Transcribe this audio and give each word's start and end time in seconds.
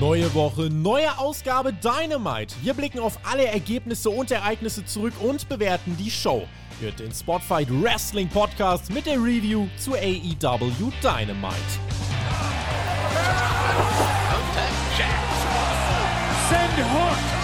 Neue 0.00 0.32
Woche, 0.32 0.70
neue 0.70 1.18
Ausgabe 1.18 1.72
Dynamite. 1.72 2.54
Wir 2.62 2.72
blicken 2.72 3.00
auf 3.00 3.18
alle 3.24 3.46
Ergebnisse 3.46 4.10
und 4.10 4.30
Ereignisse 4.30 4.84
zurück 4.84 5.14
und 5.20 5.48
bewerten 5.48 5.96
die 5.96 6.08
Show. 6.08 6.46
Hört 6.80 7.00
den 7.00 7.10
Spotfight 7.10 7.66
Wrestling 7.82 8.28
Podcast 8.28 8.92
mit 8.92 9.06
der 9.06 9.16
Review 9.16 9.66
zu 9.76 9.94
AEW 9.94 10.92
Dynamite. 11.02 11.56
Send 16.48 16.78
Hook! 16.78 17.37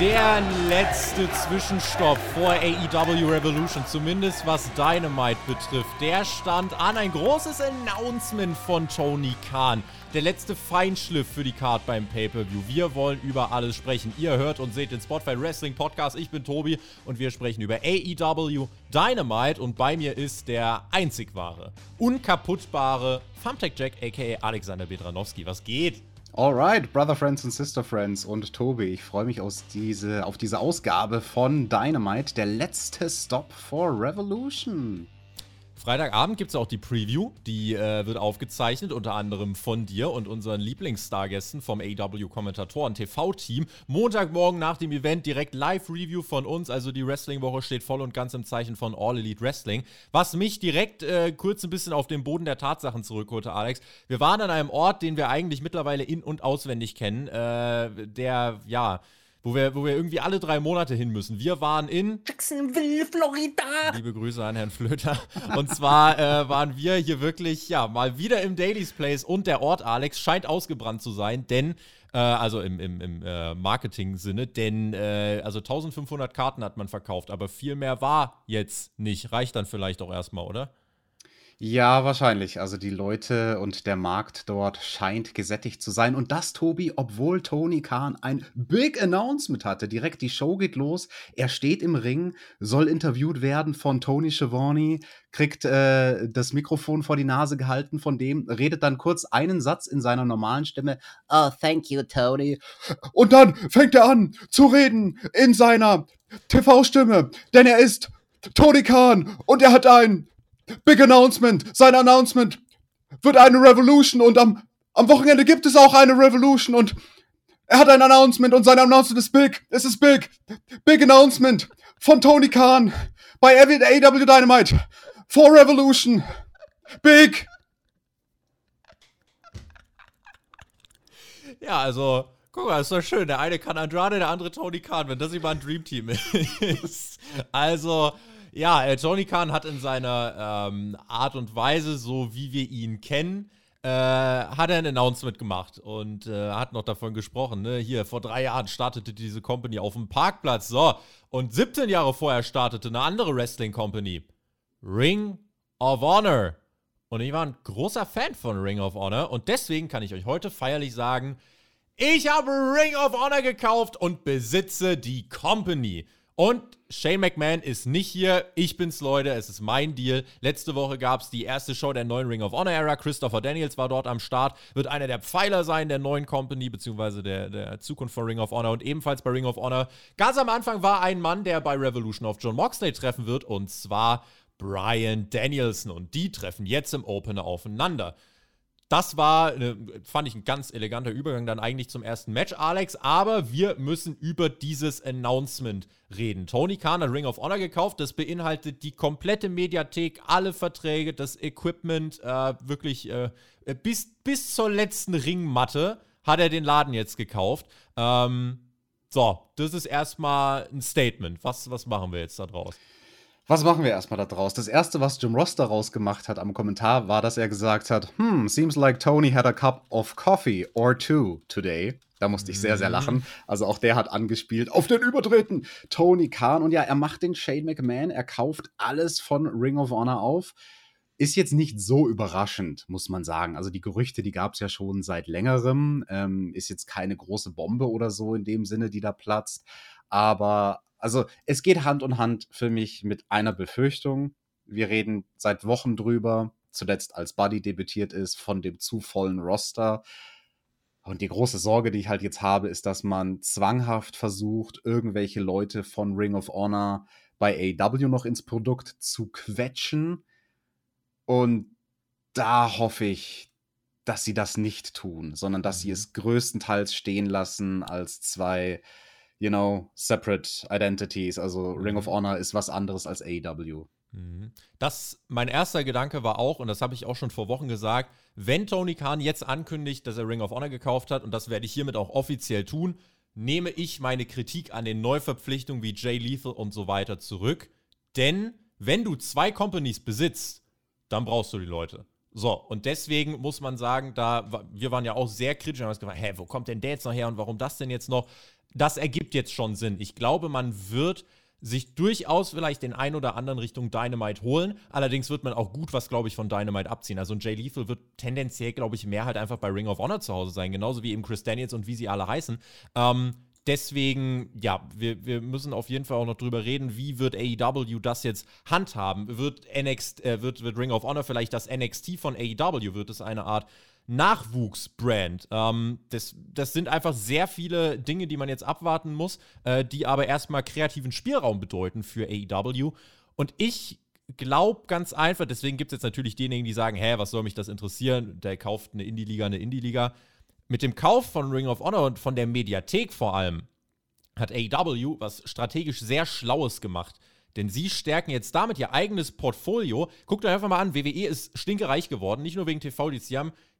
Der 0.00 0.40
letzte 0.68 1.28
Zwischenstopp 1.32 2.18
vor 2.32 2.50
AEW 2.52 3.28
Revolution, 3.28 3.84
zumindest 3.84 4.46
was 4.46 4.72
Dynamite 4.74 5.40
betrifft, 5.48 5.90
der 6.00 6.24
stand 6.24 6.72
an. 6.80 6.96
Ein 6.96 7.10
großes 7.10 7.60
Announcement 7.60 8.56
von 8.56 8.88
Tony 8.88 9.34
Khan. 9.50 9.82
Der 10.14 10.22
letzte 10.22 10.54
Feinschliff 10.54 11.26
für 11.26 11.42
die 11.42 11.50
Card 11.50 11.84
beim 11.84 12.06
Pay-Per-View. 12.06 12.62
Wir 12.68 12.94
wollen 12.94 13.20
über 13.24 13.50
alles 13.50 13.74
sprechen. 13.74 14.12
Ihr 14.18 14.36
hört 14.36 14.60
und 14.60 14.72
seht 14.72 14.92
den 14.92 15.00
Spotify 15.00 15.40
Wrestling 15.40 15.74
Podcast. 15.74 16.16
Ich 16.16 16.30
bin 16.30 16.44
Tobi 16.44 16.78
und 17.04 17.18
wir 17.18 17.32
sprechen 17.32 17.60
über 17.62 17.80
AEW 17.82 18.68
Dynamite. 18.94 19.60
Und 19.60 19.76
bei 19.76 19.96
mir 19.96 20.16
ist 20.16 20.46
der 20.46 20.84
einzig 20.92 21.34
wahre, 21.34 21.72
unkaputtbare 21.98 23.20
Thumbtack 23.42 23.72
Jack, 23.74 23.94
aka 24.00 24.46
Alexander 24.46 24.86
Bedranowski. 24.86 25.44
Was 25.44 25.64
geht? 25.64 26.02
Alright, 26.38 26.92
Brother 26.92 27.16
Friends 27.16 27.44
und 27.44 27.50
Sister 27.50 27.82
Friends 27.82 28.24
und 28.24 28.52
Tobi, 28.52 28.84
ich 28.84 29.02
freue 29.02 29.24
mich 29.24 29.40
diese, 29.74 30.24
auf 30.24 30.38
diese 30.38 30.60
Ausgabe 30.60 31.20
von 31.20 31.68
Dynamite, 31.68 32.32
der 32.32 32.46
letzte 32.46 33.10
Stop 33.10 33.52
for 33.52 33.90
Revolution. 34.00 35.08
Freitagabend 35.88 36.36
gibt 36.36 36.50
es 36.50 36.54
auch 36.54 36.66
die 36.66 36.76
Preview, 36.76 37.30
die 37.46 37.74
äh, 37.74 38.04
wird 38.04 38.18
aufgezeichnet, 38.18 38.92
unter 38.92 39.14
anderem 39.14 39.54
von 39.54 39.86
dir 39.86 40.10
und 40.10 40.28
unseren 40.28 40.60
Lieblingsstargästen 40.60 41.62
vom 41.62 41.80
AW-Kommentatoren 41.80 42.92
TV-Team. 42.92 43.64
Montagmorgen 43.86 44.60
nach 44.60 44.76
dem 44.76 44.92
Event 44.92 45.24
direkt 45.24 45.54
Live-Review 45.54 46.20
von 46.20 46.44
uns, 46.44 46.68
also 46.68 46.92
die 46.92 47.06
Wrestling-Woche 47.06 47.62
steht 47.62 47.82
voll 47.82 48.02
und 48.02 48.12
ganz 48.12 48.34
im 48.34 48.44
Zeichen 48.44 48.76
von 48.76 48.94
All 48.94 49.16
Elite 49.16 49.40
Wrestling. 49.40 49.82
Was 50.12 50.36
mich 50.36 50.58
direkt 50.58 51.02
äh, 51.04 51.32
kurz 51.32 51.64
ein 51.64 51.70
bisschen 51.70 51.94
auf 51.94 52.06
den 52.06 52.22
Boden 52.22 52.44
der 52.44 52.58
Tatsachen 52.58 53.02
zurückholte, 53.02 53.54
Alex. 53.54 53.80
Wir 54.08 54.20
waren 54.20 54.42
an 54.42 54.50
einem 54.50 54.68
Ort, 54.68 55.00
den 55.00 55.16
wir 55.16 55.30
eigentlich 55.30 55.62
mittlerweile 55.62 56.04
in- 56.04 56.22
und 56.22 56.42
auswendig 56.42 56.96
kennen, 56.96 57.28
äh, 57.28 57.88
der, 58.06 58.60
ja, 58.66 59.00
wo 59.42 59.54
wir, 59.54 59.74
wo 59.74 59.84
wir 59.84 59.94
irgendwie 59.94 60.20
alle 60.20 60.40
drei 60.40 60.60
Monate 60.60 60.94
hin 60.94 61.10
müssen. 61.10 61.38
Wir 61.38 61.60
waren 61.60 61.88
in 61.88 62.20
Jacksonville, 62.26 63.06
Florida. 63.06 63.90
Liebe 63.94 64.12
Grüße 64.12 64.44
an 64.44 64.56
Herrn 64.56 64.70
Flöter. 64.70 65.18
Und 65.56 65.74
zwar 65.74 66.18
äh, 66.18 66.48
waren 66.48 66.76
wir 66.76 66.96
hier 66.96 67.20
wirklich, 67.20 67.68
ja, 67.68 67.86
mal 67.86 68.18
wieder 68.18 68.42
im 68.42 68.56
Daily's 68.56 68.92
Place 68.92 69.24
und 69.24 69.46
der 69.46 69.62
Ort 69.62 69.82
Alex 69.82 70.18
scheint 70.20 70.46
ausgebrannt 70.46 71.02
zu 71.02 71.12
sein, 71.12 71.46
denn, 71.46 71.76
äh, 72.12 72.18
also 72.18 72.60
im, 72.60 72.80
im, 72.80 73.00
im 73.00 73.22
äh, 73.22 73.54
Marketing-Sinne, 73.54 74.46
denn, 74.48 74.92
äh, 74.92 75.40
also 75.44 75.60
1500 75.60 76.34
Karten 76.34 76.64
hat 76.64 76.76
man 76.76 76.88
verkauft, 76.88 77.30
aber 77.30 77.48
viel 77.48 77.76
mehr 77.76 78.00
war 78.00 78.42
jetzt 78.46 78.98
nicht. 78.98 79.30
Reicht 79.30 79.54
dann 79.54 79.66
vielleicht 79.66 80.02
auch 80.02 80.12
erstmal, 80.12 80.46
oder? 80.46 80.72
Ja, 81.60 82.04
wahrscheinlich. 82.04 82.60
Also 82.60 82.76
die 82.76 82.88
Leute 82.88 83.58
und 83.58 83.84
der 83.86 83.96
Markt 83.96 84.48
dort 84.48 84.76
scheint 84.76 85.34
gesättigt 85.34 85.82
zu 85.82 85.90
sein. 85.90 86.14
Und 86.14 86.30
das, 86.30 86.52
Tobi, 86.52 86.92
obwohl 86.94 87.40
Tony 87.40 87.82
Khan 87.82 88.16
ein 88.22 88.46
Big 88.54 89.02
Announcement 89.02 89.64
hatte. 89.64 89.88
Direkt 89.88 90.22
die 90.22 90.30
Show 90.30 90.56
geht 90.56 90.76
los. 90.76 91.08
Er 91.34 91.48
steht 91.48 91.82
im 91.82 91.96
Ring, 91.96 92.36
soll 92.60 92.86
interviewt 92.86 93.42
werden 93.42 93.74
von 93.74 94.00
Tony 94.00 94.30
Schiavone, 94.30 95.00
kriegt 95.32 95.64
äh, 95.64 96.28
das 96.28 96.52
Mikrofon 96.52 97.02
vor 97.02 97.16
die 97.16 97.24
Nase 97.24 97.56
gehalten 97.56 97.98
von 97.98 98.18
dem, 98.18 98.48
redet 98.48 98.84
dann 98.84 98.96
kurz 98.96 99.24
einen 99.24 99.60
Satz 99.60 99.88
in 99.88 100.00
seiner 100.00 100.24
normalen 100.24 100.64
Stimme. 100.64 101.00
Oh, 101.28 101.50
thank 101.60 101.90
you, 101.90 102.04
Tony. 102.04 102.60
Und 103.12 103.32
dann 103.32 103.56
fängt 103.56 103.96
er 103.96 104.08
an 104.08 104.32
zu 104.48 104.66
reden 104.66 105.18
in 105.32 105.54
seiner 105.54 106.06
TV-Stimme, 106.46 107.32
denn 107.52 107.66
er 107.66 107.78
ist 107.78 108.12
Tony 108.54 108.84
Khan 108.84 109.36
und 109.44 109.60
er 109.60 109.72
hat 109.72 109.84
ein 109.84 110.28
Big 110.84 111.00
Announcement. 111.00 111.64
Sein 111.76 111.94
Announcement 111.94 112.58
wird 113.22 113.36
eine 113.36 113.60
Revolution 113.60 114.20
und 114.20 114.38
am, 114.38 114.62
am 114.94 115.08
Wochenende 115.08 115.44
gibt 115.44 115.66
es 115.66 115.76
auch 115.76 115.94
eine 115.94 116.12
Revolution 116.12 116.74
und 116.74 116.94
er 117.66 117.78
hat 117.78 117.88
ein 117.88 118.00
Announcement 118.02 118.54
und 118.54 118.64
sein 118.64 118.78
Announcement 118.78 119.18
ist 119.18 119.30
big. 119.30 119.66
Es 119.70 119.84
ist 119.84 120.00
big. 120.00 120.30
Big 120.84 121.02
Announcement 121.02 121.68
von 122.00 122.20
Tony 122.20 122.48
Khan 122.48 122.92
bei 123.40 123.60
AW 123.60 124.24
Dynamite 124.24 124.80
for 125.28 125.52
Revolution. 125.52 126.24
Big. 127.02 127.46
Ja, 131.60 131.80
also, 131.80 132.24
guck 132.52 132.68
mal, 132.68 132.80
ist 132.80 132.92
doch 132.92 133.02
schön. 133.02 133.28
Der 133.28 133.40
eine 133.40 133.58
kann 133.58 133.76
Andrade, 133.76 134.18
der 134.18 134.28
andere 134.28 134.50
Tony 134.50 134.80
Khan, 134.80 135.08
wenn 135.08 135.18
das 135.18 135.32
immer 135.32 135.50
ein 135.50 135.60
Dreamteam 135.60 136.08
ist. 136.60 137.18
Also, 137.52 138.12
ja, 138.52 138.84
äh, 138.84 138.96
Tony 138.96 139.24
Khan 139.24 139.52
hat 139.52 139.64
in 139.64 139.80
seiner 139.80 140.68
ähm, 140.70 140.96
Art 141.06 141.34
und 141.36 141.54
Weise, 141.54 141.98
so 141.98 142.34
wie 142.34 142.52
wir 142.52 142.68
ihn 142.70 143.00
kennen, 143.00 143.50
äh, 143.82 143.88
hat 143.88 144.70
er 144.70 144.78
ein 144.78 144.86
Announcement 144.86 145.38
gemacht 145.38 145.78
und 145.78 146.26
äh, 146.26 146.50
hat 146.50 146.72
noch 146.72 146.82
davon 146.82 147.14
gesprochen. 147.14 147.62
Ne? 147.62 147.78
Hier, 147.78 148.04
vor 148.04 148.20
drei 148.20 148.42
Jahren 148.42 148.66
startete 148.66 149.12
diese 149.12 149.40
Company 149.40 149.78
auf 149.78 149.94
dem 149.94 150.08
Parkplatz. 150.08 150.68
So, 150.68 150.94
und 151.30 151.54
17 151.54 151.88
Jahre 151.88 152.12
vorher 152.12 152.42
startete 152.42 152.88
eine 152.88 153.00
andere 153.00 153.34
Wrestling 153.34 153.72
Company. 153.72 154.24
Ring 154.82 155.38
of 155.78 156.00
Honor. 156.00 156.56
Und 157.08 157.20
ich 157.20 157.32
war 157.32 157.46
ein 157.46 157.56
großer 157.64 158.04
Fan 158.04 158.34
von 158.34 158.60
Ring 158.60 158.80
of 158.80 158.94
Honor 158.94 159.30
und 159.30 159.48
deswegen 159.48 159.88
kann 159.88 160.02
ich 160.02 160.12
euch 160.12 160.26
heute 160.26 160.50
feierlich 160.50 160.94
sagen, 160.94 161.38
ich 161.96 162.28
habe 162.28 162.50
Ring 162.50 162.94
of 162.94 163.12
Honor 163.12 163.42
gekauft 163.42 163.96
und 163.96 164.24
besitze 164.24 164.96
die 164.96 165.28
Company. 165.28 166.06
Und 166.38 166.62
Shane 166.88 167.18
McMahon 167.18 167.62
ist 167.62 167.84
nicht 167.84 168.06
hier. 168.06 168.44
Ich 168.54 168.76
bin's, 168.76 169.00
Leute. 169.00 169.30
Es 169.30 169.48
ist 169.48 169.60
mein 169.60 169.96
Deal. 169.96 170.24
Letzte 170.40 170.76
Woche 170.76 170.96
gab 170.96 171.20
es 171.20 171.30
die 171.30 171.42
erste 171.42 171.74
Show 171.74 171.92
der 171.92 172.04
neuen 172.04 172.28
Ring 172.28 172.42
of 172.42 172.52
Honor 172.52 172.72
Era. 172.72 172.94
Christopher 172.94 173.40
Daniels 173.40 173.76
war 173.76 173.88
dort 173.88 174.06
am 174.06 174.20
Start. 174.20 174.56
Wird 174.72 174.86
einer 174.86 175.08
der 175.08 175.18
Pfeiler 175.18 175.64
sein 175.64 175.88
der 175.88 175.98
neuen 175.98 176.26
Company, 176.26 176.70
beziehungsweise 176.70 177.24
der, 177.24 177.50
der 177.50 177.80
Zukunft 177.80 178.14
von 178.14 178.24
Ring 178.24 178.38
of 178.38 178.52
Honor. 178.52 178.70
Und 178.70 178.84
ebenfalls 178.84 179.22
bei 179.22 179.30
Ring 179.30 179.46
of 179.46 179.56
Honor. 179.56 179.88
Ganz 180.16 180.38
am 180.38 180.48
Anfang 180.48 180.80
war 180.80 181.02
ein 181.02 181.20
Mann, 181.20 181.42
der 181.42 181.60
bei 181.60 181.74
Revolution 181.74 182.28
auf 182.28 182.36
John 182.38 182.54
Moxley 182.54 182.92
treffen 182.92 183.26
wird. 183.26 183.42
Und 183.42 183.68
zwar 183.68 184.24
Brian 184.58 185.30
Danielson. 185.30 185.90
Und 185.90 186.14
die 186.14 186.30
treffen 186.30 186.66
jetzt 186.66 186.94
im 186.94 187.04
Opener 187.04 187.42
aufeinander. 187.42 188.14
Das 188.88 189.18
war, 189.18 189.52
fand 190.02 190.28
ich, 190.28 190.34
ein 190.34 190.44
ganz 190.44 190.72
eleganter 190.72 191.10
Übergang 191.10 191.44
dann 191.44 191.58
eigentlich 191.58 191.90
zum 191.90 192.02
ersten 192.02 192.32
Match, 192.32 192.54
Alex. 192.54 192.96
Aber 192.96 193.52
wir 193.52 193.76
müssen 193.78 194.16
über 194.16 194.48
dieses 194.48 195.02
Announcement 195.02 195.88
reden. 196.16 196.46
Tony 196.46 196.78
Khan 196.78 197.02
hat 197.02 197.10
Ring 197.10 197.26
of 197.26 197.36
Honor 197.36 197.58
gekauft. 197.58 198.00
Das 198.00 198.14
beinhaltet 198.14 198.82
die 198.82 198.92
komplette 198.92 199.50
Mediathek, 199.50 200.22
alle 200.26 200.54
Verträge, 200.54 201.12
das 201.12 201.36
Equipment, 201.36 202.20
äh, 202.20 202.54
wirklich 202.64 203.10
äh, 203.10 203.30
bis, 203.82 204.14
bis 204.24 204.54
zur 204.54 204.70
letzten 204.70 205.14
Ringmatte 205.14 206.00
hat 206.22 206.40
er 206.40 206.48
den 206.48 206.64
Laden 206.64 206.94
jetzt 206.94 207.16
gekauft. 207.16 207.66
Ähm, 207.96 208.58
so, 209.10 209.38
das 209.56 209.74
ist 209.74 209.86
erstmal 209.86 210.68
ein 210.72 210.82
Statement. 210.82 211.42
Was, 211.42 211.70
was 211.70 211.86
machen 211.86 212.12
wir 212.12 212.20
jetzt 212.20 212.38
da 212.38 212.46
draus? 212.46 212.74
Was 213.50 213.64
machen 213.64 213.82
wir 213.82 213.90
erstmal 213.90 214.18
da 214.18 214.26
draus? 214.26 214.52
Das 214.52 214.68
erste, 214.68 215.00
was 215.00 215.18
Jim 215.22 215.34
Ross 215.34 215.54
daraus 215.54 215.90
gemacht 215.90 216.28
hat 216.28 216.38
am 216.38 216.52
Kommentar, 216.52 217.08
war, 217.08 217.22
dass 217.22 217.38
er 217.38 217.48
gesagt 217.48 217.88
hat: 217.88 218.12
Hm, 218.18 218.46
seems 218.46 218.76
like 218.76 219.00
Tony 219.00 219.30
had 219.30 219.46
a 219.46 219.54
cup 219.54 219.86
of 219.88 220.16
coffee 220.16 220.66
or 220.74 220.98
two 220.98 221.40
today. 221.48 221.98
Da 222.18 222.28
musste 222.28 222.50
ich 222.50 222.60
sehr, 222.60 222.76
sehr 222.76 222.90
lachen. 222.90 223.24
Also 223.46 223.64
auch 223.64 223.78
der 223.78 223.96
hat 223.96 224.12
angespielt 224.12 224.70
auf 224.70 224.86
den 224.86 225.00
Übertreten 225.00 225.64
Tony 225.88 226.28
Khan. 226.28 226.62
Und 226.62 226.72
ja, 226.72 226.82
er 226.82 226.94
macht 226.94 227.22
den 227.22 227.34
Shane 227.34 227.64
McMahon. 227.64 228.10
Er 228.10 228.24
kauft 228.24 228.70
alles 228.76 229.18
von 229.18 229.46
Ring 229.46 229.78
of 229.78 229.92
Honor 229.92 230.20
auf. 230.20 230.54
Ist 231.16 231.34
jetzt 231.34 231.54
nicht 231.54 231.80
so 231.80 232.06
überraschend, 232.06 232.84
muss 232.88 233.08
man 233.08 233.24
sagen. 233.24 233.56
Also 233.56 233.70
die 233.70 233.80
Gerüchte, 233.80 234.22
die 234.22 234.30
gab 234.30 234.54
es 234.54 234.60
ja 234.60 234.68
schon 234.68 235.02
seit 235.02 235.26
längerem. 235.26 236.04
Ähm, 236.10 236.52
ist 236.52 236.68
jetzt 236.68 236.86
keine 236.86 237.16
große 237.16 237.52
Bombe 237.52 237.88
oder 237.88 238.10
so 238.10 238.34
in 238.34 238.44
dem 238.44 238.66
Sinne, 238.66 238.90
die 238.90 239.00
da 239.00 239.12
platzt. 239.12 239.64
Aber 240.10 240.82
also 240.98 241.26
es 241.46 241.62
geht 241.62 241.84
Hand 241.84 242.02
in 242.02 242.18
Hand 242.18 242.48
für 242.50 242.70
mich 242.70 243.04
mit 243.04 243.24
einer 243.28 243.52
Befürchtung. 243.52 244.34
Wir 244.64 244.88
reden 244.88 245.24
seit 245.36 245.64
Wochen 245.64 245.96
drüber, 245.96 246.54
zuletzt 246.70 247.14
als 247.14 247.32
Buddy 247.32 247.60
debütiert 247.62 248.12
ist, 248.12 248.38
von 248.38 248.62
dem 248.62 248.78
zu 248.78 249.00
vollen 249.00 249.38
Roster. 249.38 250.02
Und 251.02 251.22
die 251.22 251.28
große 251.28 251.58
Sorge, 251.58 251.90
die 251.90 252.00
ich 252.00 252.08
halt 252.08 252.22
jetzt 252.22 252.42
habe, 252.42 252.68
ist, 252.68 252.84
dass 252.84 253.02
man 253.02 253.40
zwanghaft 253.40 254.14
versucht, 254.14 254.80
irgendwelche 254.84 255.40
Leute 255.40 255.82
von 255.82 256.16
Ring 256.16 256.34
of 256.34 256.48
Honor 256.48 257.06
bei 257.38 257.74
AW 257.80 258.08
noch 258.08 258.26
ins 258.26 258.44
Produkt 258.44 258.88
zu 258.98 259.28
quetschen. 259.28 260.24
Und 261.24 261.76
da 262.34 262.78
hoffe 262.78 263.06
ich, 263.06 263.50
dass 264.04 264.24
sie 264.24 264.34
das 264.34 264.56
nicht 264.56 264.94
tun, 264.94 265.34
sondern 265.34 265.62
dass 265.62 265.80
sie 265.80 265.90
es 265.90 266.12
größtenteils 266.12 266.94
stehen 266.94 267.26
lassen 267.26 267.82
als 267.82 268.20
zwei 268.20 268.82
you 269.38 269.48
know, 269.48 269.90
separate 269.94 270.66
identities. 270.70 271.38
Also 271.38 271.72
Ring 271.72 271.96
of 271.96 272.06
Honor 272.06 272.36
ist 272.36 272.54
was 272.54 272.70
anderes 272.70 273.06
als 273.06 273.22
AEW. 273.22 273.86
Mhm. 274.12 274.52
Das, 274.78 275.22
mein 275.28 275.48
erster 275.48 275.84
Gedanke 275.84 276.22
war 276.22 276.38
auch, 276.38 276.60
und 276.60 276.68
das 276.68 276.80
habe 276.80 276.94
ich 276.94 277.06
auch 277.06 277.16
schon 277.16 277.30
vor 277.30 277.48
Wochen 277.48 277.68
gesagt, 277.68 278.10
wenn 278.34 278.66
Tony 278.66 278.94
Khan 278.94 279.20
jetzt 279.20 279.46
ankündigt, 279.46 280.06
dass 280.06 280.18
er 280.18 280.28
Ring 280.28 280.40
of 280.40 280.50
Honor 280.50 280.68
gekauft 280.68 281.10
hat, 281.10 281.24
und 281.24 281.32
das 281.32 281.48
werde 281.50 281.66
ich 281.66 281.72
hiermit 281.72 281.96
auch 281.96 282.10
offiziell 282.10 282.64
tun, 282.64 282.98
nehme 283.34 283.70
ich 283.70 284.00
meine 284.00 284.26
Kritik 284.26 284.74
an 284.74 284.84
den 284.84 285.00
Neuverpflichtungen 285.00 285.82
wie 285.82 285.94
Jay 285.94 286.18
Lethal 286.18 286.52
und 286.52 286.72
so 286.72 286.88
weiter 286.88 287.18
zurück. 287.18 287.70
Denn 288.16 288.54
wenn 288.78 289.04
du 289.04 289.16
zwei 289.16 289.52
Companies 289.52 290.00
besitzt, 290.00 290.64
dann 291.08 291.24
brauchst 291.24 291.52
du 291.52 291.58
die 291.58 291.66
Leute. 291.66 292.06
So, 292.32 292.52
und 292.52 292.84
deswegen 292.84 293.40
muss 293.40 293.60
man 293.60 293.78
sagen, 293.78 294.12
da 294.14 294.66
wir 294.70 294.90
waren 294.90 295.04
ja 295.04 295.14
auch 295.14 295.28
sehr 295.28 295.54
kritisch, 295.54 295.80
haben 295.80 295.88
uns 295.88 295.98
gefragt, 295.98 296.20
hä, 296.20 296.34
wo 296.36 296.44
kommt 296.44 296.68
denn 296.68 296.80
der 296.80 296.90
jetzt 296.90 297.04
noch 297.04 297.12
her 297.12 297.26
und 297.26 297.36
warum 297.36 297.58
das 297.58 297.78
denn 297.78 297.90
jetzt 297.90 298.08
noch? 298.08 298.28
Das 298.74 298.96
ergibt 298.96 299.34
jetzt 299.34 299.52
schon 299.52 299.74
Sinn. 299.74 299.96
Ich 299.98 300.14
glaube, 300.14 300.48
man 300.48 300.74
wird 300.90 301.24
sich 301.60 301.94
durchaus 301.94 302.50
vielleicht 302.50 302.82
den 302.82 302.92
ein 302.92 303.14
oder 303.14 303.34
anderen 303.34 303.58
Richtung 303.58 303.90
Dynamite 303.90 304.42
holen. 304.42 304.78
Allerdings 304.90 305.28
wird 305.28 305.42
man 305.42 305.52
auch 305.52 305.72
gut 305.72 305.92
was, 305.92 306.08
glaube 306.08 306.28
ich, 306.28 306.36
von 306.36 306.48
Dynamite 306.48 306.88
abziehen. 306.88 307.18
Also 307.18 307.34
ein 307.34 307.40
Jay 307.40 307.54
Lethal 307.54 307.88
wird 307.88 307.98
tendenziell, 308.16 308.72
glaube 308.72 308.94
ich, 308.94 309.06
mehr 309.06 309.24
halt 309.24 309.36
einfach 309.36 309.56
bei 309.56 309.68
Ring 309.68 309.88
of 309.88 309.98
Honor 309.98 310.20
zu 310.20 310.32
Hause 310.32 310.52
sein, 310.52 310.70
genauso 310.70 311.02
wie 311.02 311.12
eben 311.12 311.22
Chris 311.22 311.42
Daniels 311.42 311.72
und 311.72 311.86
wie 311.86 311.96
sie 311.96 312.08
alle 312.08 312.28
heißen. 312.28 312.58
Ähm, 312.94 313.34
deswegen, 313.66 314.50
ja, 314.60 314.86
wir, 314.94 315.24
wir 315.26 315.40
müssen 315.40 315.72
auf 315.72 315.88
jeden 315.90 316.04
Fall 316.04 316.18
auch 316.18 316.26
noch 316.26 316.36
drüber 316.36 316.64
reden, 316.64 316.96
wie 316.96 317.18
wird 317.18 317.34
AEW 317.34 317.98
das 317.98 318.22
jetzt 318.22 318.46
handhaben? 318.64 319.38
Wird 319.38 319.66
NXT, 319.76 320.24
äh, 320.24 320.42
wird, 320.42 320.62
wird 320.62 320.78
Ring 320.78 320.92
of 320.92 321.02
Honor 321.02 321.24
vielleicht 321.24 321.52
das 321.52 321.68
NXT 321.68 322.20
von 322.20 322.36
AEW? 322.36 322.94
Wird 322.94 323.10
es 323.10 323.20
eine 323.20 323.44
Art 323.44 323.66
Nachwuchsbrand. 324.08 325.48
Ähm, 325.50 326.00
das, 326.08 326.34
das 326.52 326.72
sind 326.72 326.88
einfach 326.88 327.12
sehr 327.12 327.46
viele 327.46 327.98
Dinge, 327.98 328.26
die 328.26 328.36
man 328.36 328.48
jetzt 328.48 328.64
abwarten 328.64 329.14
muss, 329.14 329.38
äh, 329.64 329.84
die 329.84 330.06
aber 330.06 330.26
erstmal 330.26 330.62
kreativen 330.62 331.12
Spielraum 331.12 331.60
bedeuten 331.60 332.02
für 332.02 332.26
AEW. 332.28 332.92
Und 333.36 333.54
ich 333.58 334.00
glaube 334.36 334.82
ganz 334.86 335.12
einfach, 335.12 335.46
deswegen 335.46 335.76
gibt 335.76 335.92
es 335.92 335.96
jetzt 335.96 336.02
natürlich 336.02 336.34
diejenigen, 336.36 336.64
die 336.64 336.72
sagen, 336.72 336.96
hä, 336.96 337.14
was 337.18 337.30
soll 337.30 337.42
mich 337.42 337.54
das 337.54 337.68
interessieren? 337.68 338.40
Der 338.40 338.56
kauft 338.56 338.94
eine 338.94 339.04
Indie-Liga, 339.04 339.46
eine 339.46 339.58
Indie-Liga. 339.58 340.14
Mit 340.68 340.82
dem 340.82 340.94
Kauf 340.94 341.30
von 341.30 341.50
Ring 341.50 341.66
of 341.66 341.80
Honor 341.80 342.06
und 342.06 342.18
von 342.18 342.34
der 342.34 342.46
Mediathek 342.46 343.12
vor 343.12 343.36
allem 343.36 343.62
hat 344.36 344.52
AEW 344.52 345.16
was 345.18 345.42
strategisch 345.44 346.00
sehr 346.00 346.26
Schlaues 346.26 346.80
gemacht. 346.80 347.18
Denn 347.56 347.68
sie 347.68 347.90
stärken 347.90 348.30
jetzt 348.30 348.54
damit 348.54 348.78
ihr 348.78 348.92
eigenes 348.92 349.32
Portfolio. 349.32 350.10
Guckt 350.26 350.44
euch 350.44 350.52
einfach 350.52 350.68
mal 350.68 350.78
an, 350.78 350.94
WWE 350.94 351.26
ist 351.26 351.58
stinkereich 351.58 352.08
geworden, 352.08 352.42
nicht 352.42 352.56
nur 352.56 352.66
wegen 352.66 352.80
TV-Deals. 352.80 353.30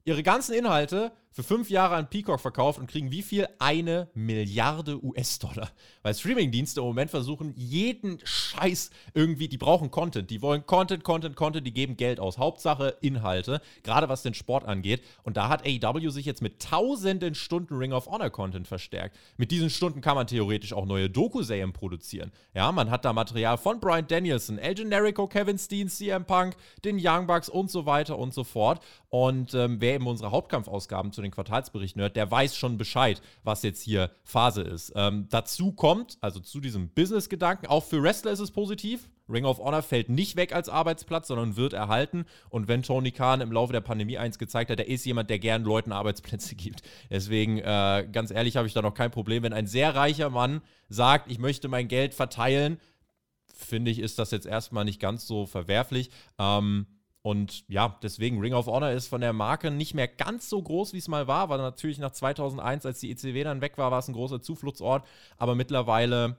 Ihre 0.05 0.23
ganzen 0.23 0.55
Inhalte 0.55 1.13
für 1.39 1.45
fünf 1.45 1.71
Jahre 1.71 1.95
an 1.95 2.11
Peacock 2.11 2.41
verkauft 2.41 2.81
und 2.81 2.91
kriegen 2.91 3.13
wie 3.13 3.23
viel? 3.23 3.47
Eine 3.61 4.09
Milliarde 4.13 5.01
US-Dollar. 5.05 5.71
Weil 6.03 6.13
Streamingdienste 6.13 6.81
im 6.81 6.87
Moment 6.87 7.13
versuchen, 7.13 7.55
jeden 7.55 8.19
Scheiß 8.25 8.91
irgendwie, 9.15 9.47
die 9.47 9.57
brauchen 9.57 9.93
Content. 9.93 10.31
Die 10.31 10.43
wollen 10.43 10.67
Content, 10.67 11.05
Content, 11.05 11.37
Content, 11.37 11.65
die 11.65 11.73
geben 11.73 11.97
Geld 11.97 12.19
aus. 12.19 12.39
Hauptsache 12.39 12.97
Inhalte, 13.03 13.61
gerade 13.85 14.09
was 14.09 14.23
den 14.23 14.35
Sport 14.35 14.65
angeht. 14.65 15.01
Und 15.23 15.37
da 15.37 15.49
hat 15.49 15.65
AEW 15.65 16.11
sich 16.11 16.27
jetzt 16.27 16.43
mit 16.43 16.61
tausenden 16.61 17.37
Stunden 17.37 17.77
Ring 17.77 17.93
of 17.93 18.09
Honor 18.09 18.31
Content 18.31 18.67
verstärkt. 18.67 19.17
Mit 19.37 19.53
diesen 19.53 19.71
Stunden 19.71 20.01
kann 20.01 20.17
man 20.17 20.27
theoretisch 20.27 20.73
auch 20.73 20.87
neue 20.87 21.09
Doku-Serien 21.09 21.73
produzieren. 21.73 22.33
Ja, 22.53 22.73
man 22.73 22.91
hat 22.91 23.05
da 23.05 23.13
Material 23.13 23.59
von 23.59 23.79
Brian 23.79 24.09
Danielson, 24.09 24.59
El 24.59 24.75
Generico, 24.75 25.29
Kevin 25.29 25.57
Steen, 25.57 25.89
CM 25.89 26.25
Punk, 26.25 26.57
den 26.85 26.99
Young 27.01 27.29
Bucks 27.29 27.49
und 27.49 27.71
so 27.71 27.87
weiter 27.87 28.19
und 28.19 28.35
so 28.35 28.43
fort. 28.43 28.83
Und 29.09 29.55
ähm, 29.55 29.81
wer 29.81 29.95
eben 29.95 30.09
unsere 30.09 30.33
Hauptkampfausgaben 30.33 31.13
zu 31.13 31.23
den 31.23 31.28
Quartalsberichten 31.31 32.01
hört, 32.01 32.17
der 32.17 32.31
weiß 32.31 32.57
schon 32.57 32.79
Bescheid, 32.79 33.21
was 33.43 33.63
jetzt 33.63 33.83
hier 33.83 34.11
Phase 34.25 34.63
ist. 34.63 34.93
Ähm, 34.95 35.27
dazu 35.31 35.73
kommt, 35.73 36.19
also 36.21 36.41
zu 36.41 36.61
diesem 36.61 36.91
Business-Gedanken, 36.91 37.67
auch 37.67 37.85
für 37.85 38.03
Wrestler 38.03 38.33
ist 38.33 38.41
es 38.41 38.51
positiv. 38.51 39.09
Ring 39.29 39.45
of 39.45 39.59
Honor 39.59 39.83
fällt 39.83 40.09
nicht 40.09 40.37
weg 40.37 40.55
als 40.55 40.69
Arbeitsplatz, 40.69 41.29
sondern 41.29 41.57
wird 41.57 41.75
erhalten. 41.75 42.25
Und 42.49 42.67
wenn 42.67 42.83
Tony 42.83 43.13
Khan 43.13 43.41
im 43.41 43.53
Laufe 43.53 43.73
der 43.73 43.81
Pandemie 43.81 44.19
eins 44.19 44.39
gezeigt 44.39 44.71
hat, 44.71 44.79
er 44.79 44.89
ist 44.89 45.05
jemand, 45.05 45.29
der 45.31 45.39
gern 45.39 45.65
Leuten 45.65 45.93
Arbeitsplätze 45.93 46.55
gibt. 46.57 46.83
Deswegen, 47.11 47.59
äh, 47.59 48.09
ganz 48.11 48.31
ehrlich, 48.31 48.57
habe 48.57 48.67
ich 48.67 48.75
da 48.75 48.83
noch 48.83 48.95
kein 48.95 49.11
Problem. 49.11 49.43
Wenn 49.43 49.53
ein 49.53 49.67
sehr 49.67 49.95
reicher 49.95 50.31
Mann 50.31 50.63
sagt, 50.89 51.31
ich 51.31 51.39
möchte 51.39 51.69
mein 51.69 51.89
Geld 51.89 52.15
verteilen, 52.15 52.81
finde 53.55 53.91
ich, 53.91 53.99
ist 53.99 54.19
das 54.19 54.31
jetzt 54.31 54.47
erstmal 54.47 54.85
nicht 54.85 55.01
ganz 55.01 55.27
so 55.27 55.47
verwerflich. 55.47 56.11
Ähm, 56.39 56.87
und 57.29 57.69
ja, 57.69 57.99
deswegen 58.03 58.41
Ring 58.41 58.55
of 58.55 58.69
Honor 58.69 58.93
ist 58.93 59.09
von 59.09 59.21
der 59.21 59.35
Marke 59.35 59.71
nicht 59.71 59.93
mehr 59.93 60.09
ganz 60.09 60.49
so 60.49 60.63
groß, 60.63 60.95
wie 60.95 60.99
es 60.99 61.09
mal 61.09 61.27
war. 61.27 61.51
War 61.51 61.59
natürlich 61.59 61.99
nach 61.99 62.13
2001, 62.13 62.87
als 62.87 63.01
die 63.01 63.11
ECW 63.11 63.45
dann 63.45 63.61
weg 63.61 63.77
war, 63.77 63.91
war 63.91 63.99
es 63.99 64.09
ein 64.09 64.15
großer 64.15 64.41
Zufluchtsort. 64.41 65.07
Aber 65.37 65.55
mittlerweile, 65.55 66.39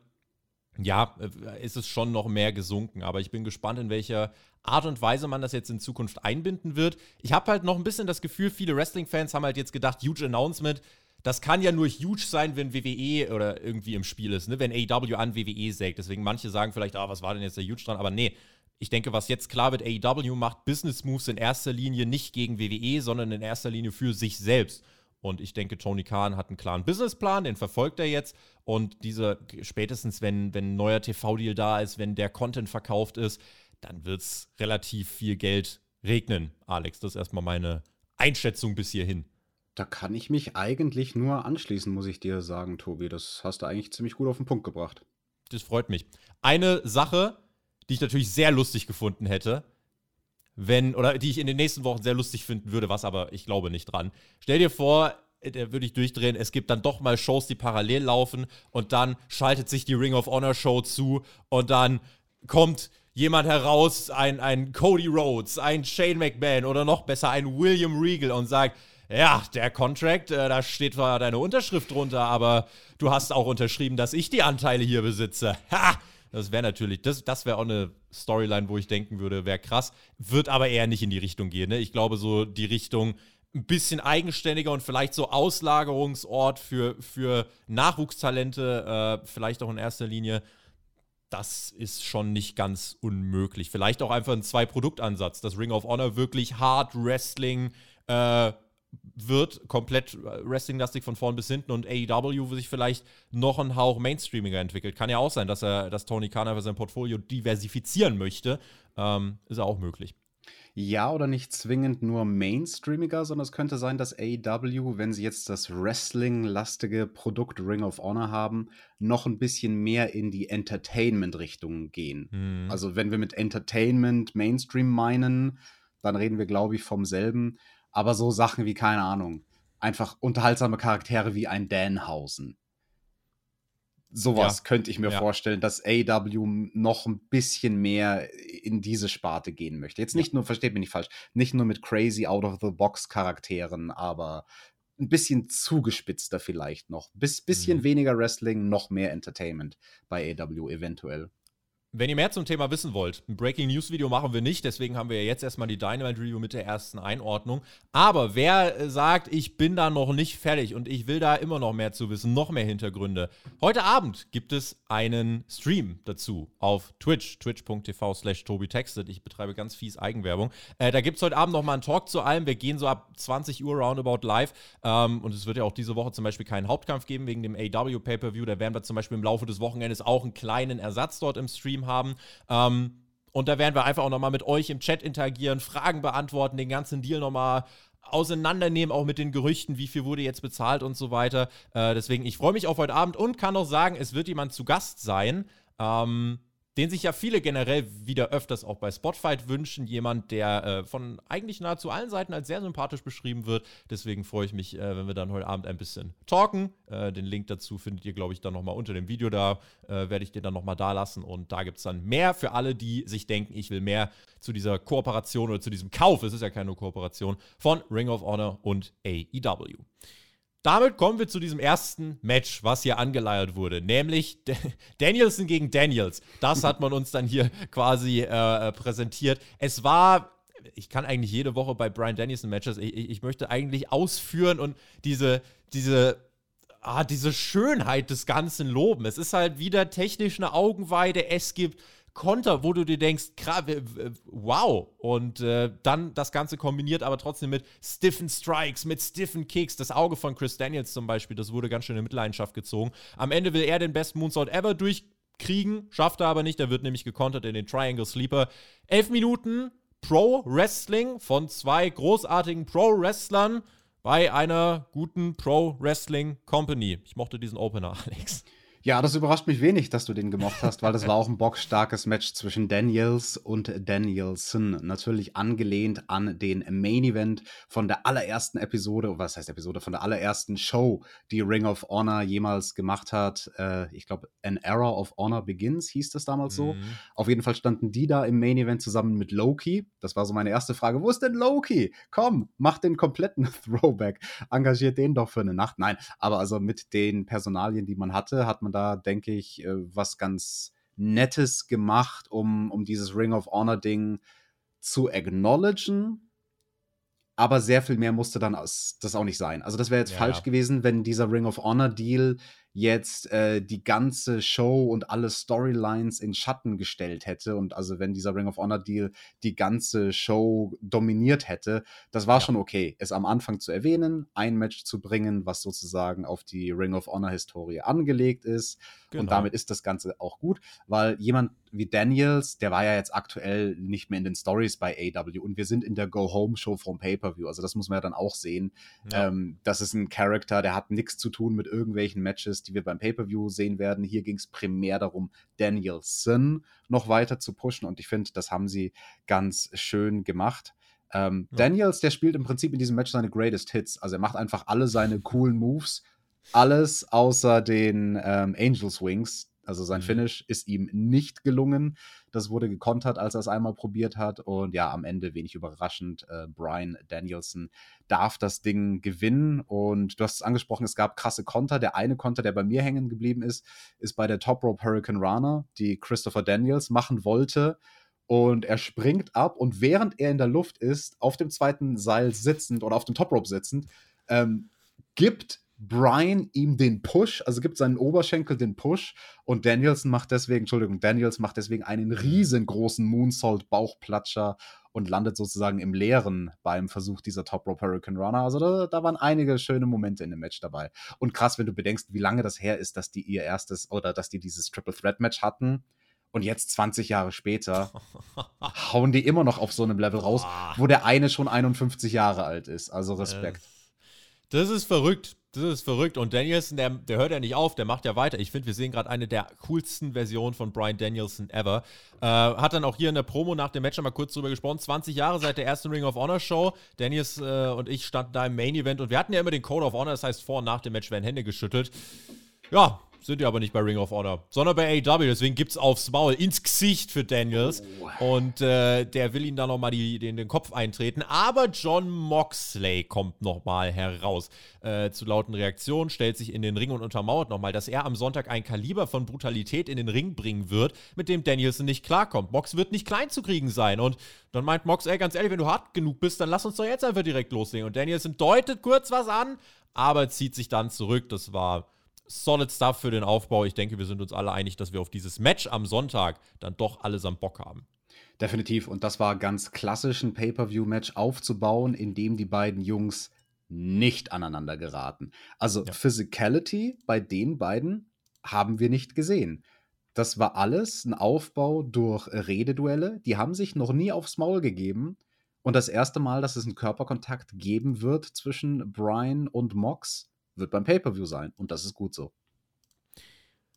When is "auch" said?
73.33-73.47, 77.57-77.63, 89.63-89.71, 94.01-94.11, 105.17-105.31, 109.63-109.79, 175.63-175.71, 180.01-180.21, 184.03-184.09, 188.91-189.05, 193.55-193.65, 198.63-198.77, 271.15-271.27, 309.15-309.23, 330.19-330.39, 338.13-338.35, 422.83-422.97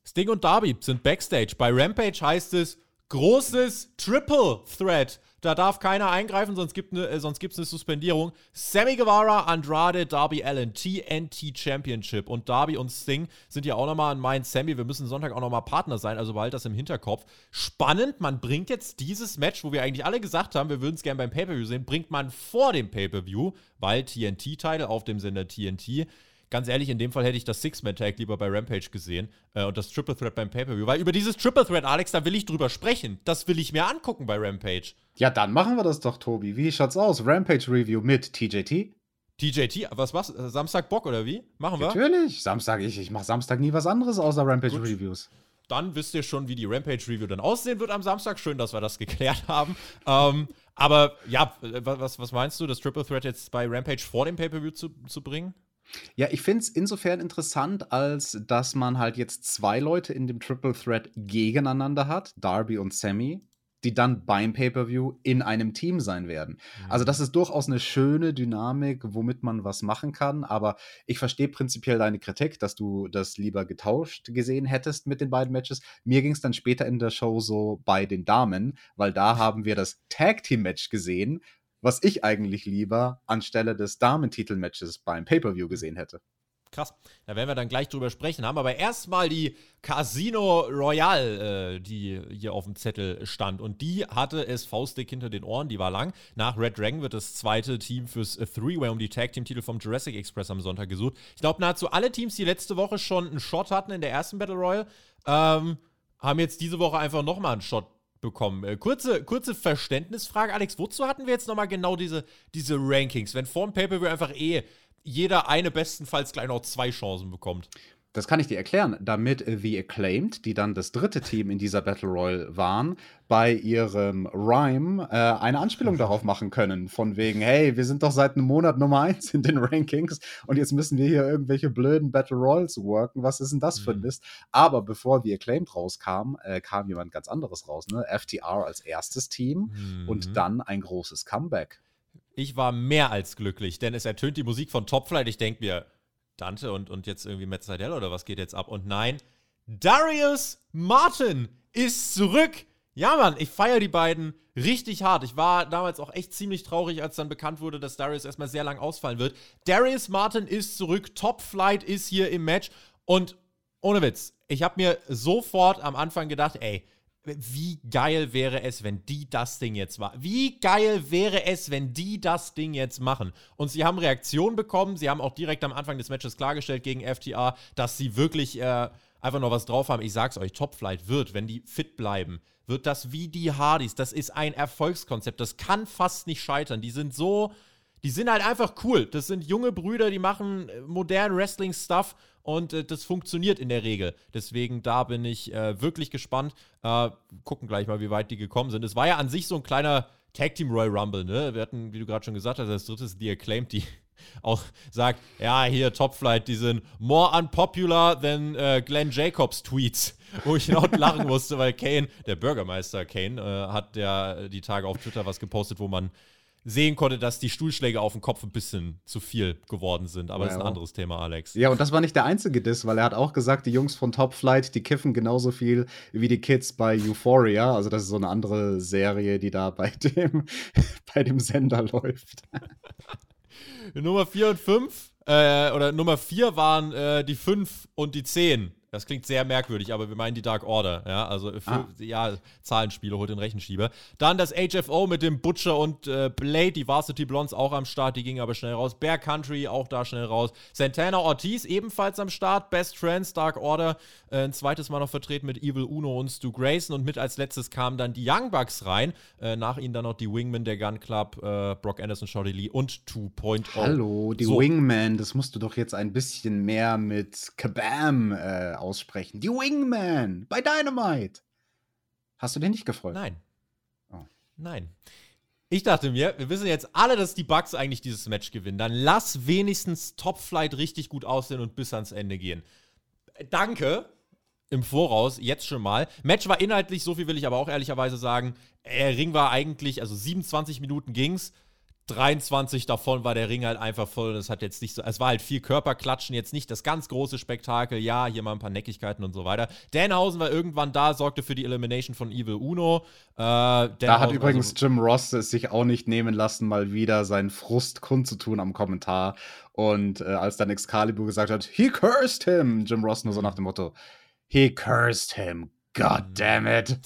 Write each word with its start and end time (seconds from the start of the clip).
Sting 0.05 0.29
und 0.29 0.45
Darby 0.45 0.77
sind 0.81 1.03
backstage. 1.03 1.55
Bei 1.57 1.71
Rampage 1.73 2.21
heißt 2.21 2.55
es 2.55 2.79
großes 3.09 3.95
Triple 3.97 4.61
Threat. 4.79 5.21
Da 5.43 5.57
darf 5.57 5.81
keiner 5.81 6.09
eingreifen, 6.09 6.55
sonst 6.55 6.73
gibt 6.73 6.93
es 6.93 6.99
ne, 6.99 7.09
äh, 7.09 7.59
eine 7.59 7.67
Suspendierung. 7.67 8.33
Sammy 8.53 8.95
Guevara, 8.95 9.41
Andrade, 9.41 10.07
Darby 10.07 10.45
Allen, 10.45 10.73
TNT 10.73 11.59
Championship. 11.59 12.29
Und 12.31 12.49
Darby 12.49 12.77
und 12.77 12.91
Sting 12.91 13.27
sind 13.49 13.67
ja 13.67 13.75
auch 13.75 13.87
nochmal 13.87 14.13
an 14.13 14.21
meinen 14.21 14.45
Sammy. 14.45 14.77
Wir 14.77 14.85
müssen 14.85 15.09
Sonntag 15.09 15.33
auch 15.33 15.41
nochmal 15.41 15.63
Partner 15.63 15.99
sein, 15.99 16.17
also 16.17 16.35
bald 16.35 16.55
das 16.55 16.65
im 16.65 16.75
Hinterkopf. 16.75 17.27
Spannend, 17.51 18.21
man 18.21 18.41
bringt 18.41 18.71
jetzt 18.71 19.01
dieses 19.01 19.37
Match, 19.37 19.65
wo 19.65 19.73
wir 19.73 19.83
eigentlich 19.83 20.07
alle 20.07 20.21
gesagt 20.21 20.55
haben, 20.55 20.71
wir 20.71 20.81
würden 20.81 20.95
es 20.95 21.03
gerne 21.03 21.19
beim 21.19 21.31
Pay-Per-View 21.31 21.65
sehen, 21.65 21.85
bringt 21.85 22.11
man 22.13 22.31
vor 22.31 22.73
dem 22.73 22.91
Pay-Per-View, 22.91 23.51
weil 23.79 24.05
TNT-Teile 24.05 24.89
auf 24.89 25.03
dem 25.03 25.19
Sender 25.19 25.49
TNT 25.49 26.07
ganz 26.53 26.69
ehrlich, 26.69 26.91
in 26.91 26.99
dem 26.99 27.11
Fall 27.11 27.25
hätte 27.25 27.37
ich 27.37 27.45
das 27.45 27.63
Six-Man-Tag 27.63 28.19
lieber 28.19 28.37
bei 28.37 28.49
Rampage 28.49 28.91
gesehen 28.93 29.29
äh, 29.55 29.65
und 29.65 29.77
das 29.77 29.91
Triple 29.91 30.15
Threat 30.15 30.35
beim 30.35 30.51
Pay-Per-View. 30.51 30.87
Weil 30.87 31.01
über 31.01 31.11
dieses 31.11 31.37
Triple 31.37 31.65
Threat, 31.65 31.85
Alex, 31.85 32.13
da 32.13 32.25
will 32.25 32.35
ich 32.37 32.45
drüber 32.45 32.69
sprechen. 32.69 33.19
Das 33.25 33.49
will 33.49 33.59
ich 33.59 33.73
mir 33.73 33.89
angucken 33.89 34.27
bei 34.27 34.37
Rampage. 34.37 34.93
Ja, 35.17 35.31
dann 35.31 35.53
machen 35.53 35.77
wir 35.77 35.83
das 35.83 35.99
doch, 36.01 36.19
Tobi. 36.19 36.57
Wie 36.57 36.71
schaut's 36.71 36.97
aus? 36.97 37.27
Rampage-Review 37.27 38.03
mit 38.03 38.33
TJT? 38.35 38.95
TJT, 39.39 39.89
was 39.91 40.15
was? 40.15 40.29
Samstag 40.29 40.89
Bock 40.89 41.07
oder 41.07 41.25
wie? 41.25 41.43
Machen 41.59 41.81
wir? 41.81 41.89
Natürlich. 41.89 42.43
Samstag, 42.43 42.81
ich, 42.81 42.99
ich 42.99 43.11
mache 43.11 43.25
Samstag 43.25 43.59
nie 43.59 43.73
was 43.73 43.87
anderes 43.87 44.19
außer 44.19 44.47
Rampage-Reviews. 44.47 45.31
Dann 45.69 45.95
wisst 45.95 46.15
ihr 46.15 46.23
schon, 46.23 46.49
wie 46.49 46.55
die 46.55 46.67
Rampage-Review 46.67 47.27
dann 47.27 47.41
aussehen 47.41 47.81
wird 47.81 47.91
am 47.91 48.03
Samstag. 48.03 48.39
Schön, 48.39 48.59
dass 48.59 48.75
wir 48.75 48.81
das 48.83 48.99
geklärt 48.99 49.45
haben. 49.49 49.75
ähm, 50.07 50.49
aber 50.75 51.17
ja, 51.29 51.55
was, 51.61 52.19
was 52.19 52.33
meinst 52.33 52.61
du, 52.61 52.67
das 52.67 52.79
Triple 52.81 53.05
Threat 53.05 53.25
jetzt 53.25 53.51
bei 53.51 53.67
Rampage 53.67 54.03
vor 54.03 54.27
dem 54.27 54.37
Pay-Per-View 54.37 54.73
zu, 54.73 54.91
zu 55.07 55.23
bringen? 55.23 55.55
Ja, 56.15 56.29
ich 56.31 56.43
finde 56.43 56.61
es 56.61 56.69
insofern 56.69 57.21
interessant, 57.21 57.93
als 57.93 58.39
dass 58.47 58.75
man 58.75 58.99
halt 58.99 59.17
jetzt 59.17 59.45
zwei 59.45 59.81
Leute 59.81 60.13
in 60.13 60.27
dem 60.27 60.41
Triple 60.41 60.73
Threat 60.73 61.11
gegeneinander 61.17 62.07
hat, 62.09 62.33
Darby 62.37 62.79
und 62.79 62.95
Sammy, 62.95 63.43
die 63.85 63.95
dann 63.95 64.25
beim 64.25 64.53
Pay-Per-View 64.53 65.19
in 65.23 65.43
einem 65.43 65.75
Team 65.75 66.01
sein 66.01 66.29
werden. 66.29 66.59
Mhm. 66.85 66.91
Also 66.91 67.05
das 67.05 67.21
ist 67.21 67.33
durchaus 67.33 67.67
eine 67.67 67.81
schöne 67.81 68.33
Dynamik, 68.33 69.03
womit 69.05 69.43
man 69.43 69.65
was 69.65 69.83
machen 69.83 70.13
kann, 70.13 70.45
aber 70.45 70.77
ich 71.07 71.19
verstehe 71.19 71.49
prinzipiell 71.49 71.99
deine 71.99 72.19
Kritik, 72.19 72.59
dass 72.59 72.75
du 72.75 73.09
das 73.09 73.39
lieber 73.39 73.65
getauscht 73.65 74.33
gesehen 74.33 74.67
hättest 74.67 75.07
mit 75.07 75.21
den 75.21 75.31
beiden 75.31 75.53
Matches. 75.53 75.81
Mir 76.05 76.23
ging 76.23 76.33
es 76.33 76.41
dann 76.41 76.53
später 76.53 76.87
in 76.87 76.99
der 76.99 77.11
Show 77.11 77.41
so 77.41 77.83
bei 77.85 78.07
den 78.07 78.25
Damen, 78.25 78.79
weil 78.97 79.13
da 79.13 79.37
haben 79.37 79.65
wir 79.65 79.75
das 79.75 80.01
Tag-Team-Match 80.09 80.89
gesehen, 80.89 81.41
was 81.83 82.03
ich 82.03 82.25
eigentlich 82.25 82.65
lieber 82.65 83.21
anstelle 83.27 83.77
des 83.77 83.99
Damentitelmatches 83.99 84.99
beim 84.99 85.25
Pay-Per-View 85.25 85.69
gesehen 85.69 85.97
hätte. 85.97 86.21
Krass, 86.73 86.95
da 87.27 87.37
werden 87.37 87.49
wir 87.49 87.55
dann 87.55 87.69
gleich 87.69 87.89
drüber 87.91 88.09
sprechen. 88.09 88.47
Haben 88.47 88.57
aber 88.57 88.77
erstmal 88.77 89.29
die 89.29 89.57
Casino 89.83 90.61
Royale, 90.61 91.75
äh, 91.75 91.81
die 91.81 92.23
hier 92.31 92.55
auf 92.55 92.65
dem 92.65 92.77
Zettel 92.77 93.27
stand. 93.27 93.61
Und 93.61 93.83
die 93.83 94.07
hatte 94.07 94.47
es 94.47 94.65
faustdick 94.65 95.11
hinter 95.11 95.29
den 95.29 95.45
Ohren, 95.45 95.69
die 95.69 95.79
war 95.79 95.91
lang. 95.91 96.15
Nach 96.35 96.57
Red 96.57 96.79
Dragon 96.79 97.03
wird 97.03 97.13
das 97.13 97.35
zweite 97.35 97.79
Team 97.79 98.07
fürs 98.07 98.39
Three-Way 98.39 98.89
um 98.89 98.99
die 98.99 99.11
Tag-Team-Titel 99.11 99.61
vom 99.61 99.81
Jurassic 99.81 100.17
Express 100.17 100.51
am 100.51 100.63
Sonntag 100.63 100.89
gesucht. 100.89 101.15
Ich 101.35 101.43
glaube, 101.43 101.61
nahezu 101.61 101.91
alle 101.91 102.11
Teams, 102.11 102.37
die 102.37 102.45
letzte 102.45 102.75
Woche 102.77 102.99
schon 102.99 103.29
einen 103.29 103.41
Shot 103.41 103.71
hatten 103.71 103.93
in 103.93 104.01
der 104.01 104.11
ersten 104.11 104.39
Battle 104.39 104.55
Royale, 104.55 104.87
ähm, 105.27 105.77
haben 106.19 106.39
jetzt 106.39 106.63
diese 106.63 106.79
Woche 106.79 106.97
einfach 106.97 107.23
nochmal 107.23 107.53
einen 107.53 107.61
Shot 107.61 107.87
bekommen. 108.23 108.65
Äh, 108.65 108.79
kurze, 108.79 109.23
kurze 109.23 109.55
Verständnisfrage, 109.55 110.55
Alex. 110.55 110.79
Wozu 110.79 111.07
hatten 111.07 111.27
wir 111.27 111.35
jetzt 111.35 111.49
nochmal 111.49 111.69
genau 111.69 111.97
diese, 111.97 112.25
diese 112.55 112.77
Rankings, 112.79 113.35
wenn 113.35 113.45
vor 113.45 113.67
dem 113.67 113.75
Pay-Per-View 113.75 114.07
einfach 114.07 114.35
eh 114.35 114.63
jeder 115.05 115.49
eine 115.49 115.71
bestenfalls 115.71 116.33
gleich 116.33 116.49
noch 116.49 116.61
zwei 116.61 116.91
Chancen 116.91 117.31
bekommt? 117.31 117.69
Das 118.13 118.27
kann 118.27 118.41
ich 118.41 118.47
dir 118.47 118.59
erklären, 118.59 118.97
damit 119.01 119.43
The 119.47 119.79
Acclaimed, 119.79 120.45
die 120.45 120.53
dann 120.53 120.75
das 120.75 120.93
dritte 120.93 121.23
Team 121.23 121.51
in 121.51 121.59
dieser 121.59 121.81
Battle 121.81 122.09
Royale 122.11 122.55
waren, 122.55 122.97
bei 123.27 123.55
ihrem 123.55 124.27
Rhyme 124.27 125.09
äh, 125.11 125.17
eine 125.17 125.59
Anspielung 125.59 125.97
darauf 125.97 126.23
machen 126.23 126.51
können. 126.51 126.89
Von 126.89 127.17
wegen, 127.17 127.41
hey, 127.41 127.75
wir 127.75 127.87
sind 127.87 128.03
doch 128.03 128.13
seit 128.13 128.37
einem 128.37 128.45
Monat 128.45 128.77
Nummer 128.77 129.01
eins 129.01 129.33
in 129.33 129.43
den 129.43 129.57
Rankings 129.57 130.21
und 130.47 130.59
jetzt 130.59 130.73
müssen 130.73 130.99
wir 130.99 131.07
hier 131.07 131.27
irgendwelche 131.27 131.71
blöden 131.71 132.13
Battle 132.13 132.37
Royals 132.37 132.77
worken. 132.77 133.23
Was 133.23 133.41
ist 133.41 133.53
denn 133.53 133.61
das 133.61 133.79
für 133.79 133.93
ein 133.93 133.99
mhm. 133.99 134.03
Mist? 134.03 134.23
Aber 134.51 134.83
bevor 134.83 135.23
The 135.23 135.33
Acclaimed 135.33 135.75
rauskam, 135.75 136.37
äh, 136.43 136.61
kam 136.61 136.89
jemand 136.89 137.13
ganz 137.13 137.29
anderes 137.29 137.67
raus. 137.67 137.87
Ne? 137.89 138.05
FTR 138.11 138.67
als 138.67 138.81
erstes 138.81 139.31
Team 139.31 139.73
mhm. 139.73 140.09
und 140.09 140.37
dann 140.37 140.61
ein 140.61 140.83
großes 140.83 141.25
Comeback. 141.25 141.81
Ich 142.35 142.57
war 142.57 142.73
mehr 142.73 143.11
als 143.11 143.37
glücklich, 143.37 143.79
denn 143.79 143.95
es 143.95 144.05
ertönt 144.05 144.37
die 144.37 144.43
Musik 144.43 144.71
von 144.71 144.87
Top 144.87 145.09
Flight. 145.09 145.29
Ich 145.29 145.39
denke 145.39 145.65
mir, 145.65 145.87
Dante 146.37 146.73
und, 146.73 146.91
und 146.91 147.07
jetzt 147.07 147.27
irgendwie 147.27 147.47
Matt 147.47 147.65
Seidel 147.65 147.93
oder 147.93 148.11
was 148.11 148.25
geht 148.25 148.39
jetzt 148.39 148.55
ab? 148.55 148.69
Und 148.69 148.87
nein, 148.87 149.19
Darius 149.67 150.59
Martin 150.73 151.49
ist 151.73 152.15
zurück. 152.15 152.53
Ja, 152.95 153.17
Mann, 153.17 153.37
ich 153.39 153.49
feiere 153.49 153.81
die 153.81 153.89
beiden 153.89 154.35
richtig 154.55 155.03
hart. 155.03 155.25
Ich 155.25 155.37
war 155.37 155.67
damals 155.67 155.99
auch 155.99 156.13
echt 156.13 156.35
ziemlich 156.35 156.63
traurig, 156.63 157.03
als 157.03 157.17
dann 157.17 157.29
bekannt 157.29 157.61
wurde, 157.61 157.81
dass 157.81 157.97
Darius 157.97 158.25
erstmal 158.25 158.49
sehr 158.49 158.65
lang 158.65 158.79
ausfallen 158.79 159.19
wird. 159.19 159.35
Darius 159.65 160.09
Martin 160.09 160.47
ist 160.47 160.77
zurück, 160.77 161.15
Top 161.15 161.41
Flight 161.41 161.83
ist 161.83 162.09
hier 162.09 162.31
im 162.31 162.45
Match 162.45 162.71
und 163.05 163.37
ohne 163.81 164.03
Witz, 164.03 164.35
ich 164.49 164.63
habe 164.63 164.75
mir 164.77 164.99
sofort 165.09 165.83
am 165.83 165.97
Anfang 165.97 166.29
gedacht, 166.29 166.57
ey, 166.61 166.85
wie 167.25 167.81
geil 167.89 168.33
wäre 168.33 168.63
es, 168.63 168.83
wenn 168.83 169.05
die 169.07 169.31
das 169.31 169.59
Ding 169.59 169.75
jetzt 169.75 169.99
machen? 169.99 170.23
Wie 170.23 170.59
geil 170.59 171.11
wäre 171.11 171.45
es, 171.45 171.71
wenn 171.71 171.93
die 171.93 172.21
das 172.21 172.55
Ding 172.55 172.75
jetzt 172.75 173.01
machen? 173.01 173.33
Und 173.57 173.71
sie 173.71 173.85
haben 173.85 173.99
Reaktionen 173.99 174.57
bekommen. 174.57 174.97
Sie 174.97 175.09
haben 175.09 175.21
auch 175.21 175.35
direkt 175.35 175.63
am 175.63 175.73
Anfang 175.73 175.99
des 175.99 176.09
Matches 176.09 176.37
klargestellt 176.37 176.83
gegen 176.83 177.03
FTA, 177.03 177.57
dass 177.75 177.97
sie 177.97 178.17
wirklich 178.17 178.61
äh, 178.61 178.89
einfach 179.21 179.41
noch 179.41 179.53
was 179.53 179.67
drauf 179.67 179.89
haben. 179.89 180.03
Ich 180.03 180.13
sag's 180.13 180.37
euch, 180.37 180.53
Topflight 180.53 181.09
wird, 181.09 181.33
wenn 181.33 181.47
die 181.47 181.63
fit 181.65 181.97
bleiben, 181.97 182.41
wird 182.67 182.87
das 182.87 183.13
wie 183.13 183.29
die 183.29 183.53
Hardys. 183.53 183.95
Das 183.95 184.13
ist 184.13 184.31
ein 184.31 184.55
Erfolgskonzept. 184.55 185.41
Das 185.41 185.57
kann 185.57 185.87
fast 185.87 186.27
nicht 186.27 186.43
scheitern. 186.43 186.81
Die 186.81 186.91
sind 186.91 187.15
so 187.15 187.53
die 188.05 188.11
sind 188.11 188.31
halt 188.31 188.45
einfach 188.45 188.75
cool. 188.85 189.07
Das 189.07 189.29
sind 189.29 189.45
junge 189.45 189.71
Brüder, 189.71 190.11
die 190.11 190.19
machen 190.19 190.69
äh, 190.69 190.81
modernen 190.81 191.37
Wrestling-Stuff 191.37 192.17
und 192.43 192.73
äh, 192.73 192.85
das 192.85 193.05
funktioniert 193.05 193.59
in 193.59 193.69
der 193.69 193.83
Regel. 193.83 194.15
Deswegen 194.35 194.83
da 194.83 195.05
bin 195.05 195.25
ich 195.25 195.53
äh, 195.53 195.81
wirklich 195.81 196.11
gespannt. 196.11 196.55
Äh, 196.83 197.11
gucken 197.45 197.69
gleich 197.69 197.87
mal, 197.87 198.01
wie 198.01 198.11
weit 198.11 198.31
die 198.31 198.37
gekommen 198.37 198.71
sind. 198.71 198.85
Es 198.85 198.97
war 198.97 199.07
ja 199.07 199.17
an 199.17 199.29
sich 199.29 199.47
so 199.47 199.57
ein 199.57 199.63
kleiner 199.63 200.09
Tag 200.33 200.55
Team 200.55 200.71
Royal 200.71 200.89
Rumble, 200.89 201.25
ne? 201.25 201.55
Wir 201.55 201.61
hatten, 201.61 201.93
wie 201.93 201.99
du 201.99 202.07
gerade 202.07 202.25
schon 202.25 202.35
gesagt 202.35 202.59
hast, 202.59 202.69
das 202.69 202.87
dritte 202.87 203.05
ist 203.05 203.19
The 203.21 203.31
Acclaimed, 203.31 203.73
die 203.73 203.85
auch 204.43 204.63
sagt, 204.91 205.21
ja, 205.39 205.65
hier 205.65 205.93
Top 205.93 206.15
Flight, 206.15 206.49
die 206.49 206.55
sind 206.55 206.83
more 206.99 207.37
unpopular 207.37 208.21
than 208.21 208.55
äh, 208.55 208.83
Glenn 208.85 209.11
Jacobs 209.11 209.63
Tweets, 209.63 210.17
wo 210.45 210.57
ich 210.57 210.69
laut 210.69 210.97
lachen 210.97 211.27
musste, 211.27 211.59
weil 211.59 211.75
Kane, 211.75 212.09
der 212.27 212.37
Bürgermeister 212.37 213.05
Kane, 213.05 213.41
äh, 213.41 213.73
hat 213.73 213.97
ja 213.97 214.49
die 214.49 214.63
Tage 214.63 214.87
auf 214.87 214.99
Twitter 214.99 215.27
was 215.27 215.39
gepostet, 215.39 215.79
wo 215.79 215.89
man 215.89 216.11
sehen 216.65 216.97
konnte, 216.97 217.19
dass 217.19 217.39
die 217.39 217.51
Stuhlschläge 217.51 218.01
auf 218.01 218.13
dem 218.13 218.21
Kopf 218.21 218.43
ein 218.43 218.51
bisschen 218.51 219.01
zu 219.05 219.21
viel 219.21 219.61
geworden 219.69 220.07
sind. 220.07 220.31
Aber 220.31 220.45
ja, 220.45 220.49
das 220.49 220.57
ist 220.57 220.61
ein 220.61 220.67
anderes 220.67 220.93
Thema, 220.93 221.19
Alex. 221.19 221.55
Ja, 221.55 221.71
und 221.71 221.81
das 221.81 221.93
war 221.93 222.01
nicht 222.01 222.15
der 222.15 222.25
einzige 222.25 222.61
Diss, 222.61 222.87
weil 222.87 222.99
er 222.99 223.05
hat 223.05 223.15
auch 223.15 223.33
gesagt, 223.33 223.67
die 223.67 223.73
Jungs 223.73 223.95
von 223.95 224.13
Top 224.13 224.35
Flight, 224.35 224.75
die 224.75 224.83
kiffen 224.83 225.13
genauso 225.13 225.51
viel 225.51 225.87
wie 226.13 226.29
die 226.29 226.41
Kids 226.41 226.73
bei 226.73 226.97
Euphoria. 226.97 227.75
Also 227.75 227.89
das 227.89 228.03
ist 228.03 228.09
so 228.09 228.17
eine 228.17 228.29
andere 228.29 228.81
Serie, 228.81 229.39
die 229.39 229.51
da 229.51 229.71
bei 229.71 229.91
dem, 229.91 230.45
bei 231.15 231.25
dem 231.25 231.41
Sender 231.41 231.83
läuft. 231.83 232.43
Nummer 233.95 234.27
4 234.27 234.51
und 234.51 234.59
5, 234.59 235.13
äh, 235.27 235.71
oder 235.73 235.93
Nummer 235.93 236.17
4 236.17 236.57
waren 236.57 236.93
äh, 236.93 237.25
die 237.25 237.35
5 237.35 237.89
und 237.95 238.15
die 238.15 238.23
10 238.23 238.73
Das 238.93 239.07
klingt 239.07 239.25
sehr 239.25 239.47
merkwürdig, 239.47 239.95
aber 239.95 240.11
wir 240.11 240.17
meinen 240.17 240.35
die 240.35 240.43
Dark 240.43 240.65
Order. 240.65 241.03
Ja, 241.07 241.27
also 241.27 241.51
für, 241.61 241.71
ah. 241.71 241.89
ja, 241.99 242.35
Zahlenspiele, 242.61 243.17
holt 243.17 243.31
den 243.31 243.39
Rechenschieber. 243.39 243.91
Dann 244.19 244.37
das 244.37 244.53
HFO 244.53 245.07
mit 245.07 245.23
dem 245.23 245.41
Butcher 245.41 245.79
und 245.79 246.07
äh, 246.07 246.29
Blade, 246.29 246.73
die 246.73 246.87
Varsity 246.87 247.25
Blondes 247.25 247.55
auch 247.55 247.73
am 247.73 247.87
Start, 247.87 248.19
die 248.19 248.23
gingen 248.23 248.43
aber 248.43 248.55
schnell 248.55 248.75
raus. 248.75 248.95
Bear 249.01 249.17
Country 249.17 249.67
auch 249.67 249.89
da 249.89 250.05
schnell 250.05 250.27
raus. 250.27 250.51
Santana 250.75 251.17
Ortiz 251.17 251.65
ebenfalls 251.65 252.21
am 252.21 252.29
Start. 252.29 252.69
Best 252.69 252.99
Friends, 252.99 253.33
Dark 253.33 253.57
Order, 253.57 253.97
äh, 254.31 254.45
ein 254.45 254.53
zweites 254.53 254.91
Mal 254.91 254.99
noch 254.99 255.09
vertreten 255.09 255.47
mit 255.47 255.63
Evil 255.63 255.85
Uno 255.85 256.21
und 256.21 256.29
Stu 256.29 256.53
Grayson. 256.53 256.95
Und 256.95 257.07
mit 257.07 257.17
als 257.17 257.39
letztes 257.39 257.71
kamen 257.71 257.97
dann 257.97 258.13
die 258.13 258.29
Young 258.29 258.51
Bucks 258.51 258.85
rein. 258.85 259.15
Äh, 259.41 259.57
nach 259.57 259.79
ihnen 259.79 259.95
dann 259.95 260.05
noch 260.05 260.19
die 260.19 260.31
Wingmen, 260.31 260.67
der 260.67 260.77
Gun 260.77 261.01
Club, 261.01 261.39
äh, 261.43 261.77
Brock 261.77 261.99
Anderson, 261.99 262.29
Shorty 262.29 262.53
Lee 262.53 262.69
und 262.69 262.93
2.0. 263.09 263.65
Hallo, 263.75 264.35
die 264.35 264.45
so. 264.45 264.61
Wingmen, 264.61 265.17
das 265.17 265.33
musst 265.33 265.55
du 265.55 265.59
doch 265.59 265.79
jetzt 265.79 265.95
ein 265.95 266.13
bisschen 266.13 266.67
mehr 266.67 266.99
mit 266.99 267.53
Kabam 267.57 268.33
äh, 268.33 268.82
aussprechen. 268.83 269.41
Die 269.41 269.49
Wingman 269.49 270.47
bei 270.49 270.61
Dynamite. 270.61 271.41
Hast 272.39 272.57
du 272.57 272.61
den 272.61 272.73
nicht 272.73 272.85
gefreut? 272.85 273.15
Nein. 273.15 273.37
Oh. 274.11 274.25
Nein. 274.57 274.89
Ich 275.71 275.85
dachte 275.85 276.11
mir, 276.11 276.35
wir 276.37 276.51
wissen 276.51 276.67
jetzt 276.67 276.95
alle, 276.95 277.17
dass 277.17 277.35
die 277.35 277.45
Bugs 277.45 277.75
eigentlich 277.75 278.03
dieses 278.03 278.29
Match 278.29 278.51
gewinnen. 278.51 278.77
Dann 278.77 278.93
lass 278.93 279.47
wenigstens 279.47 280.17
Top 280.17 280.39
Flight 280.39 280.77
richtig 280.77 281.09
gut 281.09 281.25
aussehen 281.25 281.61
und 281.61 281.75
bis 281.75 281.95
ans 281.95 282.13
Ende 282.13 282.37
gehen. 282.37 282.63
Danke 283.49 284.05
im 284.69 284.83
Voraus, 284.83 285.39
jetzt 285.41 285.67
schon 285.67 285.81
mal. 285.81 286.09
Match 286.23 286.49
war 286.49 286.61
inhaltlich, 286.61 287.05
so 287.05 287.15
viel 287.15 287.27
will 287.27 287.39
ich 287.39 287.47
aber 287.47 287.57
auch 287.57 287.69
ehrlicherweise 287.69 288.17
sagen. 288.17 288.55
Der 288.85 289.17
Ring 289.17 289.33
war 289.33 289.51
eigentlich, 289.51 290.01
also 290.01 290.15
27 290.15 290.81
Minuten 290.81 291.13
ging's. 291.13 291.53
23 292.09 292.87
davon 292.87 293.23
war 293.25 293.35
der 293.35 293.49
Ring 293.49 293.65
halt 293.65 293.79
einfach 293.79 294.09
voll. 294.09 294.35
Das 294.35 294.51
hat 294.51 294.63
jetzt 294.63 294.83
nicht 294.83 294.95
so, 294.95 295.03
es 295.03 295.21
war 295.21 295.29
halt 295.29 295.43
viel 295.43 295.61
Körperklatschen, 295.61 296.35
jetzt 296.35 296.53
nicht 296.53 296.71
das 296.71 296.83
ganz 296.83 297.09
große 297.09 297.39
Spektakel. 297.39 297.99
Ja, 297.99 298.27
hier 298.27 298.43
mal 298.43 298.53
ein 298.53 298.59
paar 298.59 298.71
Neckigkeiten 298.71 299.25
und 299.25 299.35
so 299.35 299.45
weiter. 299.45 299.69
Danhausen 299.93 300.41
war 300.41 300.51
irgendwann 300.51 300.93
da, 300.93 301.15
sorgte 301.15 301.43
für 301.43 301.55
die 301.55 301.65
Elimination 301.65 302.15
von 302.15 302.33
Evil 302.33 302.55
Uno. 302.55 303.05
Äh, 303.37 303.39
da 303.39 304.21
hat 304.21 304.33
übrigens 304.33 304.73
also, 304.73 304.87
Jim 304.87 304.99
Ross 304.99 305.33
es 305.33 305.51
sich 305.51 305.71
auch 305.71 305.85
nicht 305.85 306.09
nehmen 306.09 306.35
lassen, 306.35 306.67
mal 306.67 306.93
wieder 306.93 307.25
seinen 307.25 307.51
Frust 307.51 308.01
kundzutun 308.01 308.59
am 308.59 308.73
Kommentar. 308.73 309.37
Und 309.73 310.21
äh, 310.21 310.25
als 310.25 310.57
dann 310.57 310.71
Excalibur 310.71 311.27
gesagt 311.27 311.51
hat, 311.51 311.65
he 311.65 311.89
cursed 311.89 312.45
him, 312.45 312.85
Jim 312.85 313.05
Ross 313.05 313.25
nur 313.25 313.33
so 313.33 313.41
nach 313.41 313.55
dem 313.55 313.65
Motto, 313.65 313.95
he 314.49 314.75
cursed 314.75 315.35
him, 315.35 315.71
god 315.95 316.25
damn 316.35 316.67
it. 316.67 316.99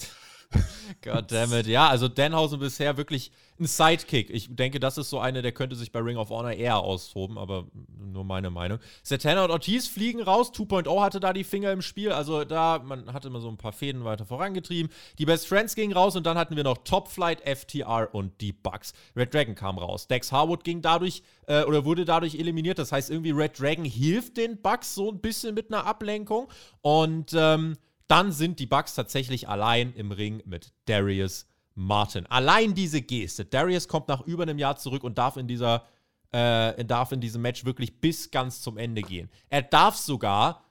God 1.01 1.29
damn 1.29 1.53
it. 1.53 1.67
Ja, 1.67 1.89
also 1.89 2.07
Danhausen 2.07 2.59
bisher 2.59 2.95
wirklich 2.95 3.33
ein 3.59 3.65
Sidekick. 3.65 4.29
Ich 4.29 4.55
denke, 4.55 4.79
das 4.79 4.97
ist 4.97 5.09
so 5.09 5.19
eine, 5.19 5.41
der 5.41 5.51
könnte 5.51 5.75
sich 5.75 5.91
bei 5.91 5.99
Ring 5.99 6.17
of 6.17 6.29
Honor 6.29 6.51
eher 6.51 6.77
austoben, 6.77 7.37
aber 7.37 7.67
nur 7.97 8.23
meine 8.23 8.49
Meinung. 8.49 8.79
Satana 9.03 9.43
und 9.43 9.51
Ortiz 9.51 9.87
fliegen 9.87 10.21
raus. 10.21 10.51
2.0 10.53 11.01
hatte 11.01 11.19
da 11.19 11.33
die 11.33 11.43
Finger 11.43 11.71
im 11.71 11.81
Spiel. 11.81 12.11
Also 12.11 12.43
da, 12.43 12.79
man 12.83 13.13
hatte 13.13 13.27
immer 13.27 13.41
so 13.41 13.49
ein 13.49 13.57
paar 13.57 13.73
Fäden 13.73 14.05
weiter 14.05 14.25
vorangetrieben. 14.25 14.91
Die 15.17 15.25
Best 15.25 15.47
Friends 15.47 15.75
gingen 15.75 15.93
raus 15.93 16.15
und 16.15 16.25
dann 16.25 16.37
hatten 16.37 16.55
wir 16.55 16.63
noch 16.63 16.79
Top 16.79 17.07
Flight, 17.07 17.41
FTR 17.41 18.09
und 18.13 18.39
die 18.41 18.53
Bugs. 18.53 18.93
Red 19.15 19.33
Dragon 19.33 19.55
kam 19.55 19.77
raus. 19.77 20.07
Dex 20.07 20.31
Harwood 20.31 20.63
ging 20.63 20.81
dadurch 20.81 21.23
äh, 21.47 21.63
oder 21.63 21.85
wurde 21.85 22.05
dadurch 22.05 22.35
eliminiert. 22.35 22.79
Das 22.79 22.91
heißt, 22.91 23.09
irgendwie 23.09 23.31
Red 23.31 23.59
Dragon 23.59 23.85
hilft 23.85 24.37
den 24.37 24.61
Bugs 24.61 24.95
so 24.95 25.11
ein 25.11 25.19
bisschen 25.19 25.53
mit 25.55 25.71
einer 25.71 25.85
Ablenkung. 25.85 26.47
Und 26.81 27.33
ähm, 27.35 27.77
dann 28.07 28.31
sind 28.31 28.59
die 28.59 28.65
Bugs 28.65 28.95
tatsächlich 28.95 29.49
allein 29.49 29.93
im 29.93 30.11
Ring 30.11 30.41
mit 30.45 30.73
Darius 30.85 31.45
Martin. 31.77 32.25
Allein 32.25 32.73
diese 32.73 33.01
Geste. 33.01 33.45
Darius 33.45 33.87
kommt 33.87 34.07
nach 34.07 34.21
über 34.21 34.43
einem 34.43 34.57
Jahr 34.57 34.77
zurück 34.77 35.03
und 35.03 35.17
darf 35.17 35.37
in 35.37 35.47
dieser 35.47 35.85
äh, 36.31 36.83
darf 36.83 37.11
in 37.11 37.21
diesem 37.21 37.41
Match 37.41 37.65
wirklich 37.65 38.01
bis 38.01 38.31
ganz 38.31 38.61
zum 38.61 38.77
Ende 38.77 39.01
gehen. 39.01 39.29
Er 39.49 39.61
darf 39.61 39.95
sogar 39.95 40.63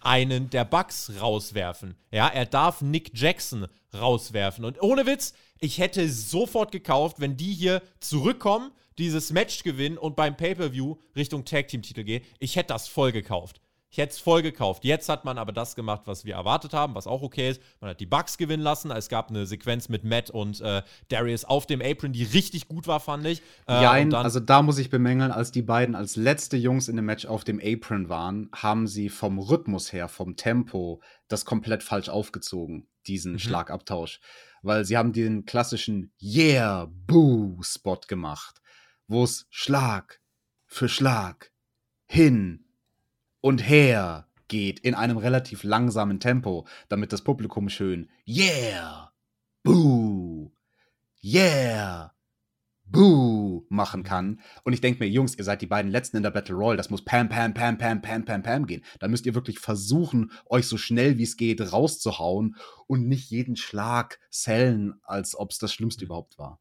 einen 0.00 0.50
der 0.50 0.64
Bugs 0.64 1.12
rauswerfen. 1.20 1.96
Ja, 2.10 2.28
er 2.28 2.46
darf 2.46 2.80
Nick 2.80 3.10
Jackson 3.14 3.66
rauswerfen. 3.94 4.64
Und 4.64 4.82
ohne 4.82 5.06
Witz, 5.06 5.34
ich 5.60 5.78
hätte 5.78 6.08
sofort 6.08 6.72
gekauft, 6.72 7.20
wenn 7.20 7.36
die 7.36 7.52
hier 7.52 7.82
zurückkommen, 8.00 8.72
dieses 8.98 9.32
Match 9.32 9.62
gewinnen 9.62 9.98
und 9.98 10.16
beim 10.16 10.36
Pay-Per-View 10.36 10.96
Richtung 11.16 11.44
Tag-Team-Titel 11.44 12.04
gehen. 12.04 12.24
Ich 12.38 12.56
hätte 12.56 12.68
das 12.68 12.88
voll 12.88 13.12
gekauft. 13.12 13.60
Ich 13.92 13.98
hätte 13.98 14.12
es 14.12 14.20
voll 14.20 14.40
gekauft. 14.40 14.84
Jetzt 14.84 15.10
hat 15.10 15.26
man 15.26 15.36
aber 15.36 15.52
das 15.52 15.76
gemacht, 15.76 16.04
was 16.06 16.24
wir 16.24 16.34
erwartet 16.34 16.72
haben, 16.72 16.94
was 16.94 17.06
auch 17.06 17.20
okay 17.20 17.50
ist. 17.50 17.60
Man 17.78 17.90
hat 17.90 18.00
die 18.00 18.06
Bugs 18.06 18.38
gewinnen 18.38 18.62
lassen. 18.62 18.90
Es 18.90 19.10
gab 19.10 19.28
eine 19.28 19.44
Sequenz 19.44 19.90
mit 19.90 20.02
Matt 20.02 20.30
und 20.30 20.62
äh, 20.62 20.82
Darius 21.08 21.44
auf 21.44 21.66
dem 21.66 21.82
Apron, 21.82 22.14
die 22.14 22.22
richtig 22.24 22.68
gut 22.68 22.86
war, 22.86 23.00
fand 23.00 23.26
ich. 23.26 23.42
Äh, 23.68 23.82
ja, 23.82 23.90
also 23.90 24.40
da 24.40 24.62
muss 24.62 24.78
ich 24.78 24.88
bemängeln, 24.88 25.30
als 25.30 25.52
die 25.52 25.60
beiden 25.60 25.94
als 25.94 26.16
letzte 26.16 26.56
Jungs 26.56 26.88
in 26.88 26.96
dem 26.96 27.04
Match 27.04 27.26
auf 27.26 27.44
dem 27.44 27.60
Apron 27.62 28.08
waren, 28.08 28.48
haben 28.54 28.86
sie 28.86 29.10
vom 29.10 29.38
Rhythmus 29.38 29.92
her, 29.92 30.08
vom 30.08 30.36
Tempo, 30.36 31.02
das 31.28 31.44
komplett 31.44 31.82
falsch 31.82 32.08
aufgezogen, 32.08 32.88
diesen 33.06 33.32
mhm. 33.32 33.40
Schlagabtausch. 33.40 34.20
Weil 34.62 34.86
sie 34.86 34.96
haben 34.96 35.12
den 35.12 35.44
klassischen 35.44 36.14
Yeah, 36.18 36.88
Boo-Spot 37.06 38.00
gemacht, 38.08 38.62
wo 39.06 39.24
es 39.24 39.46
Schlag 39.50 40.22
für 40.66 40.88
Schlag 40.88 41.52
hin 42.06 42.64
und 43.42 43.68
her 43.68 44.26
geht 44.48 44.80
in 44.80 44.94
einem 44.94 45.18
relativ 45.18 45.64
langsamen 45.64 46.20
Tempo, 46.20 46.66
damit 46.88 47.12
das 47.12 47.22
Publikum 47.22 47.68
schön 47.68 48.08
Yeah, 48.26 49.12
Boo, 49.62 50.52
Yeah, 51.22 52.14
Boo 52.84 53.66
machen 53.68 54.04
kann. 54.04 54.40
Und 54.64 54.72
ich 54.74 54.80
denke 54.80 55.02
mir, 55.02 55.10
Jungs, 55.10 55.36
ihr 55.36 55.44
seid 55.44 55.62
die 55.62 55.66
beiden 55.66 55.90
Letzten 55.90 56.18
in 56.18 56.22
der 56.22 56.30
Battle 56.30 56.54
Royale, 56.54 56.76
das 56.76 56.90
muss 56.90 57.04
Pam, 57.04 57.28
Pam, 57.28 57.54
Pam, 57.54 57.78
Pam, 57.78 58.00
Pam, 58.00 58.24
Pam, 58.24 58.42
Pam 58.42 58.66
gehen. 58.66 58.84
Da 59.00 59.08
müsst 59.08 59.26
ihr 59.26 59.34
wirklich 59.34 59.58
versuchen, 59.58 60.30
euch 60.46 60.66
so 60.66 60.76
schnell 60.76 61.18
wie 61.18 61.24
es 61.24 61.36
geht 61.36 61.72
rauszuhauen 61.72 62.56
und 62.86 63.08
nicht 63.08 63.30
jeden 63.30 63.56
Schlag 63.56 64.20
zählen, 64.30 64.94
als 65.02 65.34
ob 65.34 65.50
es 65.50 65.58
das 65.58 65.72
Schlimmste 65.72 66.04
überhaupt 66.04 66.38
war. 66.38 66.60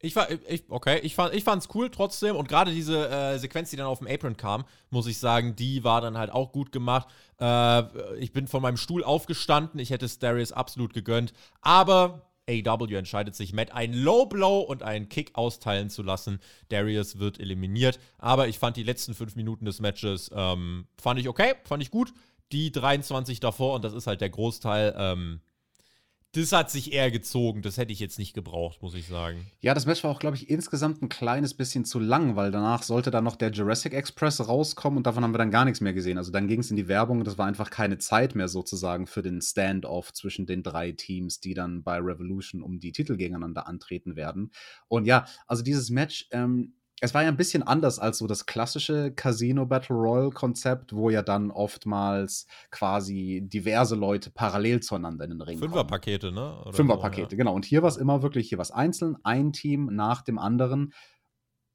Ich 0.00 0.14
war, 0.14 0.28
ich, 0.30 0.64
okay, 0.68 1.00
ich 1.02 1.14
fand, 1.14 1.34
ich 1.34 1.42
fand's 1.42 1.68
cool 1.74 1.90
trotzdem 1.90 2.36
und 2.36 2.48
gerade 2.48 2.70
diese 2.70 3.08
äh, 3.08 3.38
Sequenz, 3.38 3.70
die 3.70 3.76
dann 3.76 3.86
auf 3.86 3.98
dem 3.98 4.08
Apron 4.08 4.36
kam, 4.36 4.64
muss 4.90 5.06
ich 5.06 5.18
sagen, 5.18 5.56
die 5.56 5.84
war 5.84 6.02
dann 6.02 6.18
halt 6.18 6.30
auch 6.30 6.52
gut 6.52 6.70
gemacht. 6.70 7.08
Äh, 7.40 8.18
ich 8.18 8.32
bin 8.32 8.46
von 8.46 8.60
meinem 8.60 8.76
Stuhl 8.76 9.02
aufgestanden, 9.02 9.80
ich 9.80 9.90
hätte 9.90 10.06
Darius 10.18 10.52
absolut 10.52 10.92
gegönnt, 10.92 11.32
aber 11.62 12.26
AW 12.48 12.94
entscheidet 12.94 13.34
sich, 13.34 13.52
Matt 13.52 13.72
einen 13.72 13.94
Low 13.94 14.26
Blow 14.26 14.60
und 14.60 14.82
einen 14.82 15.08
Kick 15.08 15.30
austeilen 15.34 15.90
zu 15.90 16.02
lassen. 16.02 16.40
Darius 16.68 17.18
wird 17.18 17.40
eliminiert, 17.40 17.98
aber 18.18 18.48
ich 18.48 18.58
fand 18.58 18.76
die 18.76 18.82
letzten 18.82 19.14
fünf 19.14 19.34
Minuten 19.34 19.64
des 19.64 19.80
Matches, 19.80 20.30
ähm, 20.34 20.86
fand 21.00 21.18
ich 21.18 21.28
okay, 21.28 21.54
fand 21.64 21.82
ich 21.82 21.90
gut. 21.90 22.12
Die 22.52 22.70
23 22.70 23.40
davor 23.40 23.74
und 23.74 23.84
das 23.84 23.92
ist 23.92 24.06
halt 24.06 24.20
der 24.20 24.30
Großteil, 24.30 24.94
ähm, 24.96 25.40
das 26.32 26.52
hat 26.52 26.70
sich 26.70 26.92
eher 26.92 27.10
gezogen. 27.10 27.62
Das 27.62 27.78
hätte 27.78 27.92
ich 27.92 28.00
jetzt 28.00 28.18
nicht 28.18 28.34
gebraucht, 28.34 28.82
muss 28.82 28.94
ich 28.94 29.06
sagen. 29.06 29.50
Ja, 29.60 29.72
das 29.72 29.86
Match 29.86 30.04
war 30.04 30.10
auch, 30.10 30.18
glaube 30.18 30.36
ich, 30.36 30.50
insgesamt 30.50 31.02
ein 31.02 31.08
kleines 31.08 31.54
bisschen 31.54 31.84
zu 31.84 31.98
lang, 31.98 32.36
weil 32.36 32.50
danach 32.50 32.82
sollte 32.82 33.10
dann 33.10 33.24
noch 33.24 33.36
der 33.36 33.50
Jurassic 33.50 33.94
Express 33.94 34.46
rauskommen 34.46 34.98
und 34.98 35.06
davon 35.06 35.24
haben 35.24 35.32
wir 35.32 35.38
dann 35.38 35.50
gar 35.50 35.64
nichts 35.64 35.80
mehr 35.80 35.94
gesehen. 35.94 36.18
Also 36.18 36.32
dann 36.32 36.48
ging 36.48 36.60
es 36.60 36.70
in 36.70 36.76
die 36.76 36.88
Werbung 36.88 37.18
und 37.18 37.26
das 37.26 37.38
war 37.38 37.46
einfach 37.46 37.70
keine 37.70 37.98
Zeit 37.98 38.34
mehr 38.34 38.48
sozusagen 38.48 39.06
für 39.06 39.22
den 39.22 39.40
Standoff 39.40 40.12
zwischen 40.12 40.46
den 40.46 40.62
drei 40.62 40.92
Teams, 40.92 41.40
die 41.40 41.54
dann 41.54 41.82
bei 41.82 41.98
Revolution 41.98 42.62
um 42.62 42.78
die 42.78 42.92
Titel 42.92 43.16
gegeneinander 43.16 43.66
antreten 43.66 44.16
werden. 44.16 44.50
Und 44.88 45.06
ja, 45.06 45.26
also 45.46 45.62
dieses 45.62 45.90
Match, 45.90 46.28
ähm, 46.32 46.74
es 47.00 47.12
war 47.12 47.22
ja 47.22 47.28
ein 47.28 47.36
bisschen 47.36 47.62
anders 47.62 47.98
als 47.98 48.18
so 48.18 48.26
das 48.26 48.46
klassische 48.46 49.12
Casino 49.12 49.66
Battle 49.66 49.96
Royale 49.96 50.30
Konzept, 50.30 50.94
wo 50.94 51.10
ja 51.10 51.22
dann 51.22 51.50
oftmals 51.50 52.46
quasi 52.70 53.42
diverse 53.44 53.94
Leute 53.94 54.30
parallel 54.30 54.80
zueinander 54.80 55.24
in 55.24 55.32
den 55.32 55.42
Ring 55.42 55.58
Fünferpakete, 55.58 56.32
ne? 56.32 56.58
Oder 56.62 56.72
Fünferpakete, 56.72 57.30
so, 57.30 57.30
ja. 57.32 57.36
genau. 57.36 57.54
Und 57.54 57.66
hier 57.66 57.82
war 57.82 57.90
es 57.90 57.98
immer 57.98 58.22
wirklich 58.22 58.48
hier 58.48 58.58
was 58.58 58.70
einzeln, 58.70 59.16
ein 59.24 59.52
Team 59.52 59.90
nach 59.92 60.22
dem 60.22 60.38
anderen. 60.38 60.94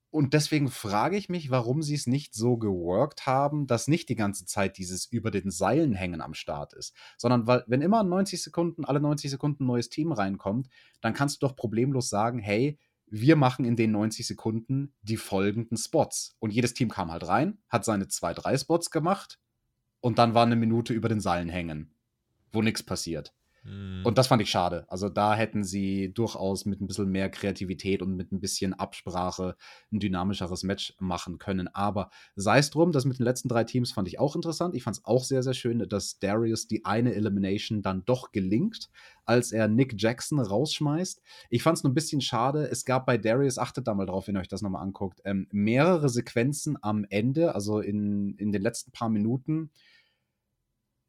Und 0.10 0.34
deswegen 0.34 0.70
frage 0.70 1.16
ich 1.16 1.30
mich, 1.30 1.52
warum 1.52 1.84
sie 1.84 1.96
es 1.96 2.06
nicht 2.06 2.34
so 2.34 2.58
geworkt 2.58 3.28
haben, 3.28 3.66
dass 3.68 3.88
nicht 3.88 4.10
die 4.10 4.16
ganze 4.16 4.46
Zeit 4.46 4.78
dieses 4.78 5.06
über 5.06 5.32
den 5.32 5.52
Seilen 5.52 5.94
hängen 5.94 6.20
am 6.20 6.34
Start 6.34 6.74
ist, 6.74 6.94
sondern 7.18 7.48
weil, 7.48 7.64
wenn 7.68 7.82
immer 7.82 8.04
90 8.04 8.42
Sekunden, 8.42 8.84
alle 8.84 9.00
90 9.00 9.32
Sekunden 9.32 9.64
ein 9.64 9.68
neues 9.68 9.88
Team 9.88 10.12
reinkommt, 10.12 10.68
dann 11.00 11.14
kannst 11.14 11.42
du 11.42 11.48
doch 11.48 11.56
problemlos 11.56 12.10
sagen, 12.10 12.40
hey, 12.40 12.78
wir 13.12 13.36
machen 13.36 13.65
in 13.65 13.76
den 13.76 13.91
90 13.91 14.26
Sekunden 14.26 14.95
die 15.02 15.17
folgenden 15.17 15.78
Spots. 15.78 16.38
Und 16.39 16.52
jedes 16.52 16.74
Team 16.74 16.89
kam 16.89 17.12
halt 17.12 17.28
rein, 17.28 17.60
hat 17.67 17.84
seine 17.84 18.08
zwei, 18.08 18.34
drei 18.34 18.58
Spots 18.58 18.89
gemacht 18.89 19.38
und 20.00 20.17
dann 20.17 20.34
war 20.34 20.45
eine 20.45 20.56
Minute 20.56 20.93
über 20.93 21.10
den 21.10 21.19
Seilen 21.19 21.50
hängen, 21.50 21.93
wo 22.54 22.62
nichts 22.62 22.84
passiert. 22.84 23.36
Mhm. 23.63 24.02
Und 24.04 24.17
das 24.17 24.28
fand 24.28 24.41
ich 24.41 24.50
schade. 24.50 24.86
Also 24.88 25.10
da 25.10 25.36
hätten 25.36 25.63
sie 25.63 26.12
durchaus 26.13 26.65
mit 26.65 26.82
ein 26.82 26.88
bisschen 26.88 27.10
mehr 27.10 27.30
Kreativität 27.30 28.02
und 28.02 28.15
mit 28.15 28.32
ein 28.32 28.39
bisschen 28.39 28.74
Absprache 28.74 29.56
ein 29.91 30.00
dynamischeres 30.00 30.63
Match 30.63 30.95
machen 31.00 31.38
können. 31.38 31.67
Aber 31.67 32.10
sei 32.36 32.58
es 32.58 32.71
drum, 32.71 32.91
das 32.91 33.06
mit 33.06 33.19
den 33.19 33.26
letzten 33.26 33.50
drei 33.50 33.63
Teams 33.63 33.91
fand 33.91 34.08
ich 34.08 34.19
auch 34.19 34.36
interessant. 34.36 34.76
Ich 34.76 34.84
fand 34.84 34.97
es 34.97 35.06
auch 35.06 35.24
sehr, 35.24 35.43
sehr 35.43 35.54
schön, 35.54 35.88
dass 35.88 36.17
Darius 36.19 36.67
die 36.67 36.86
eine 36.86 37.13
Elimination 37.13 37.82
dann 37.82 38.04
doch 38.06 38.32
gelingt, 38.32 38.89
als 39.26 39.52
er 39.52 39.67
Nick 39.67 39.95
Jackson 39.97 40.39
rausschmeißt. 40.39 41.21
Ich 41.50 41.62
fand 41.62 41.78
es 41.78 41.84
nur 41.84 41.91
ein 41.91 41.95
bisschen 41.95 42.21
schade. 42.21 42.67
Es 42.69 42.84
gab 42.86 43.06
bei 43.06 43.17
Darius, 43.17 43.60
achtet 43.60 43.88
da 43.88 43.93
mal 43.93 44.06
drauf, 44.08 44.28
wenn 44.28 44.36
ihr 44.36 44.41
euch 44.41 44.47
das 44.47 44.63
nochmal 44.63 44.82
anguckt, 44.82 45.21
ähm, 45.24 45.47
mehrere 45.52 46.10
Sequenzen 46.10 46.78
am 46.82 47.06
Ende, 47.10 47.54
also 47.54 47.80
in, 47.80 48.36
in 48.38 48.52
den 48.52 48.62
letzten 48.62 48.91
paar 48.91 49.10
Minuten, 49.10 49.69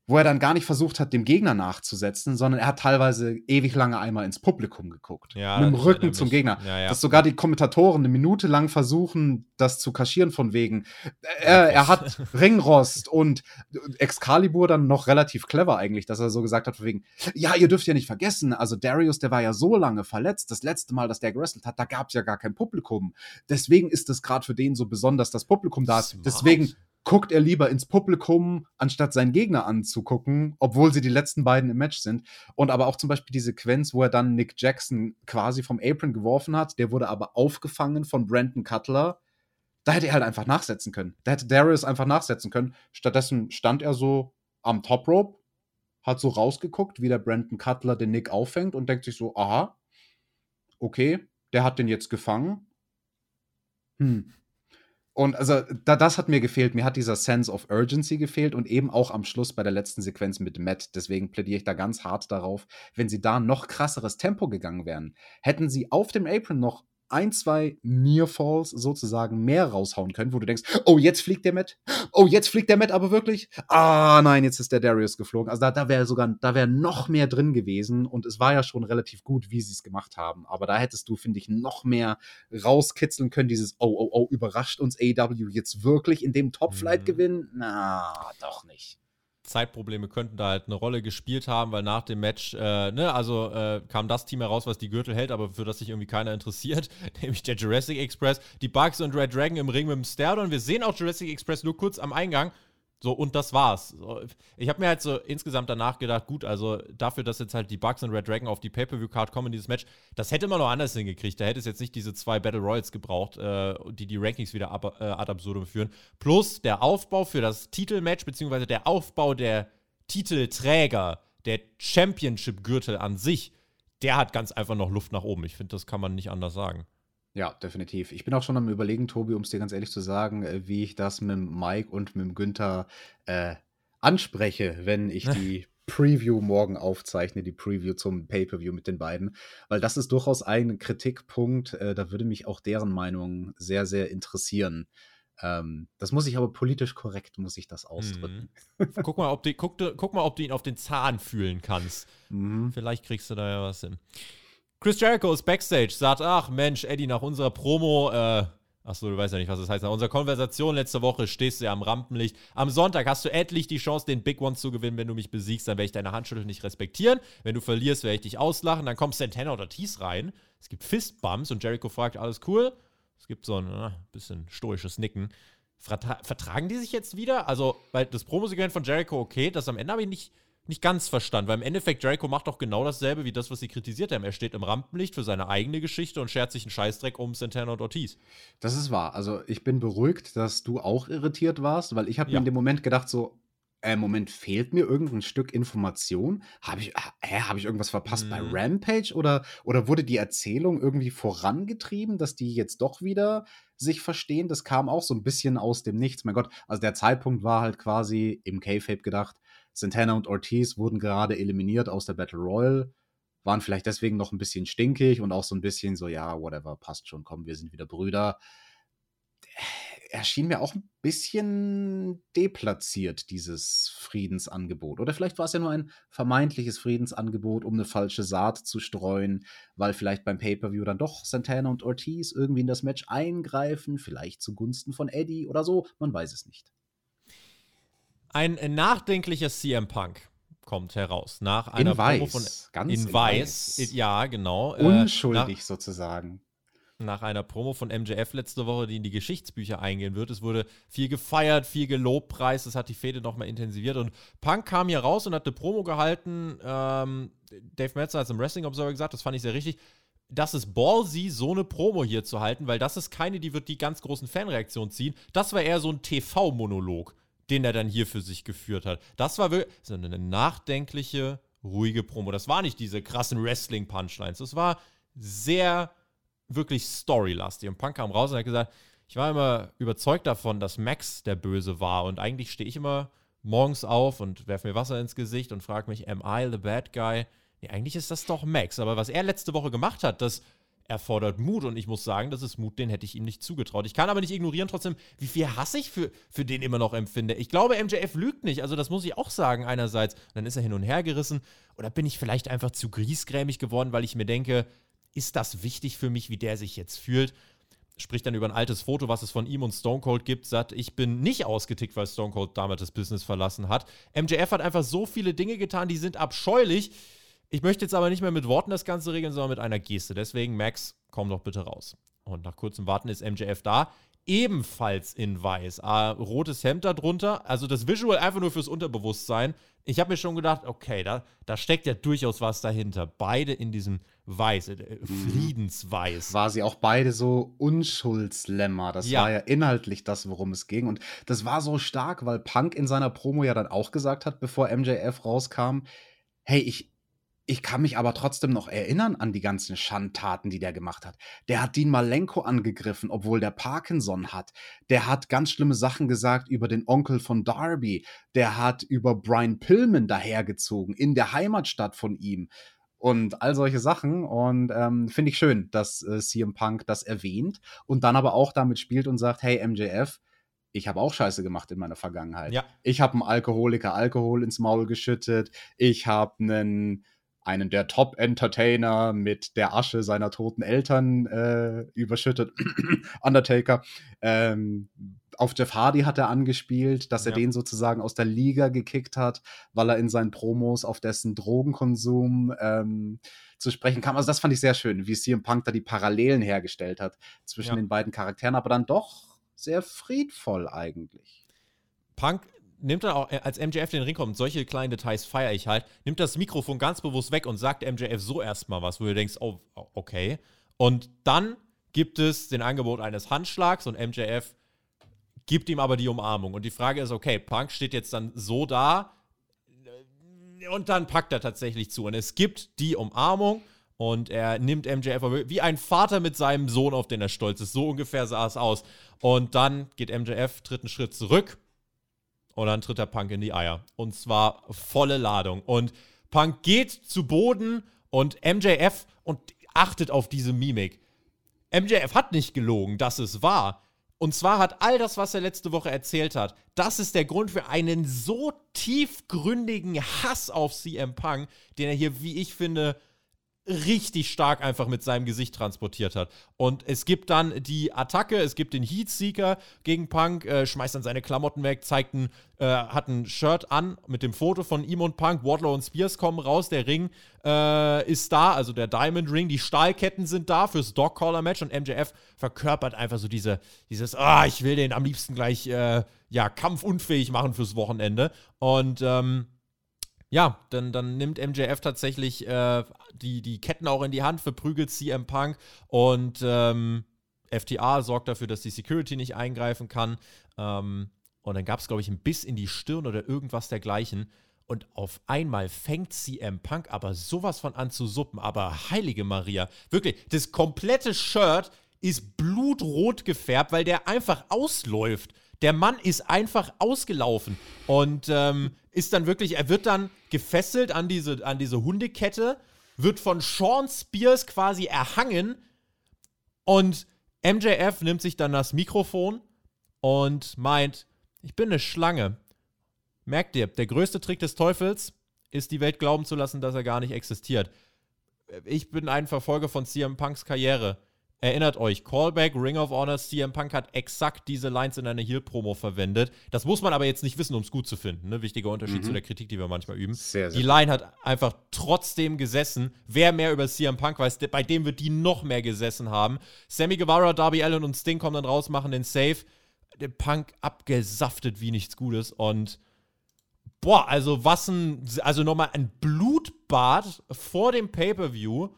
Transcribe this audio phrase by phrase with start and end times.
[0.06, 3.74] wo er dann gar nicht versucht hat, dem Gegner nachzusetzen, sondern er hat teilweise ewig
[3.74, 5.34] lange einmal ins Publikum geguckt.
[5.34, 6.28] Ja, mit dem das Rücken zum.
[6.28, 6.58] Gegner.
[6.66, 6.88] Ja, ja.
[6.88, 10.86] Dass sogar die Kommentatoren eine Minute lang versuchen, das zu kaschieren von wegen.
[11.04, 13.42] äh, Er, er hat Ringrost und
[13.98, 17.68] Excalibur dann noch relativ clever eigentlich, dass er so gesagt hat, von wegen, ja, ihr
[17.68, 20.50] dürft ja nicht vergessen, also Darius, der war ja so lange verletzt.
[20.50, 23.14] Das letzte Mal, dass der gewrestelt hat, da gab es ja gar kein Publikum.
[23.48, 26.16] Deswegen ist es gerade für den so besonders, dass Publikum da ist.
[26.24, 31.70] Deswegen guckt er lieber ins Publikum, anstatt seinen Gegner anzugucken, obwohl sie die letzten beiden
[31.70, 32.26] im Match sind.
[32.54, 36.12] Und aber auch zum Beispiel die Sequenz, wo er dann Nick Jackson quasi vom Apron
[36.12, 39.20] geworfen hat, der wurde aber aufgefangen von Brandon Cutler.
[39.84, 41.16] Da hätte er halt einfach nachsetzen können.
[41.24, 42.74] Da hätte Darius einfach nachsetzen können.
[42.92, 45.38] Stattdessen stand er so am Top Rope,
[46.04, 49.76] hat so rausgeguckt, wie der Brandon Cutler den Nick auffängt und denkt sich so, aha,
[50.78, 52.66] okay, der hat den jetzt gefangen.
[53.98, 54.32] Hm.
[55.14, 56.74] Und also da, das hat mir gefehlt.
[56.74, 60.00] Mir hat dieser Sense of Urgency gefehlt und eben auch am Schluss bei der letzten
[60.00, 60.94] Sequenz mit Matt.
[60.94, 65.14] Deswegen plädiere ich da ganz hart darauf, wenn sie da noch krasseres Tempo gegangen wären,
[65.42, 70.38] hätten sie auf dem Apron noch ein, zwei Near Falls sozusagen mehr raushauen können, wo
[70.38, 71.78] du denkst, oh, jetzt fliegt der Matt.
[72.12, 73.48] Oh, jetzt fliegt der Matt aber wirklich.
[73.68, 75.50] Ah, nein, jetzt ist der Darius geflogen.
[75.50, 78.62] Also da, da wäre sogar, da wäre noch mehr drin gewesen und es war ja
[78.62, 80.46] schon relativ gut, wie sie es gemacht haben.
[80.46, 82.18] Aber da hättest du, finde ich, noch mehr
[82.52, 87.04] rauskitzeln können, dieses, oh, oh, oh, überrascht uns AW jetzt wirklich in dem Top-Flight Mhm.
[87.04, 87.50] gewinnen?
[87.54, 88.98] Na, doch nicht.
[89.42, 93.50] Zeitprobleme könnten da halt eine Rolle gespielt haben, weil nach dem Match, äh, ne, also
[93.50, 96.32] äh, kam das Team heraus, was die Gürtel hält, aber für das sich irgendwie keiner
[96.32, 96.88] interessiert,
[97.22, 100.50] nämlich der Jurassic Express, die Bugs und Red Dragon im Ring mit dem Stardon.
[100.50, 102.52] Wir sehen auch Jurassic Express nur kurz am Eingang.
[103.02, 103.96] So, und das war's.
[104.56, 107.76] Ich habe mir halt so insgesamt danach gedacht, gut, also dafür, dass jetzt halt die
[107.76, 110.92] Bugs und Red Dragon auf die Pay-Per-View-Card kommen dieses Match, das hätte man noch anders
[110.92, 111.40] hingekriegt.
[111.40, 114.70] Da hätte es jetzt nicht diese zwei Battle Royals gebraucht, äh, die die Rankings wieder
[114.70, 115.90] ab, äh, ad absurdum führen.
[116.20, 119.66] Plus der Aufbau für das Titelmatch, beziehungsweise der Aufbau der
[120.06, 123.52] Titelträger, der Championship-Gürtel an sich,
[124.02, 125.44] der hat ganz einfach noch Luft nach oben.
[125.44, 126.86] Ich finde, das kann man nicht anders sagen.
[127.34, 128.12] Ja, definitiv.
[128.12, 130.66] Ich bin auch schon am Überlegen, Tobi, um es dir ganz ehrlich zu sagen, äh,
[130.66, 132.86] wie ich das mit dem Mike und mit dem Günther
[133.26, 133.54] äh,
[134.00, 139.36] anspreche, wenn ich die Preview morgen aufzeichne, die Preview zum Pay-Per-View mit den beiden.
[139.68, 144.10] Weil das ist durchaus ein Kritikpunkt, äh, da würde mich auch deren Meinung sehr, sehr
[144.10, 144.86] interessieren.
[145.40, 148.50] Ähm, das muss ich aber politisch korrekt, muss ich das ausdrücken.
[149.02, 152.08] Guck mal, ob du, guck, guck mal, ob du ihn auf den Zahn fühlen kannst.
[152.32, 152.72] Mhm.
[152.72, 153.98] Vielleicht kriegst du da ja was hin.
[154.82, 158.44] Chris Jericho ist Backstage, sagt, ach Mensch, Eddie, nach unserer Promo, äh,
[158.82, 161.66] achso, du weißt ja nicht, was das heißt, nach unserer Konversation letzte Woche stehst du
[161.66, 162.36] ja am Rampenlicht.
[162.56, 164.96] Am Sonntag hast du endlich die Chance, den Big One zu gewinnen.
[164.96, 167.20] Wenn du mich besiegst, dann werde ich deine Handschüttel nicht respektieren.
[167.44, 168.84] Wenn du verlierst, werde ich dich auslachen.
[168.84, 170.32] Dann kommt Santana oder Tease rein.
[170.60, 172.72] Es gibt Fistbumps und Jericho fragt, alles cool?
[173.20, 175.28] Es gibt so ein äh, bisschen stoisches Nicken.
[175.78, 177.48] Vertra vertragen die sich jetzt wieder?
[177.48, 180.32] Also, weil das Promosegment von Jericho okay, das am Ende habe ich nicht,
[180.66, 183.68] nicht ganz verstanden, weil im Endeffekt Jericho macht doch genau dasselbe wie das, was sie
[183.68, 184.22] kritisiert haben.
[184.24, 187.72] Er steht im Rampenlicht für seine eigene Geschichte und schert sich einen Scheißdreck um Santana
[187.72, 188.16] und Ortiz.
[188.60, 189.14] Das ist wahr.
[189.14, 192.34] Also ich bin beruhigt, dass du auch irritiert warst, weil ich habe Ja.
[192.34, 193.36] mir in dem Moment gedacht so,
[193.82, 196.42] äh, Moment, fehlt mir irgendein Stück Information?
[196.60, 198.50] Habe ich, hä, habe ich irgendwas verpasst bei Mhm.
[198.52, 203.44] Rampage oder, oder wurde die Erzählung irgendwie vorangetrieben, dass die jetzt doch wieder
[203.76, 204.48] sich verstehen?
[204.48, 206.24] Das kam auch so ein bisschen aus dem Nichts.
[206.24, 209.36] Mein Gott, also der Zeitpunkt war halt quasi im K-Fape gedacht,
[209.72, 212.92] Santana und Ortiz wurden gerade eliminiert aus der Battle Royal
[213.44, 216.76] waren vielleicht deswegen noch ein bisschen stinkig und auch so ein bisschen so, ja, whatever,
[216.76, 218.38] passt schon, komm, wir sind wieder Brüder.
[220.12, 225.00] Erschien mir auch ein bisschen deplatziert, dieses Friedensangebot.
[225.00, 229.46] Oder vielleicht war es ja nur ein vermeintliches Friedensangebot, um eine falsche Saat zu streuen,
[229.74, 234.42] weil vielleicht beim Pay-Per-View dann doch Santana und Ortiz irgendwie in das Match eingreifen, vielleicht
[234.42, 236.70] zugunsten von Eddie oder so, man weiß es nicht.
[238.28, 240.28] Ein äh, nachdenklicher CM Punk
[240.66, 243.78] kommt heraus nach einer In Promo von ganz in, in Weiß.
[243.78, 243.92] Weiß.
[243.92, 244.74] Ja, genau.
[244.76, 246.42] Äh, Unschuldig sozusagen.
[246.98, 250.30] Nach einer Promo von MJF letzte Woche, die in die Geschichtsbücher eingehen wird.
[250.30, 254.88] Es wurde viel gefeiert, viel gelobpreist, es hat die Fehde nochmal intensiviert und Punk kam
[254.88, 256.58] hier raus und hat eine Promo gehalten.
[256.62, 257.32] Ähm,
[257.76, 259.78] Dave Metzer hat es im Wrestling Observer gesagt, das fand ich sehr richtig.
[260.28, 263.68] Das ist ballsy, so eine Promo hier zu halten, weil das ist keine, die wird
[263.68, 265.14] die ganz großen Fanreaktionen ziehen.
[265.32, 267.14] Das war eher so ein TV-Monolog,
[267.50, 269.00] den er dann hier für sich geführt hat.
[269.16, 272.30] Das war wirklich so eine nachdenkliche, ruhige Promo.
[272.32, 274.38] Das war nicht diese krassen Wrestling-Punchlines.
[274.38, 274.80] Das war
[275.14, 275.90] sehr
[276.54, 277.68] wirklich storylastig.
[277.68, 278.72] Und Punk kam raus und hat gesagt,
[279.08, 282.04] ich war immer überzeugt davon, dass Max der Böse war.
[282.04, 283.10] Und eigentlich stehe ich immer
[283.42, 286.92] morgens auf und werfe mir Wasser ins Gesicht und frage mich, am I the bad
[286.92, 287.26] guy?
[287.60, 288.78] Nee, eigentlich ist das doch Max.
[288.78, 290.42] Aber was er letzte Woche gemacht hat, dass
[290.88, 293.86] erfordert Mut und ich muss sagen, das ist Mut, den hätte ich ihm nicht zugetraut.
[293.86, 296.92] Ich kann aber nicht ignorieren trotzdem, wie viel Hass ich für, für den immer noch
[296.92, 297.34] empfinde.
[297.34, 300.14] Ich glaube, MJF lügt nicht, also das muss ich auch sagen einerseits.
[300.14, 301.40] Und dann ist er hin und her gerissen
[301.76, 304.66] oder bin ich vielleicht einfach zu griesgrämig geworden, weil ich mir denke,
[305.14, 307.34] ist das wichtig für mich, wie der sich jetzt fühlt?
[307.96, 310.72] Spricht dann über ein altes Foto, was es von ihm und Stone Cold gibt, sagt,
[310.72, 313.86] ich bin nicht ausgetickt, weil Stone Cold damals das Business verlassen hat.
[314.14, 316.92] MJF hat einfach so viele Dinge getan, die sind abscheulich
[317.54, 320.14] ich möchte jetzt aber nicht mehr mit Worten das Ganze regeln, sondern mit einer Geste.
[320.14, 321.98] Deswegen, Max, komm doch bitte raus.
[322.24, 323.92] Und nach kurzem Warten ist MJF da.
[324.24, 325.80] Ebenfalls in weiß.
[325.80, 327.46] Ah, rotes Hemd darunter.
[327.46, 329.54] Also das Visual einfach nur fürs Unterbewusstsein.
[329.84, 333.06] Ich habe mir schon gedacht, okay, da, da steckt ja durchaus was dahinter.
[333.06, 335.06] Beide in diesem Weiß, äh, mhm.
[335.06, 336.32] Friedensweiß.
[336.32, 338.92] War sie auch beide so Unschuldslämmer.
[338.92, 339.22] Das ja.
[339.22, 340.86] war ja inhaltlich das, worum es ging.
[340.86, 344.38] Und das war so stark, weil Punk in seiner Promo ja dann auch gesagt hat,
[344.38, 345.80] bevor MJF rauskam,
[346.44, 346.92] hey, ich,
[347.46, 351.16] ich kann mich aber trotzdem noch erinnern an die ganzen Schandtaten, die der gemacht hat.
[351.48, 354.52] Der hat Dean Malenko angegriffen, obwohl der Parkinson hat.
[354.88, 358.06] Der hat ganz schlimme Sachen gesagt über den Onkel von Darby.
[358.36, 362.48] Der hat über Brian Pillman dahergezogen, in der Heimatstadt von ihm.
[363.02, 364.22] Und all solche Sachen.
[364.22, 368.52] Und ähm, finde ich schön, dass äh, CM Punk das erwähnt und dann aber auch
[368.52, 370.20] damit spielt und sagt: Hey, MJF,
[370.70, 372.52] ich habe auch Scheiße gemacht in meiner Vergangenheit.
[372.52, 372.64] Ja.
[372.84, 375.50] Ich habe einem Alkoholiker Alkohol ins Maul geschüttet.
[375.76, 377.04] Ich habe einen
[377.44, 382.52] einen der Top-Entertainer mit der Asche seiner toten Eltern äh, überschüttet,
[383.20, 383.82] Undertaker.
[384.20, 384.88] Ähm,
[385.38, 389.42] auf Jeff Hardy hat er angespielt, dass er den sozusagen aus der Liga gekickt hat,
[389.72, 393.18] weil er in seinen Promos auf dessen Drogenkonsum ähm,
[393.58, 394.16] zu sprechen kam.
[394.16, 397.70] Also das fand ich sehr schön, wie CM Punk da die Parallelen hergestellt hat zwischen
[397.70, 397.76] ja.
[397.76, 401.46] den beiden Charakteren, aber dann doch sehr friedvoll eigentlich.
[402.16, 402.46] Punk
[402.82, 405.66] nimmt dann auch, äh, als MJF in den Ring kommt, solche kleinen Details feiere ich
[405.66, 409.14] halt, nimmt das Mikrofon ganz bewusst weg und sagt MJF so erstmal was, wo du
[409.14, 409.60] denkst, oh,
[409.94, 410.38] okay.
[410.76, 411.56] Und dann
[411.92, 414.54] gibt es den Angebot eines Handschlags und MJF
[415.46, 416.54] gibt ihm aber die Umarmung.
[416.54, 419.12] Und die Frage ist, okay, Punk steht jetzt dann so da
[420.70, 422.06] und dann packt er tatsächlich zu.
[422.06, 423.62] Und es gibt die Umarmung
[423.96, 427.72] und er nimmt MJF wie ein Vater mit seinem Sohn, auf den er stolz ist.
[427.72, 428.84] So ungefähr sah es aus.
[429.20, 431.58] Und dann geht MJF, tritt einen Schritt zurück
[432.54, 433.84] und dann tritt der Punk in die Eier.
[433.96, 435.62] Und zwar volle Ladung.
[435.62, 435.92] Und
[436.30, 439.40] Punk geht zu Boden und MJF und
[439.74, 441.00] achtet auf diese Mimik.
[441.72, 443.82] MJF hat nicht gelogen, dass es wahr.
[444.18, 447.50] Und zwar hat all das, was er letzte Woche erzählt hat, das ist der Grund
[447.50, 452.96] für einen so tiefgründigen Hass auf CM Punk, den er hier, wie ich finde,
[453.66, 456.30] richtig stark einfach mit seinem Gesicht transportiert hat.
[456.56, 461.02] Und es gibt dann die Attacke, es gibt den Heatseeker gegen Punk, äh, schmeißt dann
[461.02, 465.00] seine Klamotten weg, zeigt ein, äh, hat ein Shirt an mit dem Foto von ihm
[465.00, 465.44] und Punk.
[465.44, 467.10] Wardlow und Spears kommen raus, der Ring
[467.44, 471.62] äh, ist da, also der Diamond Ring, die Stahlketten sind da fürs Dog Collar Match
[471.62, 476.02] und MJF verkörpert einfach so diese, dieses, ah, ich will den am liebsten gleich, äh,
[476.30, 478.32] ja, kampfunfähig machen fürs Wochenende.
[478.58, 479.46] Und, ähm,
[480.32, 484.90] ja, dann, dann nimmt MJF tatsächlich äh, die, die Ketten auch in die Hand, verprügelt
[484.90, 487.04] CM Punk und ähm,
[487.50, 490.16] FTA sorgt dafür, dass die Security nicht eingreifen kann.
[490.56, 491.10] Ähm,
[491.42, 494.30] und dann gab es, glaube ich, ein Biss in die Stirn oder irgendwas dergleichen.
[494.64, 498.38] Und auf einmal fängt CM Punk aber sowas von an zu suppen.
[498.38, 505.34] Aber heilige Maria, wirklich, das komplette Shirt ist blutrot gefärbt, weil der einfach ausläuft.
[505.62, 511.08] Der Mann ist einfach ausgelaufen und ähm, ist dann wirklich, er wird dann gefesselt an
[511.08, 512.58] diese, an diese Hundekette,
[512.96, 515.56] wird von Sean Spears quasi erhangen
[516.64, 517.06] und
[517.44, 519.40] MJF nimmt sich dann das Mikrofon
[520.00, 521.06] und meint,
[521.42, 522.36] ich bin eine Schlange.
[523.24, 525.12] Merkt ihr, der größte Trick des Teufels
[525.50, 527.70] ist, die Welt glauben zu lassen, dass er gar nicht existiert.
[528.64, 530.98] Ich bin ein Verfolger von CM Punks Karriere.
[531.42, 535.74] Erinnert euch, Callback, Ring of Honor, CM Punk hat exakt diese Lines in einer Heel-Promo
[535.74, 536.30] verwendet.
[536.52, 538.28] Das muss man aber jetzt nicht wissen, um es gut zu finden.
[538.28, 538.42] Ne?
[538.42, 539.06] Wichtiger Unterschied mhm.
[539.06, 540.14] zu der Kritik, die wir manchmal üben.
[540.14, 542.94] Sehr, sehr die Line hat einfach trotzdem gesessen.
[543.08, 546.38] Wer mehr über CM Punk weiß, bei dem wird die noch mehr gesessen haben.
[546.68, 549.38] Sammy Guevara, Darby Allen und Sting kommen dann raus, machen den Save.
[550.00, 552.30] Der Punk abgesaftet wie nichts Gutes.
[552.30, 552.78] Und
[553.80, 558.68] boah, also was ein, also nochmal ein Blutbad vor dem Pay-Per-View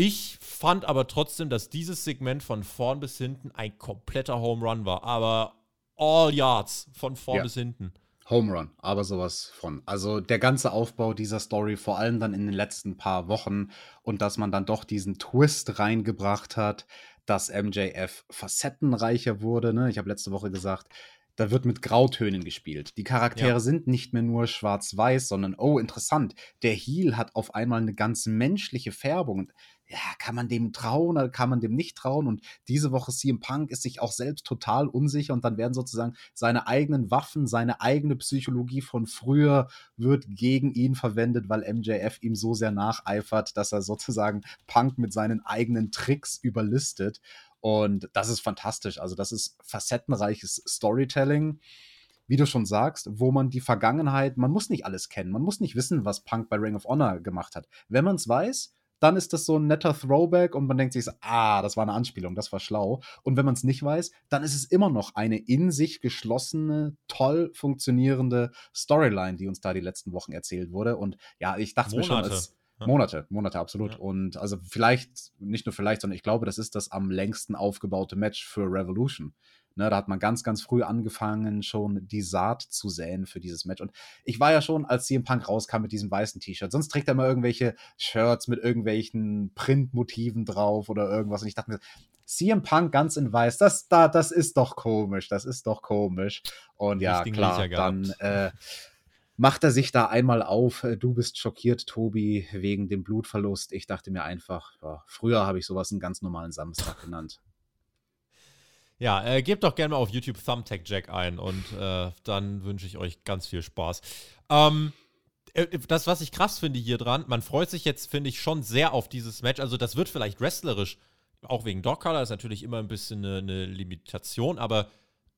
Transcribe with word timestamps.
ich 0.00 0.38
fand 0.40 0.86
aber 0.86 1.08
trotzdem, 1.08 1.50
dass 1.50 1.68
dieses 1.68 2.04
Segment 2.04 2.42
von 2.42 2.64
vorn 2.64 3.00
bis 3.00 3.18
hinten 3.18 3.50
ein 3.50 3.76
kompletter 3.76 4.40
Home 4.40 4.66
Run 4.66 4.86
war. 4.86 5.04
Aber 5.04 5.56
all 5.94 6.34
yards 6.34 6.88
von 6.94 7.16
vorn 7.16 7.36
ja. 7.36 7.42
bis 7.42 7.52
hinten. 7.52 7.92
Home 8.30 8.50
Run, 8.50 8.70
aber 8.78 9.04
sowas 9.04 9.52
von. 9.54 9.82
Also 9.84 10.20
der 10.20 10.38
ganze 10.38 10.72
Aufbau 10.72 11.12
dieser 11.12 11.38
Story, 11.38 11.76
vor 11.76 11.98
allem 11.98 12.18
dann 12.18 12.32
in 12.32 12.46
den 12.46 12.54
letzten 12.54 12.96
paar 12.96 13.28
Wochen 13.28 13.68
und 14.00 14.22
dass 14.22 14.38
man 14.38 14.50
dann 14.50 14.64
doch 14.64 14.84
diesen 14.84 15.18
Twist 15.18 15.78
reingebracht 15.78 16.56
hat, 16.56 16.86
dass 17.26 17.50
MJF 17.50 18.24
facettenreicher 18.30 19.42
wurde. 19.42 19.74
Ne? 19.74 19.90
Ich 19.90 19.98
habe 19.98 20.08
letzte 20.08 20.30
Woche 20.30 20.50
gesagt, 20.50 20.88
da 21.36 21.50
wird 21.50 21.66
mit 21.66 21.82
Grautönen 21.82 22.42
gespielt. 22.42 22.96
Die 22.96 23.04
Charaktere 23.04 23.50
ja. 23.50 23.60
sind 23.60 23.86
nicht 23.86 24.14
mehr 24.14 24.22
nur 24.22 24.46
schwarz-weiß, 24.46 25.28
sondern, 25.28 25.54
oh, 25.56 25.78
interessant, 25.78 26.34
der 26.62 26.72
Heel 26.72 27.18
hat 27.18 27.34
auf 27.34 27.54
einmal 27.54 27.82
eine 27.82 27.94
ganz 27.94 28.24
menschliche 28.26 28.92
Färbung 28.92 29.52
ja, 29.90 29.98
kann 30.18 30.36
man 30.36 30.48
dem 30.48 30.72
trauen 30.72 31.16
oder 31.16 31.28
kann 31.28 31.50
man 31.50 31.60
dem 31.60 31.74
nicht 31.74 31.96
trauen? 31.96 32.28
Und 32.28 32.42
diese 32.68 32.92
Woche 32.92 33.10
CM 33.10 33.40
Punk 33.40 33.70
ist 33.70 33.82
sich 33.82 34.00
auch 34.00 34.12
selbst 34.12 34.46
total 34.46 34.86
unsicher 34.86 35.32
und 35.32 35.44
dann 35.44 35.56
werden 35.56 35.74
sozusagen 35.74 36.14
seine 36.32 36.68
eigenen 36.68 37.10
Waffen, 37.10 37.48
seine 37.48 37.80
eigene 37.80 38.14
Psychologie 38.14 38.82
von 38.82 39.06
früher 39.06 39.68
wird 39.96 40.26
gegen 40.28 40.72
ihn 40.72 40.94
verwendet, 40.94 41.48
weil 41.48 41.70
MJF 41.72 42.18
ihm 42.22 42.36
so 42.36 42.54
sehr 42.54 42.70
nacheifert, 42.70 43.56
dass 43.56 43.72
er 43.72 43.82
sozusagen 43.82 44.42
Punk 44.68 44.96
mit 44.96 45.12
seinen 45.12 45.44
eigenen 45.44 45.90
Tricks 45.90 46.38
überlistet. 46.40 47.20
Und 47.58 48.08
das 48.12 48.28
ist 48.28 48.40
fantastisch. 48.40 49.00
Also, 49.00 49.16
das 49.16 49.32
ist 49.32 49.58
facettenreiches 49.64 50.62
Storytelling 50.66 51.58
wie 52.26 52.36
du 52.36 52.46
schon 52.46 52.64
sagst, 52.64 53.08
wo 53.10 53.32
man 53.32 53.50
die 53.50 53.58
Vergangenheit, 53.60 54.36
man 54.36 54.52
muss 54.52 54.70
nicht 54.70 54.84
alles 54.86 55.08
kennen, 55.08 55.32
man 55.32 55.42
muss 55.42 55.58
nicht 55.58 55.74
wissen, 55.74 56.04
was 56.04 56.20
Punk 56.20 56.48
bei 56.48 56.58
Ring 56.58 56.76
of 56.76 56.84
Honor 56.84 57.18
gemacht 57.18 57.56
hat. 57.56 57.66
Wenn 57.88 58.04
man 58.04 58.14
es 58.14 58.28
weiß, 58.28 58.72
dann 59.00 59.16
ist 59.16 59.32
das 59.32 59.46
so 59.46 59.58
ein 59.58 59.66
netter 59.66 59.98
Throwback 59.98 60.54
und 60.54 60.66
man 60.66 60.78
denkt 60.78 60.92
sich 60.92 61.04
so, 61.04 61.12
ah, 61.20 61.62
das 61.62 61.76
war 61.76 61.82
eine 61.82 61.92
Anspielung, 61.92 62.34
das 62.34 62.52
war 62.52 62.60
schlau. 62.60 63.00
Und 63.22 63.36
wenn 63.36 63.44
man 63.44 63.54
es 63.54 63.64
nicht 63.64 63.82
weiß, 63.82 64.12
dann 64.28 64.42
ist 64.42 64.54
es 64.54 64.64
immer 64.64 64.90
noch 64.90 65.14
eine 65.14 65.38
in 65.38 65.70
sich 65.70 66.00
geschlossene, 66.00 66.96
toll 67.08 67.50
funktionierende 67.54 68.52
Storyline, 68.74 69.36
die 69.36 69.48
uns 69.48 69.60
da 69.60 69.74
die 69.74 69.80
letzten 69.80 70.12
Wochen 70.12 70.32
erzählt 70.32 70.72
wurde. 70.72 70.96
Und 70.96 71.16
ja, 71.40 71.56
ich 71.56 71.74
dachte 71.74 71.96
mir 71.96 72.04
schon, 72.04 72.22
als 72.22 72.54
Monate, 72.86 73.26
Monate, 73.28 73.58
absolut. 73.58 73.92
Ja. 73.92 73.98
Und 73.98 74.36
also 74.36 74.56
vielleicht, 74.62 75.32
nicht 75.38 75.66
nur 75.66 75.72
vielleicht, 75.72 76.00
sondern 76.00 76.16
ich 76.16 76.22
glaube, 76.22 76.46
das 76.46 76.58
ist 76.58 76.74
das 76.74 76.90
am 76.90 77.10
längsten 77.10 77.54
aufgebaute 77.54 78.16
Match 78.16 78.46
für 78.46 78.62
Revolution. 78.62 79.34
Ne, 79.76 79.88
da 79.88 79.96
hat 79.96 80.08
man 80.08 80.18
ganz, 80.18 80.42
ganz 80.42 80.62
früh 80.62 80.82
angefangen, 80.82 81.62
schon 81.62 82.06
die 82.06 82.22
Saat 82.22 82.62
zu 82.62 82.88
säen 82.88 83.26
für 83.26 83.40
dieses 83.40 83.64
Match. 83.64 83.80
Und 83.80 83.92
ich 84.24 84.40
war 84.40 84.52
ja 84.52 84.60
schon, 84.60 84.84
als 84.84 85.06
CM 85.06 85.22
Punk 85.22 85.48
rauskam 85.48 85.82
mit 85.82 85.92
diesem 85.92 86.10
weißen 86.10 86.40
T-Shirt. 86.40 86.72
Sonst 86.72 86.88
trägt 86.88 87.08
er 87.08 87.12
immer 87.12 87.26
irgendwelche 87.26 87.76
Shirts 87.96 88.48
mit 88.48 88.58
irgendwelchen 88.58 89.52
Printmotiven 89.54 90.44
drauf 90.44 90.88
oder 90.88 91.08
irgendwas. 91.08 91.42
Und 91.42 91.48
ich 91.48 91.54
dachte 91.54 91.70
mir, 91.70 91.80
CM 92.30 92.62
Punk 92.62 92.92
ganz 92.92 93.16
in 93.16 93.32
weiß, 93.32 93.58
das, 93.58 93.88
da, 93.88 94.08
das 94.08 94.30
ist 94.30 94.56
doch 94.56 94.76
komisch, 94.76 95.28
das 95.28 95.44
ist 95.44 95.66
doch 95.66 95.82
komisch. 95.82 96.42
Und 96.76 97.00
ja, 97.00 97.22
klar, 97.24 97.68
dann 97.68 98.12
äh, 98.18 98.50
macht 99.36 99.64
er 99.64 99.70
sich 99.70 99.90
da 99.90 100.06
einmal 100.06 100.42
auf. 100.42 100.86
Du 100.98 101.14
bist 101.14 101.38
schockiert, 101.38 101.86
Tobi, 101.86 102.46
wegen 102.52 102.88
dem 102.88 103.02
Blutverlust. 103.02 103.72
Ich 103.72 103.86
dachte 103.86 104.10
mir 104.10 104.22
einfach, 104.22 104.74
ja, 104.82 105.02
früher 105.06 105.46
habe 105.46 105.58
ich 105.58 105.66
sowas 105.66 105.90
einen 105.90 106.00
ganz 106.00 106.22
normalen 106.22 106.52
Samstag 106.52 107.00
genannt. 107.02 107.40
Ja, 109.00 109.24
äh, 109.24 109.42
gebt 109.42 109.64
doch 109.64 109.74
gerne 109.74 109.94
mal 109.94 109.96
auf 109.96 110.10
YouTube 110.10 110.36
Thumbtack 110.44 110.82
Jack 110.84 111.08
ein 111.08 111.38
und 111.38 111.64
äh, 111.72 112.10
dann 112.22 112.64
wünsche 112.64 112.86
ich 112.86 112.98
euch 112.98 113.24
ganz 113.24 113.46
viel 113.46 113.62
Spaß. 113.62 114.02
Ähm, 114.50 114.92
äh, 115.54 115.78
das, 115.88 116.06
was 116.06 116.20
ich 116.20 116.32
krass 116.32 116.58
finde 116.58 116.78
hier 116.78 116.98
dran, 116.98 117.24
man 117.26 117.40
freut 117.40 117.70
sich 117.70 117.86
jetzt, 117.86 118.10
finde 118.10 118.28
ich, 118.28 118.42
schon 118.42 118.62
sehr 118.62 118.92
auf 118.92 119.08
dieses 119.08 119.40
Match. 119.40 119.58
Also, 119.58 119.78
das 119.78 119.96
wird 119.96 120.10
vielleicht 120.10 120.42
wrestlerisch, 120.42 120.98
auch 121.42 121.64
wegen 121.64 121.80
Dog 121.80 122.00
Color, 122.00 122.20
ist 122.20 122.28
natürlich 122.28 122.62
immer 122.62 122.78
ein 122.78 122.88
bisschen 122.88 123.24
eine, 123.24 123.38
eine 123.38 123.64
Limitation, 123.64 124.58
aber 124.58 124.90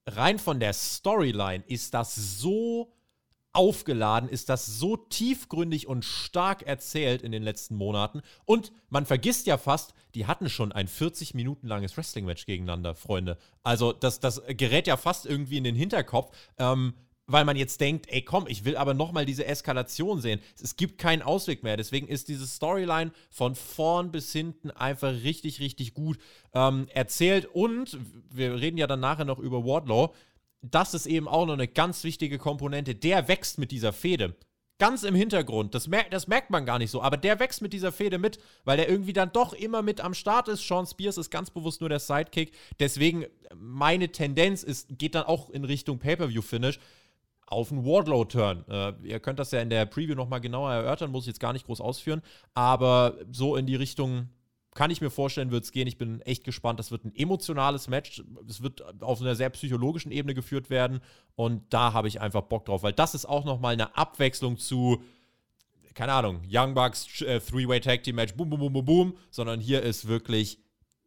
rein 0.07 0.41
von 0.41 0.59
der 0.59 0.73
Storyline 0.73 1.63
ist 1.69 1.95
das 1.95 2.17
so 2.17 2.93
aufgeladen, 3.53 4.29
ist 4.29 4.49
das 4.49 4.67
so 4.67 4.97
tiefgründig 4.97 5.87
und 5.87 6.05
stark 6.05 6.63
erzählt 6.63 7.23
in 7.23 7.33
den 7.33 7.43
letzten 7.43 7.77
Monaten. 7.77 8.23
Und 8.45 8.73
man 8.89 9.07
vergisst 9.07 9.47
ja 9.47 9.59
fast, 9.59 9.95
die 10.15 10.27
hatten 10.27 10.49
schon 10.49 10.73
ein 10.73 10.89
40 10.89 11.35
Minuten 11.35 11.67
langes 11.67 11.97
Wrestling-Match 11.97 12.47
gegeneinander, 12.47 12.95
Freunde. 12.95 13.39
Also 13.63 13.93
das, 13.93 14.21
das 14.21 14.43
gerät 14.49 14.87
ja 14.87 14.97
fast 14.97 15.27
irgendwie 15.27 15.59
in 15.59 15.65
den 15.65 15.77
Hinterkopf. 15.77 16.35
Ähm, 16.59 16.95
weil 17.27 17.45
man 17.45 17.57
jetzt 17.57 17.81
denkt, 17.81 18.07
ey 18.11 18.23
komm, 18.23 18.47
ich 18.49 18.65
will 18.65 18.77
aber 18.77 18.95
nochmal 18.95 19.25
diese 19.25 19.47
Eskalation 19.47 20.21
sehen. 20.21 20.41
Es 20.61 20.77
gibt 20.77 20.99
keinen 20.99 21.23
Ausweg 21.23 21.63
mehr. 21.63 21.77
Deswegen 21.77 22.09
ist 22.09 22.29
diese 22.29 22.47
Storyline 22.47 23.13
von 23.31 23.55
vorn 23.55 24.11
bis 24.11 24.33
hinten 24.33 24.71
einfach 24.71 25.13
richtig, 25.23 25.61
richtig 25.61 25.95
gut 25.95 26.19
ähm, 26.53 26.89
erzählt. 26.93 27.47
Und 27.47 27.99
wir 28.31 28.61
reden 28.61 28.77
ja 28.77 28.87
dann 28.87 29.01
nachher 29.01 29.25
noch 29.25 29.39
über 29.39 29.65
Wardlow 29.65 30.15
das 30.63 30.95
ist 30.95 31.07
eben 31.07 31.29
auch 31.29 31.47
noch 31.47 31.55
eine 31.55 31.69
ganz 31.69 32.05
wichtige 32.05 32.39
Komponente. 32.39 32.95
Der 32.95 33.29
wächst 33.29 33.59
mit 33.59 33.71
dieser 33.71 33.93
Fehde. 33.93 34.35
Ganz 34.79 35.03
im 35.03 35.15
Hintergrund. 35.15 35.75
Das, 35.75 35.87
mer 35.87 36.05
das 36.11 36.27
merkt 36.27 36.51
man 36.51 36.65
gar 36.65 36.79
nicht 36.79 36.91
so. 36.91 37.03
Aber 37.03 37.17
der 37.17 37.39
wächst 37.39 37.63
mit 37.63 37.73
dieser 37.73 37.93
Fehde 37.93 38.19
mit, 38.19 38.39
weil 38.65 38.77
der 38.77 38.89
irgendwie 38.89 39.13
dann 39.13 39.33
doch 39.33 39.53
immer 39.53 39.83
mit 39.83 40.01
am 40.01 40.15
Start 40.15 40.49
ist. 40.49 40.67
Sean 40.67 40.87
Spears 40.87 41.19
ist 41.19 41.31
ganz 41.31 41.51
bewusst 41.51 41.81
nur 41.81 41.91
der 41.91 42.01
Sidekick. 42.01 42.53
Deswegen, 42.81 43.27
meine 43.55 44.11
Tendenz 44.11 44.63
ist, 44.63 44.99
geht 44.99 45.15
dann 45.15 45.25
auch 45.25 45.51
in 45.51 45.65
Richtung 45.65 45.99
Pay-Per-View-Finish 45.99 46.79
auf 47.47 47.71
einen 47.71 47.85
Wardlow-Turn. 47.85 48.65
Äh, 48.69 48.93
ihr 49.05 49.21
könnt 49.21 49.39
das 49.39 49.51
ja 49.51 49.61
in 49.61 49.71
der 49.71 49.85
Preview 49.87 50.15
nochmal 50.15 50.41
genauer 50.41 50.73
erörtern, 50.73 51.11
muss 51.11 51.25
ich 51.25 51.29
jetzt 51.29 51.41
gar 51.41 51.53
nicht 51.53 51.67
groß 51.67 51.81
ausführen. 51.81 52.23
Aber 52.55 53.19
so 53.31 53.57
in 53.57 53.67
die 53.67 53.77
Richtung 53.77 54.31
kann 54.75 54.91
ich 54.91 55.01
mir 55.01 55.11
vorstellen, 55.11 55.51
wird 55.51 55.65
es 55.65 55.73
gehen. 55.73 55.87
Ich 55.87 55.99
bin 55.99 56.23
echt 56.23 56.45
gespannt. 56.45 56.79
Das 56.79 56.91
wird 56.91 57.05
ein 57.05 57.15
emotionales 57.15 57.89
Match. 57.89 58.23
Es 58.49 58.63
wird 58.63 59.03
auf 59.03 59.21
einer 59.21 59.35
sehr 59.35 59.51
psychologischen 59.51 60.13
Ebene 60.13 60.35
geführt 60.35 60.71
werden. 60.71 61.01
Und 61.35 61.63
da 61.73 61.93
habe 61.93 62.09
ich 62.09 62.21
einfach 62.21 62.43
Bock 62.43 62.65
drauf, 62.65 62.83
weil 62.83 62.93
das 62.93 63.15
ist 63.15 63.27
auch 63.27 63.45
nochmal 63.45 63.75
eine 63.75 63.97
Abwechslung 63.97 64.57
zu, 64.57 65.03
keine 65.95 66.13
Ahnung, 66.13 66.43
Young 66.51 66.75
Bucks 66.75 67.21
äh, 67.21 67.41
Three-Way 67.41 67.81
Tag 67.81 68.03
Team 68.03 68.17
Match, 68.17 68.35
boom, 68.35 68.49
boom, 68.49 68.61
boom, 68.61 68.73
boom, 68.73 68.85
boom, 68.85 69.19
sondern 69.31 69.61
hier 69.61 69.83
ist 69.83 70.09
wirklich 70.09 70.59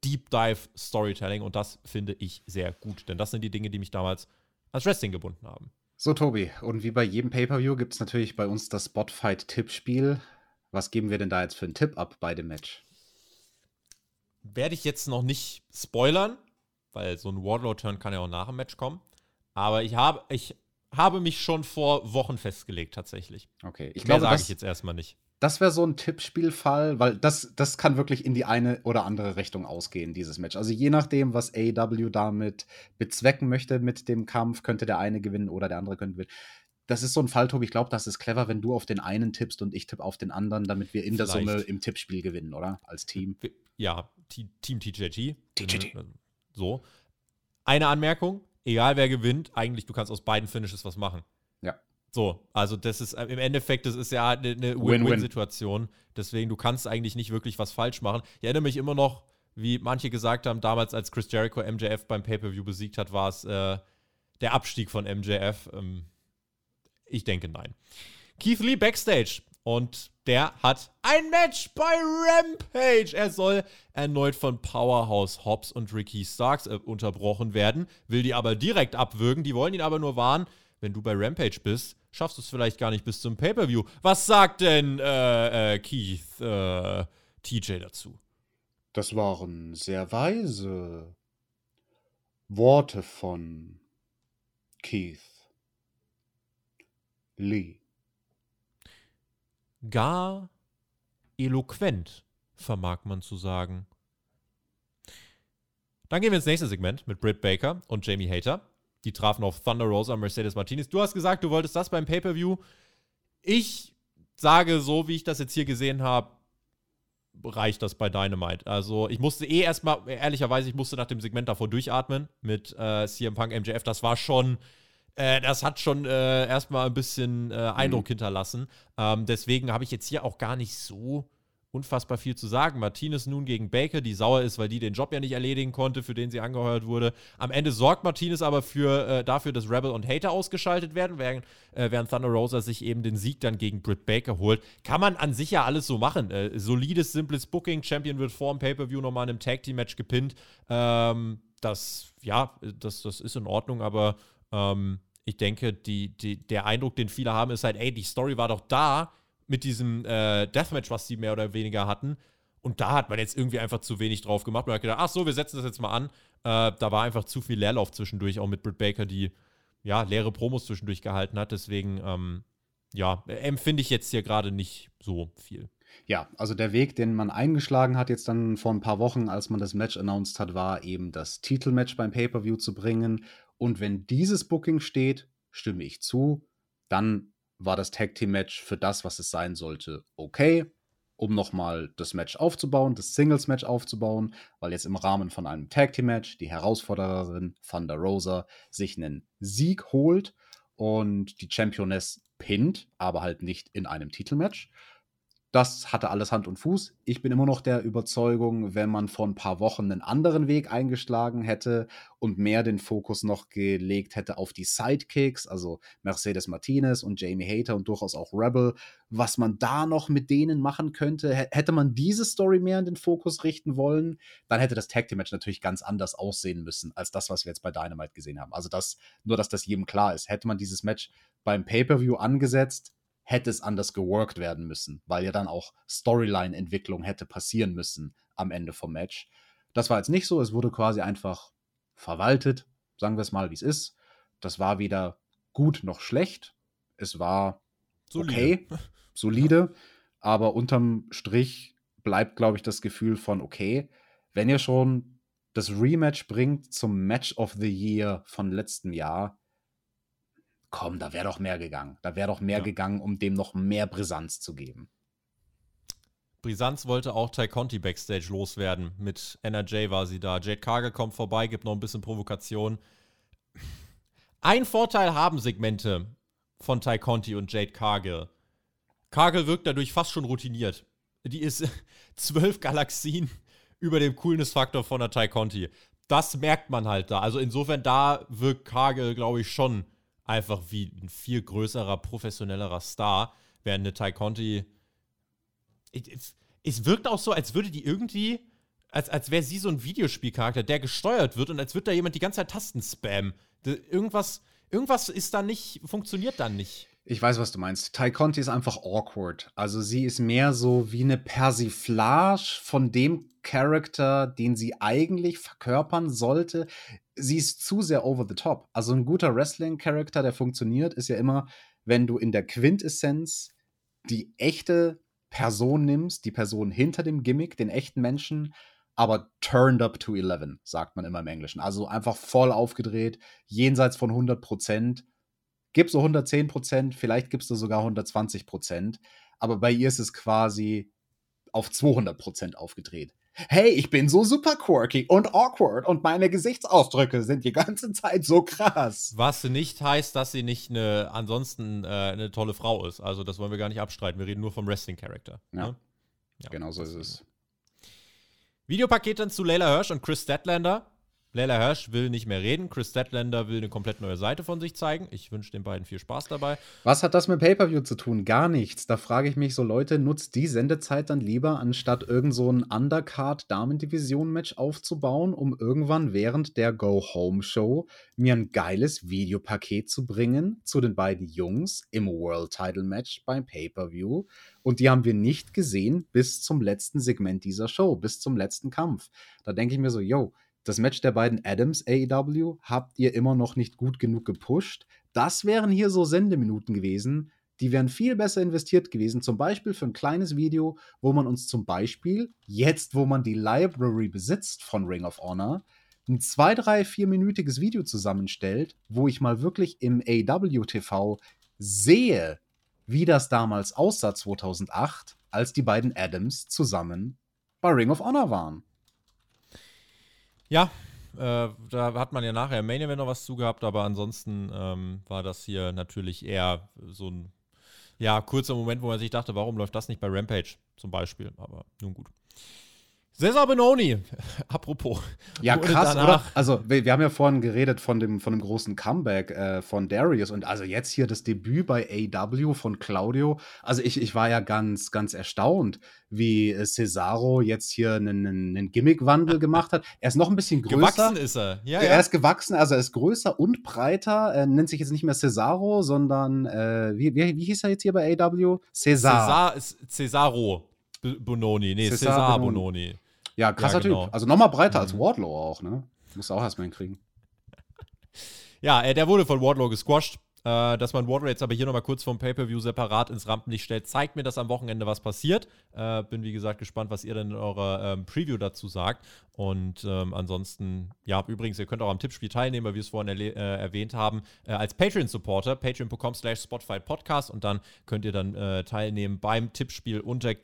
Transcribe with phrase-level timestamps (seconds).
[0.04, 3.80] Deep Dive Storytelling und das finde ich sehr gut, denn das sind die Dinge, die
[3.80, 4.28] mich damals
[4.72, 5.72] ans Wrestling gebunden haben.
[5.98, 10.20] So, Tobi, und wie bei jedem Pay-Per-View gibt es natürlich bei uns das Spotfight-Tippspiel.
[10.72, 12.86] Was geben wir denn da jetzt für einen Tipp ab bei dem Match?
[14.54, 16.38] Werde ich jetzt noch nicht spoilern,
[16.94, 19.02] weil so ein Wardlow-Turn kann ja auch nach dem Match kommen.
[19.54, 20.56] Aber ich habe, ich
[20.94, 23.50] habe mich schon vor Wochen festgelegt, tatsächlich.
[23.64, 25.18] Okay, ich glaube, sage ich jetzt erstmal nicht.
[25.40, 29.36] Das wäre so ein Tippspielfall, weil das, das kann wirklich in die eine oder andere
[29.36, 30.56] Richtung ausgehen, dieses Match.
[30.56, 32.66] Also je nachdem, was AEW damit
[32.98, 36.32] bezwecken möchte mit dem Kampf, könnte der eine gewinnen oder der andere könnte gewinnen
[36.88, 37.66] das ist so ein Fall, Tobi.
[37.66, 40.18] Ich glaube, das ist clever, wenn du auf den einen tippst und ich tippe auf
[40.18, 41.34] den anderen, damit wir in Vielleicht.
[41.34, 42.80] der Summe im Tippspiel gewinnen, oder?
[42.84, 43.38] Als Team.
[43.78, 45.36] Ja, Team TJT.
[45.56, 45.96] TJT.
[46.52, 46.84] So.
[47.64, 51.24] Eine Anmerkung: egal wer gewinnt, eigentlich, du kannst aus beiden Finishes was machen.
[51.62, 51.80] Ja.
[52.12, 55.90] So, also das ist im Endeffekt, das ist ja eine, eine Win-Win-Situation.
[56.16, 58.22] Deswegen, du kannst eigentlich nicht wirklich was falsch machen.
[58.38, 59.24] Ich erinnere mich immer noch,
[59.56, 63.44] wie manche gesagt haben, damals, als Chris Jericho MJF beim Pay-Per-View besiegt hat, war es
[63.44, 63.78] äh,
[64.42, 65.70] der Abstieg von MJF.
[65.74, 66.06] Ähm,
[67.06, 67.76] ich denke nein.
[68.40, 73.16] Keith Lee backstage und der hat ein Match bei Rampage.
[73.16, 73.64] Er soll
[73.94, 79.44] erneut von Powerhouse Hobbs und Ricky Starks äh, unterbrochen werden, will die aber direkt abwürgen.
[79.44, 80.48] Die wollen ihn aber nur warnen,
[80.80, 83.84] wenn du bei Rampage bist, schaffst du es vielleicht gar nicht bis zum Pay-Per-View.
[84.02, 87.06] Was sagt denn äh, äh, Keith äh,
[87.44, 88.20] TJ dazu?
[88.94, 91.16] Das waren sehr weise
[92.48, 93.80] Worte von
[94.82, 95.20] Keith.
[97.38, 97.80] Lee.
[99.90, 100.50] Gar
[101.38, 102.24] eloquent,
[102.54, 103.86] vermag man zu sagen.
[106.10, 108.62] Dann gehen wir ins nächste Segment mit Britt Baker und Jamie Hater.
[109.04, 110.90] Die trafen auf Thunder Rosa und Mercedes Martinez.
[110.90, 112.58] Du hast gesagt, du wolltest das beim Pay-Per-View.
[113.42, 113.94] Ich
[114.36, 116.32] sage, so wie ich das jetzt hier gesehen habe,
[117.44, 118.66] reicht das bei Dynamite.
[118.66, 123.08] Also ich musste eh erstmal, ehrlicherweise, ich musste nach dem Segment davor durchatmen mit äh,
[123.08, 123.84] CM Punk MJF.
[123.84, 124.58] Das war schon
[125.16, 128.10] äh, das hat schon äh, erstmal ein bisschen äh, Eindruck mhm.
[128.10, 128.68] hinterlassen.
[128.98, 131.30] Ähm, deswegen habe ich jetzt hier auch gar nicht so
[131.76, 132.80] unfassbar viel zu sagen.
[132.80, 136.02] Martinez nun gegen Baker, die sauer ist, weil die den Job ja nicht erledigen konnte,
[136.02, 137.14] für den sie angeheuert wurde.
[137.38, 141.46] Am Ende sorgt Martinez aber für, äh, dafür, dass Rebel und Hater ausgeschaltet werden, während,
[141.74, 144.64] äh, während Thunder Rosa sich eben den Sieg dann gegen Britt Baker holt.
[144.84, 146.32] Kann man an sich ja alles so machen.
[146.32, 147.84] Äh, solides, simples Booking.
[147.84, 150.34] Champion wird vor dem Pay-Per-View nochmal in einem Tag-Team-Match gepinnt.
[150.70, 154.16] Ähm, das, ja, das, das ist in Ordnung, aber
[154.52, 158.38] ähm, ich denke, die, die, der Eindruck, den viele haben, ist halt, ey, die Story
[158.38, 159.12] war doch da
[159.48, 162.18] mit diesem äh, Deathmatch, was sie mehr oder weniger hatten.
[162.62, 164.66] Und da hat man jetzt irgendwie einfach zu wenig drauf gemacht.
[164.68, 166.06] Man hat gedacht, ach so, wir setzen das jetzt mal an.
[166.44, 169.32] Äh, da war einfach zu viel Leerlauf zwischendurch, auch mit Britt Baker, die
[169.84, 171.52] ja leere Promos zwischendurch gehalten hat.
[171.52, 172.44] Deswegen, ähm,
[172.94, 175.70] ja, empfinde ich jetzt hier gerade nicht so viel.
[176.08, 179.50] Ja, also der Weg, den man eingeschlagen hat jetzt dann vor ein paar Wochen, als
[179.50, 183.24] man das Match announced hat, war eben das Titelmatch beim Pay-per-View zu bringen.
[183.58, 186.48] Und wenn dieses Booking steht, stimme ich zu,
[186.90, 190.66] dann war das Tag Team Match für das, was es sein sollte, okay,
[191.18, 195.70] um nochmal das Match aufzubauen, das Singles Match aufzubauen, weil jetzt im Rahmen von einem
[195.70, 200.36] Tag Team Match die Herausfordererin Thunder Rosa sich einen Sieg holt
[200.76, 204.70] und die Championess pinnt, aber halt nicht in einem Titelmatch.
[205.56, 206.98] Das hatte alles Hand und Fuß.
[207.06, 210.70] Ich bin immer noch der Überzeugung, wenn man vor ein paar Wochen einen anderen Weg
[210.70, 211.88] eingeschlagen hätte
[212.20, 217.48] und mehr den Fokus noch gelegt hätte auf die Sidekicks, also Mercedes Martinez und Jamie
[217.48, 218.74] Hater und durchaus auch Rebel,
[219.10, 222.98] was man da noch mit denen machen könnte, hätte man diese Story mehr in den
[222.98, 227.12] Fokus richten wollen, dann hätte das Tag Team Match natürlich ganz anders aussehen müssen als
[227.12, 228.52] das, was wir jetzt bei Dynamite gesehen haben.
[228.52, 230.28] Also das, nur dass das jedem klar ist.
[230.28, 231.12] Hätte man dieses Match
[231.46, 232.92] beim Pay-per-View angesetzt,
[233.26, 238.52] hätte es anders geworkt werden müssen, weil ja dann auch Storyline-Entwicklung hätte passieren müssen am
[238.52, 239.30] Ende vom Match.
[239.74, 241.52] Das war jetzt nicht so, es wurde quasi einfach
[241.96, 242.68] verwaltet,
[242.98, 243.98] sagen wir es mal, wie es ist.
[244.40, 245.20] Das war weder
[245.54, 246.56] gut noch schlecht.
[246.98, 247.64] Es war
[248.10, 248.32] solide.
[248.32, 248.68] okay,
[249.14, 249.74] solide,
[250.20, 253.90] aber unterm Strich bleibt, glaube ich, das Gefühl von, okay,
[254.34, 255.20] wenn ihr schon
[255.54, 259.40] das Rematch bringt zum Match of the Year von letztem Jahr,
[260.70, 261.98] komm, da wäre doch mehr gegangen.
[262.02, 262.64] Da wäre doch mehr ja.
[262.64, 264.90] gegangen, um dem noch mehr Brisanz zu geben.
[266.42, 268.92] Brisanz wollte auch Ty Conti backstage loswerden.
[269.00, 270.38] Mit NRJ war sie da.
[270.38, 272.78] Jade Cargill kommt vorbei, gibt noch ein bisschen Provokation.
[274.42, 276.06] Ein Vorteil haben Segmente
[276.62, 278.30] von Ty Conti und Jade Cargill.
[279.10, 280.86] Cargill wirkt dadurch fast schon routiniert.
[281.24, 281.68] Die ist
[282.16, 283.32] zwölf Galaxien
[283.80, 285.70] über dem Coolness-Faktor von der Ty Conti.
[286.08, 287.22] Das merkt man halt da.
[287.22, 289.86] Also insofern, da wirkt Cargill, glaube ich, schon
[290.26, 294.66] einfach wie ein viel größerer, professionellerer Star, während eine Ty Conti.
[295.92, 298.40] Es, es wirkt auch so, als würde die irgendwie,
[298.90, 302.16] als, als wäre sie so ein Videospielcharakter, der gesteuert wird und als würde da jemand
[302.16, 303.34] die ganze Zeit Tasten spammen.
[303.64, 306.88] Irgendwas, irgendwas ist da nicht, funktioniert dann nicht.
[307.08, 307.96] Ich weiß, was du meinst.
[307.96, 309.52] Ty Conti ist einfach awkward.
[309.54, 316.10] Also sie ist mehr so wie eine Persiflage von dem Charakter, den sie eigentlich verkörpern
[316.10, 316.66] sollte.
[317.16, 318.70] Sie ist zu sehr over the top.
[318.74, 321.46] Also ein guter Wrestling-Charakter, der funktioniert, ist ja immer,
[321.86, 323.54] wenn du in der Quintessenz
[324.10, 325.00] die echte
[325.30, 328.52] Person nimmst, die Person hinter dem Gimmick, den echten Menschen,
[328.96, 331.60] aber turned up to 11, sagt man immer im Englischen.
[331.60, 335.06] Also einfach voll aufgedreht, jenseits von 100 Prozent
[335.76, 339.00] gib so 110 Prozent, vielleicht gibst du sogar 120 Prozent,
[339.38, 340.90] aber bei ihr ist es quasi
[341.52, 343.14] auf 200 Prozent aufgedreht.
[343.34, 348.24] Hey, ich bin so super quirky und awkward und meine Gesichtsausdrücke sind die ganze Zeit
[348.24, 349.14] so krass.
[349.18, 353.02] Was nicht heißt, dass sie nicht eine, ansonsten äh, eine tolle Frau ist.
[353.02, 354.18] Also, das wollen wir gar nicht abstreiten.
[354.20, 355.42] Wir reden nur vom Wrestling-Character.
[355.52, 355.68] Ja.
[355.68, 355.76] Ne?
[356.38, 356.50] ja.
[356.50, 357.26] Genau so ist es.
[358.68, 360.90] Videopaket dann zu Layla Hirsch und Chris Statlander.
[361.36, 362.70] Leila Hirsch will nicht mehr reden.
[362.70, 365.10] Chris Statlander will eine komplett neue Seite von sich zeigen.
[365.12, 366.58] Ich wünsche den beiden viel Spaß dabei.
[366.86, 368.24] Was hat das mit Pay-Per-View zu tun?
[368.24, 368.88] Gar nichts.
[368.88, 372.64] Da frage ich mich so, Leute, nutzt die Sendezeit dann lieber, anstatt irgend so ein
[372.64, 380.96] Undercard-Damen-Division-Match aufzubauen, um irgendwann während der Go-Home-Show mir ein geiles Videopaket zu bringen zu den
[380.96, 384.24] beiden Jungs im World-Title-Match beim Pay-Per-View.
[384.64, 388.70] Und die haben wir nicht gesehen bis zum letzten Segment dieser Show, bis zum letzten
[388.70, 389.10] Kampf.
[389.44, 390.32] Da denke ich mir so, yo,
[390.66, 394.88] das Match der beiden Adams AEW habt ihr immer noch nicht gut genug gepusht.
[395.14, 399.86] Das wären hier so Sendeminuten gewesen, die wären viel besser investiert gewesen, zum Beispiel für
[399.86, 404.86] ein kleines Video, wo man uns zum Beispiel, jetzt wo man die Library besitzt von
[404.86, 405.64] Ring of Honor,
[406.10, 411.20] ein zwei, drei, vierminütiges Video zusammenstellt, wo ich mal wirklich im AW-TV
[411.60, 412.40] sehe,
[412.88, 417.18] wie das damals aussah 2008, als die beiden Adams zusammen
[417.62, 418.64] bei Ring of Honor waren.
[420.56, 420.72] Ja,
[421.18, 425.02] äh, da hat man ja nachher im Main Event noch was zugehabt, aber ansonsten ähm,
[425.06, 427.34] war das hier natürlich eher so ein
[427.98, 430.56] ja, kurzer Moment, wo man sich dachte, warum läuft das nicht bei Rampage?
[430.78, 432.08] zum Beispiel, aber nun gut.
[433.18, 433.98] Cesar Benoni,
[434.50, 435.02] apropos.
[435.42, 436.24] Ja, krass, danach- oder?
[436.34, 439.88] Also, wir, wir haben ja vorhin geredet von dem, von dem großen Comeback äh, von
[439.88, 443.40] Darius und also jetzt hier das Debüt bei AW von Claudio.
[443.64, 448.72] Also, ich, ich war ja ganz, ganz erstaunt, wie äh, Cesaro jetzt hier einen, einen,
[448.74, 449.86] Gimmick-Wandel gemacht hat.
[450.02, 450.76] Er ist noch ein bisschen größer.
[450.76, 451.62] Gewachsen ist er.
[451.64, 452.00] Ja, Er ja.
[452.00, 454.34] ist gewachsen, also er ist größer und breiter.
[454.34, 457.84] Er nennt sich jetzt nicht mehr Cesaro, sondern äh, wie, wie, wie hieß er jetzt
[457.84, 458.58] hier bei AW?
[458.74, 459.54] Cesar.
[459.54, 460.68] Cesar, ist Cesaro
[461.20, 461.76] Bononi.
[461.76, 462.56] Nee, Cesar Cesar Bononi.
[462.56, 462.96] Bononi.
[463.36, 464.06] Ja, krasser Ja, genau.
[464.06, 464.14] Typ.
[464.14, 465.00] Also nochmal breiter als Mhm.
[465.00, 465.84] Wardlow auch, ne?
[466.16, 466.98] Muss auch erstmal hinkriegen.
[468.62, 470.18] Ja, äh, der wurde von Wardlow gesquasht.
[470.46, 473.88] Äh, dass man Wardlow jetzt aber hier nochmal kurz vom Pay-Per-View separat ins Rampenlicht stellt,
[473.88, 475.48] zeigt mir, dass am Wochenende was passiert.
[475.74, 479.04] Äh, bin, wie gesagt, gespannt, was ihr denn in eurer ähm, Preview dazu sagt.
[479.32, 483.20] Und ähm, ansonsten, ja, übrigens, ihr könnt auch am Tippspiel teilnehmen, weil wir es vorhin
[483.20, 487.32] äh, erwähnt haben, äh, als Patreon-Supporter, patreon.com slash Spotify Podcast.
[487.32, 490.36] Und dann könnt ihr dann äh, teilnehmen beim Tippspiel unter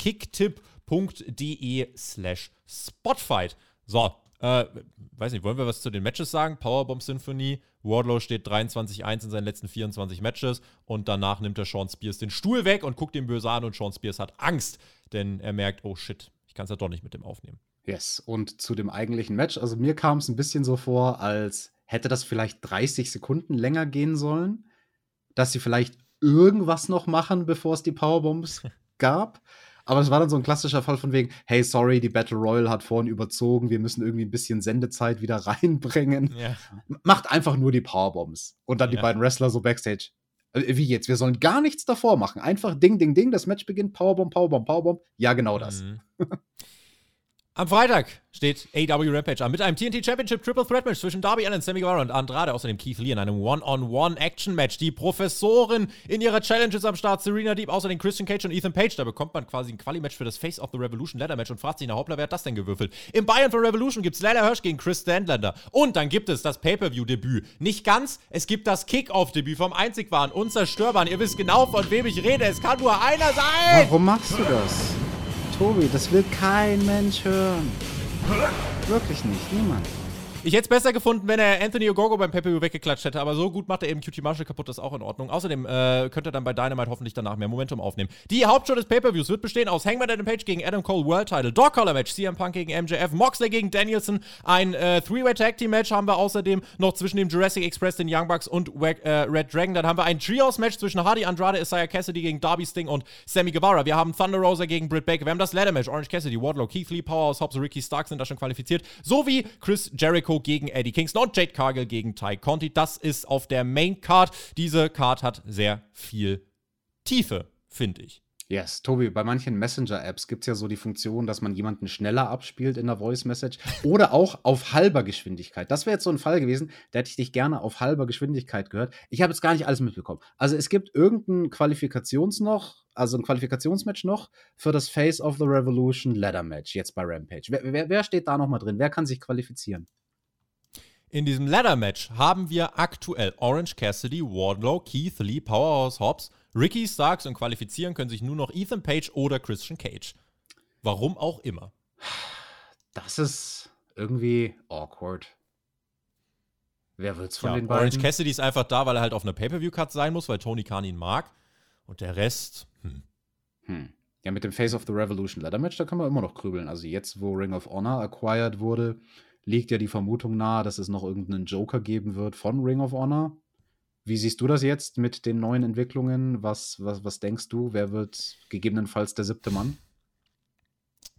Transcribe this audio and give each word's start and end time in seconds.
kicktipp.de 0.92 1.88
slash 1.96 2.52
Spotfight. 2.68 3.56
So, 3.86 4.12
äh, 4.39 4.66
weiß 5.18 5.32
nicht, 5.32 5.44
wollen 5.44 5.58
wir 5.58 5.68
was 5.68 5.82
zu 5.82 5.89
den 5.89 6.04
Matches 6.04 6.32
sagen? 6.32 6.58
Powerbomb 6.58 7.02
Symphony, 7.02 7.62
Wardlow 7.84 8.20
steht 8.20 8.48
23-1 8.48 9.26
in 9.26 9.30
seinen 9.30 9.44
letzten 9.44 9.68
24 9.68 10.22
Matches 10.22 10.62
und 10.86 11.08
danach 11.08 11.39
nimmt 11.39 11.58
er 11.58 11.66
Sean 11.66 11.89
Spears 11.89 12.18
den 12.18 12.30
Stuhl 12.30 12.66
weg 12.66 12.84
und 12.84 12.96
guckt 12.96 13.16
ihn 13.16 13.28
böse 13.28 13.50
an 13.50 13.64
und 13.64 13.76
Sean 13.76 13.94
Spears 13.94 14.20
hat 14.20 14.34
Angst, 14.38 14.80
denn 15.14 15.39
er 15.39 15.54
merkt, 15.54 15.84
oh 15.84 15.96
shit, 15.96 16.32
ich 16.48 16.54
kann 16.54 16.66
es 16.66 16.70
ja 16.70 16.76
doch 16.76 16.89
nicht 16.89 17.04
mit 17.04 17.14
dem 17.14 17.24
aufnehmen. 17.24 17.60
Yes, 17.84 18.20
und 18.20 18.62
zu 18.62 18.76
dem 18.76 18.89
eigentlichen 18.89 19.36
Match, 19.36 19.58
also 19.58 19.76
mir 19.76 19.96
kam 19.96 20.20
es 20.20 20.30
ein 20.30 20.36
bisschen 20.36 20.64
so 20.64 20.78
vor, 20.78 21.20
als 21.20 21.74
hätte 21.86 22.08
das 22.08 22.24
vielleicht 22.24 22.60
30 22.62 23.12
Sekunden 23.12 23.56
länger 23.58 23.86
gehen 23.86 24.16
sollen, 24.16 24.70
dass 25.34 25.52
sie 25.52 25.60
vielleicht 25.60 25.98
irgendwas 26.20 26.89
noch 26.89 27.08
machen, 27.08 27.46
bevor 27.46 27.74
es 27.74 27.84
die 27.84 27.92
Powerbombs 27.92 28.62
gab. 28.98 29.42
Aber 29.92 30.00
es 30.00 30.10
war 30.10 30.22
dann 30.22 30.30
so 30.30 30.38
ein 30.38 30.42
klassischer 30.44 30.82
Fall 30.82 30.96
von 30.96 31.12
wegen, 31.12 31.32
hey, 31.46 31.64
sorry, 31.66 32.00
die 32.00 32.08
Battle 32.08 32.38
Royale 32.38 32.70
hat 32.70 32.82
vorhin 32.82 33.10
überzogen, 33.12 33.70
wir 33.70 33.78
müssen 33.78 34.02
irgendwie 34.06 34.24
ein 34.24 34.32
bisschen 34.32 34.62
Sendezeit 34.62 35.22
wieder 35.22 35.36
reinbringen. 35.48 36.34
Ja. 36.38 36.56
Macht 37.04 37.30
einfach 37.30 37.58
nur 37.58 37.74
die 37.74 37.82
Powerbombs. 37.82 38.56
Und 38.64 38.80
dann 38.80 38.89
die 38.89 38.96
Ja. 38.96 39.02
beiden 39.02 39.22
Wrestler 39.22 39.50
so 39.50 39.60
backstage. 39.60 40.12
Äh, 40.54 40.78
Wie 40.78 40.86
jetzt? 40.86 41.10
Wir 41.10 41.18
sollen 41.18 41.42
gar 41.42 41.60
nichts 41.60 41.84
davor 41.84 42.16
machen. 42.16 42.42
Einfach 42.42 42.74
Ding, 42.76 43.00
Ding, 43.00 43.14
Ding, 43.16 43.32
das 43.32 43.48
Match 43.48 43.66
beginnt, 43.66 43.92
Powerbomb, 43.92 44.34
Powerbomb, 44.34 44.66
Powerbomb. 44.66 45.02
Ja, 45.18 45.34
genau 45.34 45.60
das. 45.60 45.84
Mhm. 45.84 46.00
Am 47.62 47.68
Freitag 47.68 48.07
steht 48.32 48.68
AW 48.74 49.07
Rampage 49.16 49.45
an 49.45 49.51
mit 49.51 49.62
einem 49.62 49.76
TNT 49.76 50.03
Championship 50.03 50.41
Triple 50.41 50.66
Threat 50.66 50.84
Match 50.84 50.99
zwischen 50.99 51.22
Darby 51.22 51.45
Allin, 51.45 51.62
Sammy 51.62 51.82
Guevara 51.82 52.01
und 52.01 52.09
Andrade, 52.09 52.55
außerdem 52.55 52.76
Keith 52.76 52.97
Lee 52.97 53.12
in 53.12 53.20
einem 53.20 53.39
One-on-One-Action-Match. 53.39 54.80
Die 54.80 54.89
Professoren 54.89 55.91
in 56.07 56.22
ihrer 56.22 56.41
Challenges 56.41 56.84
am 56.86 56.95
Start, 56.95 57.22
Serena 57.22 57.53
Deep, 57.53 57.70
außerdem 57.70 57.99
Christian 57.99 58.26
Cage 58.26 58.45
und 58.45 58.51
Ethan 58.51 58.74
Page. 58.74 58.95
Da 58.95 59.03
bekommt 59.03 59.36
man 59.36 59.45
quasi 59.45 59.72
ein 59.72 59.78
Quali-Match 59.78 60.18
für 60.18 60.24
das 60.24 60.38
Face 60.38 60.59
of 60.59 60.72
the 60.74 60.80
Revolution 60.80 61.20
Ladder 61.20 61.36
Match 61.36 61.51
und 61.51 61.59
fragt 61.59 61.78
sich, 61.78 61.88
na 61.88 61.93
hoppla, 61.93 62.18
wer 62.18 62.24
hat 62.24 62.34
das 62.34 62.41
denn 62.41 62.55
gewürfelt? 62.55 62.91
Im 63.14 63.28
Bayern 63.28 63.51
von 63.51 63.64
Revolution 63.64 64.01
gibt 64.01 64.16
es 64.16 64.24
Leila 64.24 64.43
Hirsch 64.43 64.64
gegen 64.64 64.80
Chris 64.80 65.01
Stanlander. 65.01 65.53
Und 65.70 65.95
dann 65.97 66.09
gibt 66.09 66.30
es 66.30 66.41
das 66.41 66.59
Pay-Per-View-Debüt. 66.62 67.45
Nicht 67.62 67.84
ganz, 67.86 68.20
es 68.32 68.47
gibt 68.47 68.66
das 68.66 68.88
Kick-Off-Debüt 68.88 69.57
vom 69.57 69.72
einzig 69.72 70.12
wahren, 70.12 70.32
unzerstörbaren. 70.32 71.07
Ihr 71.07 71.20
wisst 71.20 71.38
genau, 71.38 71.68
von 71.68 71.88
wem 71.91 72.07
ich 72.07 72.24
rede. 72.24 72.43
Es 72.45 72.59
kann 72.59 72.80
nur 72.80 72.99
einer 72.99 73.32
sein! 73.34 73.86
Warum 73.86 74.05
machst 74.05 74.32
du 74.32 74.43
das? 74.45 74.95
Tobi, 75.62 75.88
das 75.93 76.12
will 76.12 76.26
kein 76.39 76.84
Mensch 76.88 77.24
hören. 77.24 77.72
Wirklich 78.88 79.24
nicht, 79.26 79.53
niemand. 79.53 79.86
Ich 80.44 80.54
hätte 80.54 80.64
es 80.64 80.68
besser 80.70 80.92
gefunden, 80.92 81.28
wenn 81.28 81.39
er 81.39 81.62
Anthony 81.62 81.88
Ogogo 81.88 82.18
beim 82.18 82.32
Pay-Per-View 82.32 82.62
weggeklatscht 82.62 83.06
hätte, 83.06 83.22
aber 83.22 83.36
so 83.36 83.52
gut 83.52 83.68
macht 83.68 83.84
er 83.84 83.89
eben 83.89 84.02
QT 84.02 84.24
Marshall 84.24 84.44
kaputt, 84.44 84.68
das 84.68 84.80
ist 84.80 84.84
auch 84.84 84.94
in 84.94 85.04
Ordnung. 85.04 85.30
Außerdem 85.30 85.68
äh, 85.68 86.10
könnte 86.10 86.30
er 86.30 86.32
dann 86.32 86.44
bei 86.44 86.52
Dynamite 86.52 86.89
hoffentlich 86.89 87.14
danach 87.14 87.36
mehr 87.36 87.48
Momentum 87.48 87.80
aufnehmen. 87.80 88.10
Die 88.32 88.44
Hauptshow 88.48 88.74
des 88.74 88.86
Pay-Per-Views 88.86 89.30
wird 89.30 89.44
bestehen 89.44 89.70
aus 89.70 89.86
Hangman 89.86 90.10
Adam 90.10 90.26
Page 90.26 90.44
gegen 90.44 90.66
Adam 90.66 90.82
Cole 90.82 91.06
World 91.06 91.30
Title, 91.30 91.54
Dog 91.54 91.74
Collar 91.74 91.94
Match, 91.94 92.12
CM 92.12 92.36
Punk 92.36 92.54
gegen 92.54 92.74
MJF, 92.74 93.12
Moxley 93.12 93.52
gegen 93.52 93.70
Danielson, 93.70 94.20
ein 94.44 94.74
äh, 94.74 95.02
Three-Way 95.02 95.36
Tag 95.36 95.58
Team 95.58 95.70
Match 95.70 95.92
haben 95.92 96.08
wir 96.08 96.18
außerdem 96.18 96.64
noch 96.80 96.94
zwischen 96.94 97.18
dem 97.18 97.28
Jurassic 97.28 97.64
Express, 97.64 97.98
den 97.98 98.08
Young 98.12 98.28
Bucks 98.28 98.48
und 98.48 98.72
Wack, 98.74 99.06
äh, 99.06 99.28
Red 99.30 99.54
Dragon. 99.54 99.76
Dann 99.76 99.86
haben 99.86 100.00
wir 100.00 100.06
ein 100.06 100.18
Trios 100.18 100.58
Match 100.58 100.78
zwischen 100.78 101.04
Hardy, 101.04 101.24
Andrade, 101.24 101.60
Isaiah 101.60 101.86
Cassidy 101.86 102.24
gegen 102.24 102.42
Darby 102.42 102.66
Sting 102.66 102.88
und 102.88 103.04
Sammy 103.28 103.52
Guevara. 103.52 103.86
Wir 103.86 103.96
haben 103.96 104.16
Thunder 104.16 104.39
Rosa 104.39 104.66
gegen 104.66 104.89
Britt 104.89 105.06
Baker. 105.06 105.24
Wir 105.24 105.30
haben 105.30 105.38
das 105.38 105.54
Ladder 105.54 105.72
Match, 105.72 105.88
Orange 105.88 106.10
Cassidy, 106.10 106.42
Wardlow, 106.42 106.66
Keith 106.66 106.89
Lee, 106.89 107.04
Powerhouse 107.04 107.42
Hobbs, 107.42 107.56
Ricky 107.58 107.80
Stark 107.84 108.08
sind 108.08 108.18
da 108.18 108.26
schon 108.26 108.38
qualifiziert, 108.38 108.82
sowie 109.04 109.46
Chris 109.60 109.92
Jericho 109.96 110.31
gegen 110.40 110.68
Eddie 110.68 110.92
Kingston 110.92 111.24
und 111.24 111.38
Jade 111.38 111.52
Cargill 111.52 111.86
gegen 111.86 112.16
Ty 112.16 112.38
Conti. 112.38 112.74
Das 112.74 112.98
ist 112.98 113.28
auf 113.28 113.48
der 113.48 113.64
Main 113.64 114.02
Card. 114.02 114.32
Diese 114.58 114.90
Card 114.90 115.24
hat 115.24 115.42
sehr 115.46 115.84
viel 115.94 116.46
Tiefe, 117.04 117.52
finde 117.68 118.04
ich. 118.04 118.22
Yes, 118.52 118.82
Tobi, 118.82 119.10
bei 119.10 119.24
manchen 119.24 119.56
Messenger-Apps 119.56 120.28
gibt 120.28 120.44
es 120.44 120.48
ja 120.48 120.56
so 120.56 120.68
die 120.68 120.76
Funktion, 120.76 121.26
dass 121.26 121.42
man 121.42 121.56
jemanden 121.56 121.88
schneller 121.88 122.30
abspielt 122.30 122.76
in 122.76 122.88
der 122.88 122.98
Voice-Message 122.98 123.60
oder 123.84 124.12
auch 124.12 124.42
auf 124.44 124.74
halber 124.74 125.04
Geschwindigkeit. 125.04 125.72
Das 125.72 125.86
wäre 125.86 125.94
jetzt 125.94 126.04
so 126.04 126.10
ein 126.10 126.18
Fall 126.18 126.42
gewesen, 126.42 126.70
da 126.92 127.00
hätte 127.00 127.10
ich 127.10 127.16
dich 127.16 127.32
gerne 127.32 127.62
auf 127.62 127.80
halber 127.80 128.06
Geschwindigkeit 128.06 128.70
gehört. 128.70 128.94
Ich 129.10 129.22
habe 129.22 129.32
jetzt 129.32 129.40
gar 129.40 129.54
nicht 129.54 129.68
alles 129.68 129.80
mitbekommen. 129.80 130.20
Also 130.36 130.58
es 130.58 130.68
gibt 130.68 130.94
irgendein 130.94 131.50
Qualifikations 131.50 132.42
noch, 132.42 132.84
also 132.94 133.18
ein 133.18 133.24
Qualifikationsmatch 133.24 134.04
noch 134.04 134.30
für 134.58 134.74
das 134.74 134.90
Face 134.90 135.22
of 135.22 135.38
the 135.38 135.46
Revolution 135.46 136.14
Ladder 136.14 136.44
Match 136.44 136.76
jetzt 136.76 136.94
bei 136.94 137.04
Rampage. 137.06 137.48
Wer, 137.52 137.72
wer, 137.72 137.88
wer 137.88 138.04
steht 138.04 138.28
da 138.28 138.38
nochmal 138.38 138.60
drin? 138.60 138.80
Wer 138.80 138.90
kann 138.90 139.06
sich 139.06 139.22
qualifizieren? 139.22 139.88
In 141.12 141.26
diesem 141.26 141.45
Ladder-Match 141.45 142.12
haben 142.12 142.49
wir 142.49 142.80
aktuell 142.80 143.34
Orange 143.36 143.76
Cassidy, 143.76 144.22
Wardlow, 144.22 144.80
Keith 144.80 145.20
Lee, 145.20 145.41
Powerhouse 145.41 145.99
Hobbs, 145.99 146.32
Ricky 146.55 146.88
Starks 146.88 147.26
und 147.26 147.34
qualifizieren 147.34 147.93
können 147.93 148.09
sich 148.09 148.22
nur 148.22 148.38
noch 148.38 148.49
Ethan 148.53 148.82
Page 148.82 149.12
oder 149.14 149.38
Christian 149.38 149.78
Cage. 149.78 150.16
Warum 150.82 151.18
auch 151.18 151.39
immer. 151.39 151.74
Das 152.93 153.20
ist 153.20 153.72
irgendwie 153.97 154.55
awkward. 154.70 155.28
Wer 156.95 157.18
wird's 157.18 157.38
von 157.38 157.49
Ja, 157.49 157.55
den 157.57 157.68
beiden? 157.68 157.82
Orange 157.82 157.99
Cassidy 157.99 158.30
ist 158.30 158.39
einfach 158.39 158.64
da, 158.64 158.86
weil 158.86 158.95
er 158.95 159.01
halt 159.01 159.14
auf 159.14 159.24
einer 159.24 159.34
Pay-Per-View-Cut 159.34 159.91
sein 159.91 160.14
muss, 160.14 160.30
weil 160.30 160.38
Tony 160.38 160.64
Khan 160.64 160.86
ihn 160.86 160.97
mag. 160.97 161.30
Und 161.88 161.99
der 161.99 162.16
Rest, 162.16 162.68
hm. 162.84 163.03
Hm. 163.64 163.89
Ja, 164.24 164.32
mit 164.32 164.45
dem 164.45 164.53
Face 164.53 164.74
of 164.74 164.86
the 164.88 164.93
Revolution 164.93 165.41
Ladder 165.41 165.57
Match, 165.57 165.76
da 165.76 165.84
kann 165.84 165.97
man 165.97 166.07
immer 166.07 166.22
noch 166.22 166.36
grübeln. 166.36 166.70
Also 166.70 166.88
jetzt, 166.88 167.20
wo 167.20 167.34
Ring 167.34 167.51
of 167.51 167.66
Honor 167.66 168.01
acquired 168.01 168.59
wurde, 168.59 169.01
liegt 169.46 169.72
ja 169.72 169.78
die 169.78 169.88
Vermutung 169.88 170.38
nahe, 170.38 170.64
dass 170.64 170.78
es 170.78 170.88
noch 170.88 171.04
irgendeinen 171.04 171.46
Joker 171.46 171.80
geben 171.80 172.16
wird 172.16 172.36
von 172.36 172.60
Ring 172.64 172.80
of 172.80 172.92
Honor. 172.92 173.36
Wie 174.04 174.18
siehst 174.18 174.42
du 174.42 174.48
das 174.48 174.64
jetzt 174.64 174.98
mit 174.98 175.26
den 175.26 175.39
neuen 175.39 175.64
Entwicklungen? 175.64 176.42
Was, 176.44 176.78
was, 176.80 177.04
was 177.04 177.20
denkst 177.20 177.50
du? 177.50 177.74
Wer 177.74 177.92
wird 177.92 178.38
gegebenenfalls 178.50 179.14
der 179.14 179.26
siebte 179.26 179.52
Mann? 179.52 179.78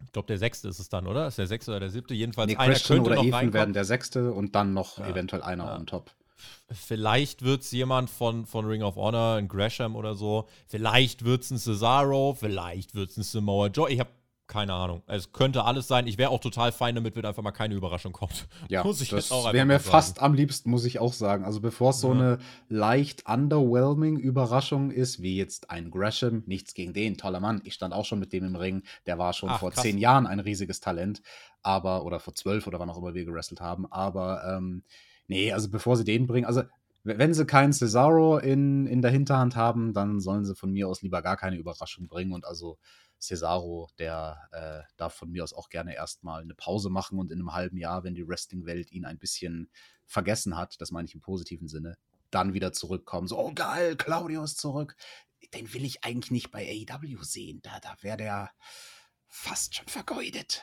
ich 0.04 0.10
glaube, 0.10 0.26
der 0.26 0.38
sechste 0.38 0.68
ist 0.68 0.80
es 0.80 0.88
dann, 0.88 1.06
oder? 1.06 1.28
Ist 1.28 1.38
der 1.38 1.46
sechste 1.46 1.70
oder 1.70 1.78
der 1.80 1.90
siebte? 1.90 2.12
Jedenfalls 2.12 2.48
Nee, 2.50 2.56
einer 2.56 2.72
Christian 2.72 2.98
könnte 2.98 3.10
oder 3.10 3.16
noch 3.16 3.24
Ethan 3.24 3.34
reinkommen. 3.34 3.54
werden 3.54 3.72
der 3.72 3.84
sechste 3.84 4.32
und 4.32 4.54
dann 4.56 4.72
noch 4.74 4.98
Ja. 4.98 5.08
eventuell 5.08 5.42
einer 5.42 5.64
Ja. 5.64 5.76
on 5.76 5.86
top. 5.86 6.10
Vielleicht 6.72 7.42
wird 7.42 7.62
es 7.62 7.70
jemand 7.70 8.10
von, 8.10 8.44
von 8.46 8.64
Ring 8.64 8.82
of 8.82 8.96
Honor, 8.96 9.36
ein 9.36 9.46
Gresham 9.46 9.94
oder 9.94 10.16
so. 10.16 10.48
Vielleicht 10.66 11.24
wird 11.24 11.44
es 11.44 11.52
ein 11.52 11.58
Cesaro, 11.58 12.34
vielleicht 12.34 12.96
wird 12.96 13.10
es 13.10 13.16
ein 13.16 13.22
Samoa 13.22 13.68
Joe. 13.68 13.88
Ich 13.92 14.00
habe 14.00 14.10
keine 14.46 14.74
Ahnung. 14.74 15.02
Es 15.06 15.32
könnte 15.32 15.64
alles 15.64 15.88
sein. 15.88 16.06
Ich 16.06 16.18
wäre 16.18 16.30
auch 16.30 16.40
total 16.40 16.72
fein 16.72 16.94
damit, 16.94 17.16
wenn 17.16 17.24
einfach 17.24 17.42
mal 17.42 17.52
keine 17.52 17.74
Überraschung 17.74 18.12
kommt. 18.12 18.48
Ja, 18.68 18.84
Muss 18.84 19.00
ich 19.00 19.10
das 19.10 19.30
wäre 19.30 19.64
mir 19.64 19.80
fast 19.80 20.20
am 20.20 20.34
liebsten, 20.34 20.70
muss 20.70 20.84
ich 20.84 20.98
auch 20.98 21.12
sagen. 21.12 21.44
Also 21.44 21.60
bevor 21.60 21.90
es 21.90 22.00
so 22.00 22.08
Ja. 22.08 22.14
eine 22.20 22.38
leicht 22.68 23.28
underwhelming 23.28 24.18
Überraschung 24.18 24.90
ist, 24.90 25.22
wie 25.22 25.36
jetzt 25.36 25.70
ein 25.70 25.90
Gresham, 25.90 26.42
nichts 26.46 26.74
gegen 26.74 26.92
den, 26.92 27.16
toller 27.16 27.40
Mann. 27.40 27.60
Ich 27.64 27.74
stand 27.74 27.94
auch 27.94 28.04
schon 28.04 28.18
mit 28.18 28.32
dem 28.32 28.44
im 28.44 28.56
Ring. 28.56 28.82
Der 29.06 29.18
war 29.18 29.32
schon 29.32 29.50
Ach, 29.50 29.60
vor 29.60 29.70
krass. 29.70 29.82
zehn 29.82 29.98
Jahren 29.98 30.26
ein 30.26 30.40
riesiges 30.40 30.80
Talent, 30.80 31.22
aber 31.62 32.04
oder 32.04 32.20
vor 32.20 32.34
zwölf 32.34 32.66
oder 32.66 32.78
wann 32.78 32.90
auch 32.90 32.98
immer 32.98 33.14
wir 33.14 33.24
gewrestelt 33.24 33.60
haben. 33.60 33.90
Aber 33.90 34.42
ähm, 34.46 34.82
nee, 35.28 35.52
also 35.52 35.70
bevor 35.70 35.96
sie 35.96 36.04
den 36.04 36.26
bringen, 36.26 36.46
also 36.46 36.62
wenn 37.04 37.34
sie 37.34 37.46
keinen 37.46 37.72
Cesaro 37.72 38.38
in, 38.38 38.86
in 38.86 39.02
der 39.02 39.10
Hinterhand 39.10 39.56
haben, 39.56 39.92
dann 39.92 40.20
sollen 40.20 40.44
sie 40.44 40.54
von 40.54 40.70
mir 40.70 40.86
aus 40.88 41.02
lieber 41.02 41.20
gar 41.20 41.36
keine 41.36 41.56
Überraschung 41.56 42.06
bringen 42.06 42.32
und 42.32 42.44
also 42.46 42.78
Cesaro, 43.22 43.88
der 43.98 44.48
äh, 44.52 44.92
darf 44.96 45.14
von 45.14 45.30
mir 45.30 45.44
aus 45.44 45.52
auch 45.52 45.68
gerne 45.68 45.94
erstmal 45.94 46.42
eine 46.42 46.54
Pause 46.54 46.90
machen 46.90 47.18
und 47.18 47.30
in 47.30 47.38
einem 47.38 47.52
halben 47.52 47.76
Jahr, 47.76 48.04
wenn 48.04 48.14
die 48.14 48.26
Wrestling-Welt 48.26 48.90
ihn 48.90 49.04
ein 49.04 49.18
bisschen 49.18 49.70
vergessen 50.06 50.56
hat, 50.56 50.80
das 50.80 50.90
meine 50.90 51.06
ich 51.06 51.14
im 51.14 51.20
positiven 51.20 51.68
Sinne, 51.68 51.96
dann 52.30 52.54
wieder 52.54 52.72
zurückkommen. 52.72 53.28
So, 53.28 53.38
oh 53.38 53.52
geil, 53.54 53.96
Claudio 53.96 54.42
ist 54.42 54.58
zurück. 54.58 54.96
Den 55.54 55.72
will 55.72 55.84
ich 55.84 56.04
eigentlich 56.04 56.30
nicht 56.30 56.50
bei 56.50 56.66
AEW 56.66 57.22
sehen. 57.22 57.60
Da, 57.62 57.78
da 57.80 57.96
wäre 58.00 58.16
der, 58.16 58.50
Fast 59.34 59.74
schon 59.74 59.88
vergeudet. 59.88 60.62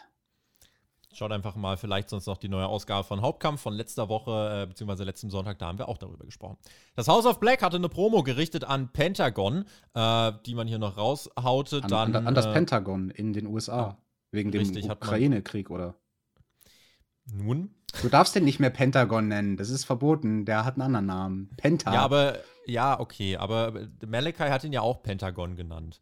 Schaut 1.11 1.31
einfach 1.31 1.55
mal 1.55 1.75
vielleicht 1.75 2.09
sonst 2.09 2.27
noch 2.27 2.37
die 2.37 2.49
neue 2.49 2.67
Ausgabe 2.67 3.03
von 3.03 3.21
Hauptkampf 3.21 3.59
von 3.61 3.73
letzter 3.73 4.09
Woche, 4.09 4.61
äh, 4.63 4.67
beziehungsweise 4.67 5.03
letzten 5.03 5.31
Sonntag, 5.31 5.57
da 5.57 5.65
haben 5.67 5.79
wir 5.79 5.87
auch 5.89 5.97
darüber 5.97 6.23
gesprochen. 6.23 6.57
Das 6.95 7.07
House 7.07 7.25
of 7.25 7.39
Black 7.39 7.63
hatte 7.63 7.77
eine 7.77 7.89
Promo 7.89 8.21
gerichtet 8.21 8.63
an 8.63 8.89
Pentagon, 8.89 9.65
äh, 9.95 10.31
die 10.45 10.53
man 10.53 10.67
hier 10.67 10.77
noch 10.77 10.97
raushaute. 10.97 11.81
An, 11.83 11.89
dann, 11.89 12.15
an, 12.15 12.27
an 12.27 12.35
das 12.35 12.45
äh, 12.45 12.53
Pentagon 12.53 13.09
in 13.09 13.33
den 13.33 13.47
USA. 13.47 13.97
Wegen 14.31 14.51
dem 14.51 14.59
Richtig, 14.59 14.87
man- 14.87 14.97
Ukraine-Krieg, 14.97 15.71
oder? 15.71 15.95
Nun? 17.31 17.73
Du 18.03 18.09
darfst 18.09 18.35
den 18.35 18.43
nicht 18.45 18.59
mehr 18.59 18.69
Pentagon 18.69 19.27
nennen. 19.27 19.57
Das 19.57 19.69
ist 19.71 19.85
verboten. 19.85 20.45
Der 20.45 20.63
hat 20.65 20.75
einen 20.75 20.83
anderen 20.83 21.05
Namen. 21.07 21.49
Penta. 21.57 21.91
Ja, 21.91 22.01
aber, 22.01 22.37
ja, 22.67 22.99
okay, 22.99 23.35
aber 23.37 23.87
Malachi 24.05 24.49
hat 24.49 24.63
ihn 24.63 24.73
ja 24.73 24.81
auch 24.81 25.01
Pentagon 25.01 25.55
genannt. 25.55 26.01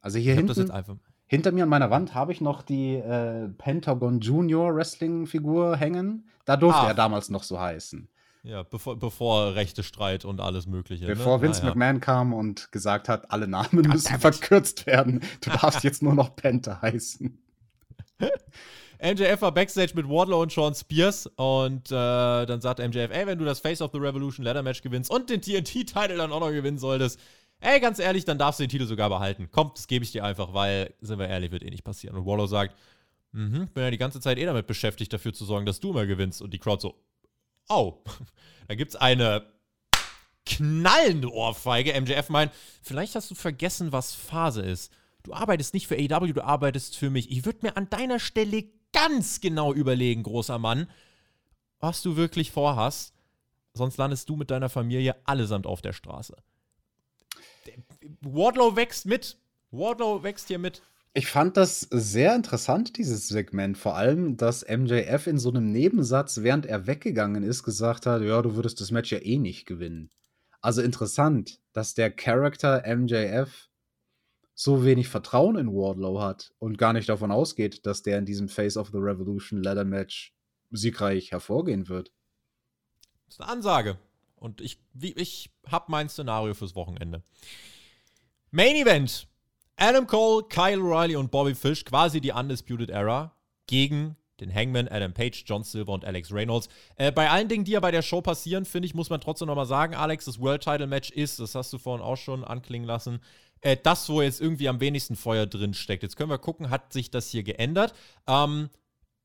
also 0.00 0.18
hier 0.18 0.34
Ich 0.34 0.38
hab 0.38 0.46
das 0.46 0.56
jetzt 0.58 0.66
hinten, 0.72 0.76
einfach. 0.76 0.96
Hinter 1.26 1.52
mir 1.52 1.64
an 1.64 1.68
meiner 1.68 1.90
Wand 1.90 2.14
habe 2.14 2.32
ich 2.32 2.40
noch 2.40 2.62
die 2.62 2.94
äh, 2.94 3.48
Pentagon 3.48 4.20
Junior 4.20 4.74
Wrestling-Figur 4.74 5.76
hängen. 5.76 6.28
Da 6.44 6.56
durfte 6.56 6.80
Ah. 6.82 6.88
er 6.88 6.94
damals 6.94 7.30
noch 7.30 7.42
so 7.42 7.58
heißen. 7.58 8.08
Ja, 8.42 8.62
bevor, 8.62 8.98
bevor 8.98 9.54
rechte 9.54 9.82
Streit 9.82 10.26
und 10.26 10.38
alles 10.40 10.66
Mögliche. 10.66 11.06
Bevor 11.06 11.38
ne? 11.38 11.44
Vince 11.44 11.60
Naja. 11.62 11.70
McMahon 11.70 12.00
kam 12.00 12.34
und 12.34 12.70
gesagt 12.72 13.08
hat, 13.08 13.30
alle 13.30 13.48
Namen 13.48 13.88
müssen 13.88 14.18
verkürzt 14.20 14.86
werden. 14.86 15.20
Du 15.40 15.48
darfst 15.60 15.82
jetzt 15.82 16.02
nur 16.02 16.14
noch 16.14 16.36
Penta 16.36 16.82
heißen. 16.82 17.38
MJF 19.02 19.42
war 19.42 19.52
Backstage 19.52 19.92
mit 19.94 20.08
Wardlow 20.08 20.42
und 20.42 20.52
Sean 20.52 20.74
Spears 20.74 21.26
und 21.36 21.90
äh, 21.90 22.46
dann 22.46 22.60
sagt 22.60 22.78
MJF, 22.78 23.10
ey, 23.10 23.26
wenn 23.26 23.38
du 23.38 23.44
das 23.44 23.60
Face 23.60 23.82
of 23.82 23.90
the 23.92 23.98
Revolution 23.98 24.44
Ladder 24.44 24.62
Match 24.62 24.82
gewinnst 24.82 25.10
und 25.10 25.28
den 25.30 25.40
TNT-Title 25.42 26.16
dann 26.16 26.30
auch 26.32 26.40
noch 26.40 26.50
gewinnen 26.50 26.78
solltest, 26.78 27.18
ey, 27.64 27.80
ganz 27.80 27.98
ehrlich, 27.98 28.24
dann 28.24 28.38
darfst 28.38 28.60
du 28.60 28.64
den 28.64 28.70
Titel 28.70 28.86
sogar 28.86 29.08
behalten. 29.08 29.48
Komm, 29.50 29.72
das 29.74 29.86
gebe 29.86 30.04
ich 30.04 30.12
dir 30.12 30.24
einfach, 30.24 30.52
weil, 30.52 30.94
sind 31.00 31.18
wir 31.18 31.28
ehrlich, 31.28 31.50
wird 31.50 31.62
eh 31.62 31.70
nicht 31.70 31.84
passieren. 31.84 32.16
Und 32.16 32.26
Wardlow 32.26 32.46
sagt, 32.46 32.76
mhm, 33.32 33.68
bin 33.68 33.84
ja 33.84 33.90
die 33.90 33.98
ganze 33.98 34.20
Zeit 34.20 34.38
eh 34.38 34.44
damit 34.44 34.66
beschäftigt, 34.66 35.12
dafür 35.12 35.32
zu 35.32 35.44
sorgen, 35.44 35.66
dass 35.66 35.80
du 35.80 35.92
mal 35.92 36.06
gewinnst. 36.06 36.42
Und 36.42 36.52
die 36.52 36.58
Crowd 36.58 36.80
so, 36.80 36.94
oh, 37.68 38.02
da 38.68 38.74
gibt's 38.74 38.96
eine 38.96 39.46
knallende 40.46 41.32
Ohrfeige. 41.32 41.98
MJF 41.98 42.28
meint, 42.28 42.52
vielleicht 42.82 43.14
hast 43.14 43.30
du 43.30 43.34
vergessen, 43.34 43.92
was 43.92 44.14
Phase 44.14 44.62
ist. 44.62 44.92
Du 45.22 45.32
arbeitest 45.32 45.72
nicht 45.72 45.86
für 45.86 45.96
AEW, 45.96 46.34
du 46.34 46.44
arbeitest 46.44 46.96
für 46.96 47.08
mich. 47.08 47.30
Ich 47.30 47.46
würde 47.46 47.60
mir 47.62 47.76
an 47.78 47.88
deiner 47.88 48.20
Stelle 48.20 48.64
ganz 48.92 49.40
genau 49.40 49.72
überlegen, 49.72 50.22
großer 50.22 50.58
Mann, 50.58 50.86
was 51.80 52.02
du 52.02 52.16
wirklich 52.16 52.50
vorhast. 52.50 53.14
Sonst 53.72 53.96
landest 53.96 54.28
du 54.28 54.36
mit 54.36 54.50
deiner 54.50 54.68
Familie 54.68 55.16
allesamt 55.24 55.66
auf 55.66 55.80
der 55.80 55.94
Straße. 55.94 56.36
Wardlow 58.20 58.76
wächst 58.76 59.06
mit. 59.06 59.36
Wardlow 59.70 60.22
wächst 60.22 60.48
hier 60.48 60.58
mit. 60.58 60.82
Ich 61.16 61.28
fand 61.28 61.56
das 61.56 61.80
sehr 61.80 62.34
interessant, 62.34 62.98
dieses 62.98 63.28
Segment. 63.28 63.78
Vor 63.78 63.94
allem, 63.94 64.36
dass 64.36 64.66
MJF 64.68 65.28
in 65.28 65.38
so 65.38 65.50
einem 65.50 65.70
Nebensatz, 65.70 66.38
während 66.42 66.66
er 66.66 66.86
weggegangen 66.86 67.44
ist, 67.44 67.62
gesagt 67.62 68.06
hat: 68.06 68.22
Ja, 68.22 68.42
du 68.42 68.56
würdest 68.56 68.80
das 68.80 68.90
Match 68.90 69.12
ja 69.12 69.18
eh 69.18 69.38
nicht 69.38 69.66
gewinnen. 69.66 70.10
Also 70.60 70.82
interessant, 70.82 71.60
dass 71.72 71.94
der 71.94 72.10
Charakter 72.10 72.82
MJF 72.86 73.68
so 74.54 74.84
wenig 74.84 75.08
Vertrauen 75.08 75.56
in 75.56 75.68
Wardlow 75.68 76.20
hat 76.20 76.52
und 76.58 76.78
gar 76.78 76.92
nicht 76.92 77.08
davon 77.08 77.30
ausgeht, 77.30 77.86
dass 77.86 78.02
der 78.02 78.18
in 78.18 78.24
diesem 78.24 78.48
Face 78.48 78.76
of 78.76 78.88
the 78.88 78.98
Revolution 78.98 79.62
Ladder 79.62 79.84
Match 79.84 80.34
siegreich 80.70 81.32
hervorgehen 81.32 81.88
wird. 81.88 82.12
Das 83.26 83.34
ist 83.34 83.40
eine 83.40 83.50
Ansage. 83.50 83.98
Und 84.36 84.60
ich, 84.60 84.78
ich 85.00 85.50
habe 85.66 85.86
mein 85.88 86.08
Szenario 86.08 86.54
fürs 86.54 86.74
Wochenende. 86.74 87.22
Main 88.56 88.76
Event. 88.76 89.26
Adam 89.74 90.06
Cole, 90.06 90.44
Kyle 90.48 90.78
O'Reilly 90.78 91.16
und 91.16 91.32
Bobby 91.32 91.56
Fish, 91.56 91.84
quasi 91.84 92.20
die 92.20 92.30
Undisputed 92.30 92.88
Era, 92.88 93.34
gegen 93.66 94.14
den 94.38 94.54
Hangman, 94.54 94.86
Adam 94.86 95.12
Page, 95.12 95.42
John 95.44 95.64
Silver 95.64 95.90
und 95.90 96.04
Alex 96.04 96.32
Reynolds. 96.32 96.68
Äh, 96.94 97.10
bei 97.10 97.28
allen 97.28 97.48
Dingen, 97.48 97.64
die 97.64 97.72
ja 97.72 97.80
bei 97.80 97.90
der 97.90 98.02
Show 98.02 98.22
passieren, 98.22 98.64
finde 98.64 98.86
ich, 98.86 98.94
muss 98.94 99.10
man 99.10 99.20
trotzdem 99.20 99.48
nochmal 99.48 99.66
sagen, 99.66 99.96
Alex, 99.96 100.26
das 100.26 100.38
World 100.38 100.62
Title 100.62 100.86
Match 100.86 101.10
ist, 101.10 101.40
das 101.40 101.56
hast 101.56 101.72
du 101.72 101.78
vorhin 101.78 102.00
auch 102.00 102.14
schon 102.14 102.44
anklingen 102.44 102.86
lassen, 102.86 103.18
äh, 103.60 103.76
das, 103.76 104.08
wo 104.08 104.22
jetzt 104.22 104.40
irgendwie 104.40 104.68
am 104.68 104.78
wenigsten 104.78 105.16
Feuer 105.16 105.46
drin 105.46 105.74
steckt. 105.74 106.04
Jetzt 106.04 106.14
können 106.14 106.30
wir 106.30 106.38
gucken, 106.38 106.70
hat 106.70 106.92
sich 106.92 107.10
das 107.10 107.30
hier 107.30 107.42
geändert. 107.42 107.92
Ähm, 108.28 108.70